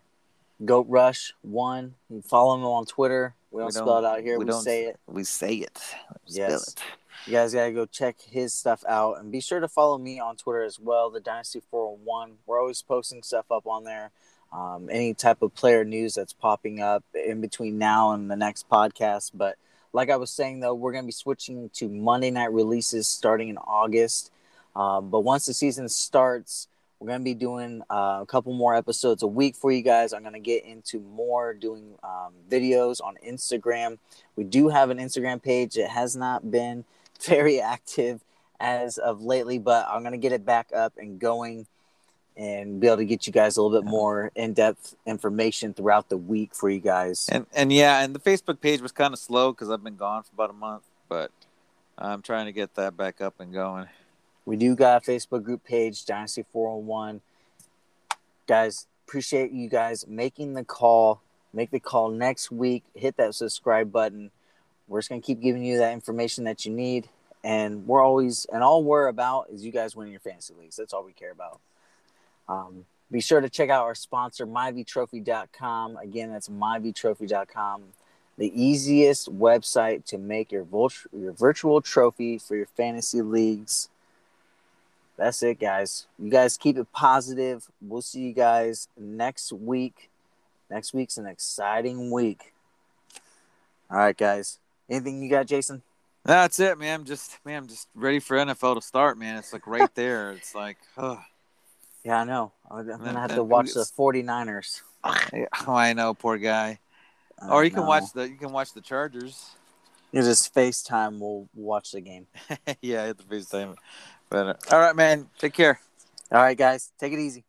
Goat 0.64 0.86
Rush 0.88 1.32
one. 1.42 1.94
You 2.08 2.22
follow 2.22 2.54
him 2.54 2.64
on 2.64 2.86
Twitter. 2.86 3.34
We 3.50 3.58
don't, 3.58 3.66
We 3.66 3.72
spell 3.72 3.86
don't- 3.86 4.04
it 4.04 4.06
out 4.06 4.20
here. 4.20 4.38
We, 4.38 4.44
we 4.44 4.50
don't- 4.50 4.62
say 4.62 4.84
it. 4.84 5.00
We 5.06 5.24
say 5.24 5.54
it. 5.56 5.78
Yes. 6.26 6.70
Spell 6.70 6.84
You 7.26 7.32
guys 7.32 7.52
gotta 7.54 7.72
go 7.72 7.86
check 7.86 8.20
his 8.20 8.54
stuff 8.54 8.84
out, 8.88 9.18
and 9.18 9.32
be 9.32 9.40
sure 9.40 9.58
to 9.60 9.68
follow 9.68 9.98
me 9.98 10.20
on 10.20 10.36
Twitter 10.36 10.62
as 10.62 10.78
well. 10.78 11.10
The 11.10 11.20
Dynasty 11.20 11.60
Four 11.70 11.90
Hundred 11.96 12.04
One. 12.04 12.32
We're 12.46 12.60
always 12.60 12.82
posting 12.82 13.22
stuff 13.22 13.46
up 13.50 13.66
on 13.66 13.82
there. 13.84 14.10
Um, 14.52 14.88
any 14.90 15.12
type 15.14 15.42
of 15.42 15.54
player 15.54 15.84
news 15.84 16.14
that's 16.14 16.32
popping 16.32 16.80
up 16.80 17.02
in 17.14 17.40
between 17.40 17.76
now 17.76 18.12
and 18.12 18.30
the 18.30 18.36
next 18.36 18.68
podcast. 18.68 19.32
But 19.34 19.56
like 19.94 20.10
I 20.10 20.16
was 20.16 20.30
saying, 20.30 20.60
though, 20.60 20.74
we're 20.74 20.92
gonna 20.92 21.06
be 21.06 21.12
switching 21.12 21.70
to 21.74 21.88
Monday 21.88 22.30
night 22.30 22.52
releases 22.52 23.06
starting 23.06 23.48
in 23.48 23.56
August. 23.56 24.32
Um, 24.74 25.08
but 25.08 25.20
once 25.20 25.46
the 25.46 25.54
season 25.54 25.88
starts, 25.88 26.66
we're 26.98 27.06
gonna 27.08 27.22
be 27.22 27.34
doing 27.34 27.80
uh, 27.88 28.18
a 28.20 28.26
couple 28.26 28.52
more 28.54 28.74
episodes 28.74 29.22
a 29.22 29.28
week 29.28 29.54
for 29.54 29.70
you 29.70 29.82
guys. 29.82 30.12
I'm 30.12 30.24
gonna 30.24 30.40
get 30.40 30.64
into 30.64 30.98
more 30.98 31.54
doing 31.54 31.94
um, 32.02 32.32
videos 32.50 33.00
on 33.00 33.14
Instagram. 33.24 33.98
We 34.34 34.42
do 34.42 34.68
have 34.68 34.90
an 34.90 34.98
Instagram 34.98 35.40
page. 35.40 35.76
It 35.76 35.88
has 35.88 36.16
not 36.16 36.50
been 36.50 36.84
very 37.24 37.60
active 37.60 38.20
as 38.58 38.98
of 38.98 39.22
lately, 39.22 39.58
but 39.58 39.86
I'm 39.88 40.02
gonna 40.02 40.18
get 40.18 40.32
it 40.32 40.44
back 40.44 40.70
up 40.74 40.94
and 40.98 41.20
going 41.20 41.68
and 42.36 42.80
be 42.80 42.86
able 42.88 42.96
to 42.96 43.04
get 43.04 43.26
you 43.26 43.32
guys 43.32 43.56
a 43.56 43.62
little 43.62 43.80
bit 43.80 43.88
more 43.88 44.32
in-depth 44.34 44.96
information 45.06 45.72
throughout 45.72 46.08
the 46.08 46.16
week 46.16 46.54
for 46.54 46.68
you 46.68 46.80
guys. 46.80 47.28
And 47.30 47.46
and 47.54 47.72
yeah, 47.72 48.02
and 48.02 48.14
the 48.14 48.18
Facebook 48.18 48.60
page 48.60 48.80
was 48.80 48.92
kind 48.92 49.12
of 49.12 49.18
slow 49.18 49.52
because 49.52 49.70
I've 49.70 49.84
been 49.84 49.96
gone 49.96 50.22
for 50.24 50.30
about 50.34 50.50
a 50.50 50.54
month, 50.54 50.82
but 51.08 51.30
I'm 51.96 52.22
trying 52.22 52.46
to 52.46 52.52
get 52.52 52.74
that 52.74 52.96
back 52.96 53.20
up 53.20 53.38
and 53.38 53.52
going. 53.52 53.86
We 54.46 54.56
do 54.56 54.74
got 54.74 55.06
a 55.06 55.10
Facebook 55.10 55.44
group 55.44 55.64
page, 55.64 56.04
Dynasty 56.04 56.44
411. 56.52 57.22
Guys, 58.46 58.86
appreciate 59.06 59.52
you 59.52 59.68
guys 59.68 60.06
making 60.06 60.54
the 60.54 60.64
call. 60.64 61.22
Make 61.52 61.70
the 61.70 61.80
call 61.80 62.10
next 62.10 62.50
week. 62.50 62.82
Hit 62.94 63.16
that 63.16 63.34
subscribe 63.34 63.92
button. 63.92 64.32
We're 64.88 64.98
just 64.98 65.08
gonna 65.08 65.20
keep 65.20 65.40
giving 65.40 65.64
you 65.64 65.78
that 65.78 65.92
information 65.92 66.44
that 66.44 66.66
you 66.66 66.72
need. 66.72 67.08
And 67.44 67.86
we're 67.86 68.02
always 68.02 68.46
and 68.52 68.62
all 68.62 68.82
we're 68.82 69.06
about 69.06 69.50
is 69.50 69.64
you 69.64 69.70
guys 69.70 69.94
winning 69.94 70.12
your 70.12 70.20
fantasy 70.20 70.52
leagues. 70.58 70.76
That's 70.76 70.92
all 70.92 71.04
we 71.04 71.12
care 71.12 71.30
about. 71.30 71.60
Um, 72.48 72.84
be 73.10 73.20
sure 73.20 73.40
to 73.40 73.48
check 73.48 73.70
out 73.70 73.84
our 73.84 73.94
sponsor, 73.94 74.46
myvtrophy.com. 74.46 75.96
Again, 75.96 76.32
that's 76.32 76.48
myvtrophy.com. 76.48 77.82
The 78.36 78.52
easiest 78.60 79.32
website 79.32 80.04
to 80.06 80.18
make 80.18 80.50
your, 80.50 80.64
vult- 80.64 81.06
your 81.16 81.32
virtual 81.32 81.80
trophy 81.80 82.38
for 82.38 82.56
your 82.56 82.66
fantasy 82.66 83.22
leagues. 83.22 83.88
That's 85.16 85.42
it, 85.44 85.60
guys. 85.60 86.06
You 86.18 86.30
guys 86.30 86.56
keep 86.56 86.76
it 86.76 86.90
positive. 86.92 87.70
We'll 87.80 88.02
see 88.02 88.22
you 88.22 88.32
guys 88.32 88.88
next 88.98 89.52
week. 89.52 90.10
Next 90.68 90.92
week's 90.92 91.16
an 91.18 91.26
exciting 91.26 92.10
week. 92.10 92.52
All 93.90 93.98
right, 93.98 94.16
guys. 94.16 94.58
Anything 94.90 95.22
you 95.22 95.30
got, 95.30 95.46
Jason? 95.46 95.82
That's 96.24 96.58
it, 96.58 96.78
man. 96.78 97.00
I'm 97.00 97.04
just 97.04 97.38
man, 97.44 97.58
I'm 97.58 97.68
just 97.68 97.86
ready 97.94 98.18
for 98.18 98.36
NFL 98.36 98.76
to 98.76 98.80
start, 98.80 99.18
man. 99.18 99.36
It's 99.36 99.52
like 99.52 99.66
right 99.66 99.90
there. 99.94 100.32
It's 100.32 100.54
like, 100.54 100.78
oh, 100.96 101.20
Yeah, 102.04 102.20
I 102.20 102.24
know. 102.24 102.52
I'm 102.70 102.86
going 102.86 103.14
to 103.14 103.20
have 103.20 103.34
to 103.34 103.42
watch 103.42 103.72
the 103.72 103.80
it's- 103.80 103.92
49ers. 103.98 104.82
oh, 105.04 105.74
I 105.74 105.92
know, 105.92 106.14
poor 106.14 106.38
guy. 106.38 106.78
Or 107.48 107.64
you 107.64 107.70
can 107.70 107.80
know. 107.80 107.88
watch 107.88 108.12
the 108.14 108.28
you 108.28 108.36
can 108.36 108.52
watch 108.52 108.72
the 108.72 108.80
Chargers. 108.80 109.50
You 110.12 110.22
just 110.22 110.54
FaceTime. 110.54 111.18
We'll 111.18 111.48
watch 111.54 111.92
the 111.92 112.00
game. 112.00 112.26
yeah, 112.80 113.02
I 113.02 113.06
hit 113.06 113.18
the 113.18 113.24
FaceTime. 113.24 113.76
But 114.30 114.46
uh, 114.46 114.54
all 114.70 114.80
right, 114.80 114.96
man. 114.96 115.28
Take 115.38 115.52
care. 115.52 115.80
All 116.30 116.40
right, 116.40 116.56
guys. 116.56 116.92
Take 116.98 117.12
it 117.12 117.18
easy. 117.18 117.44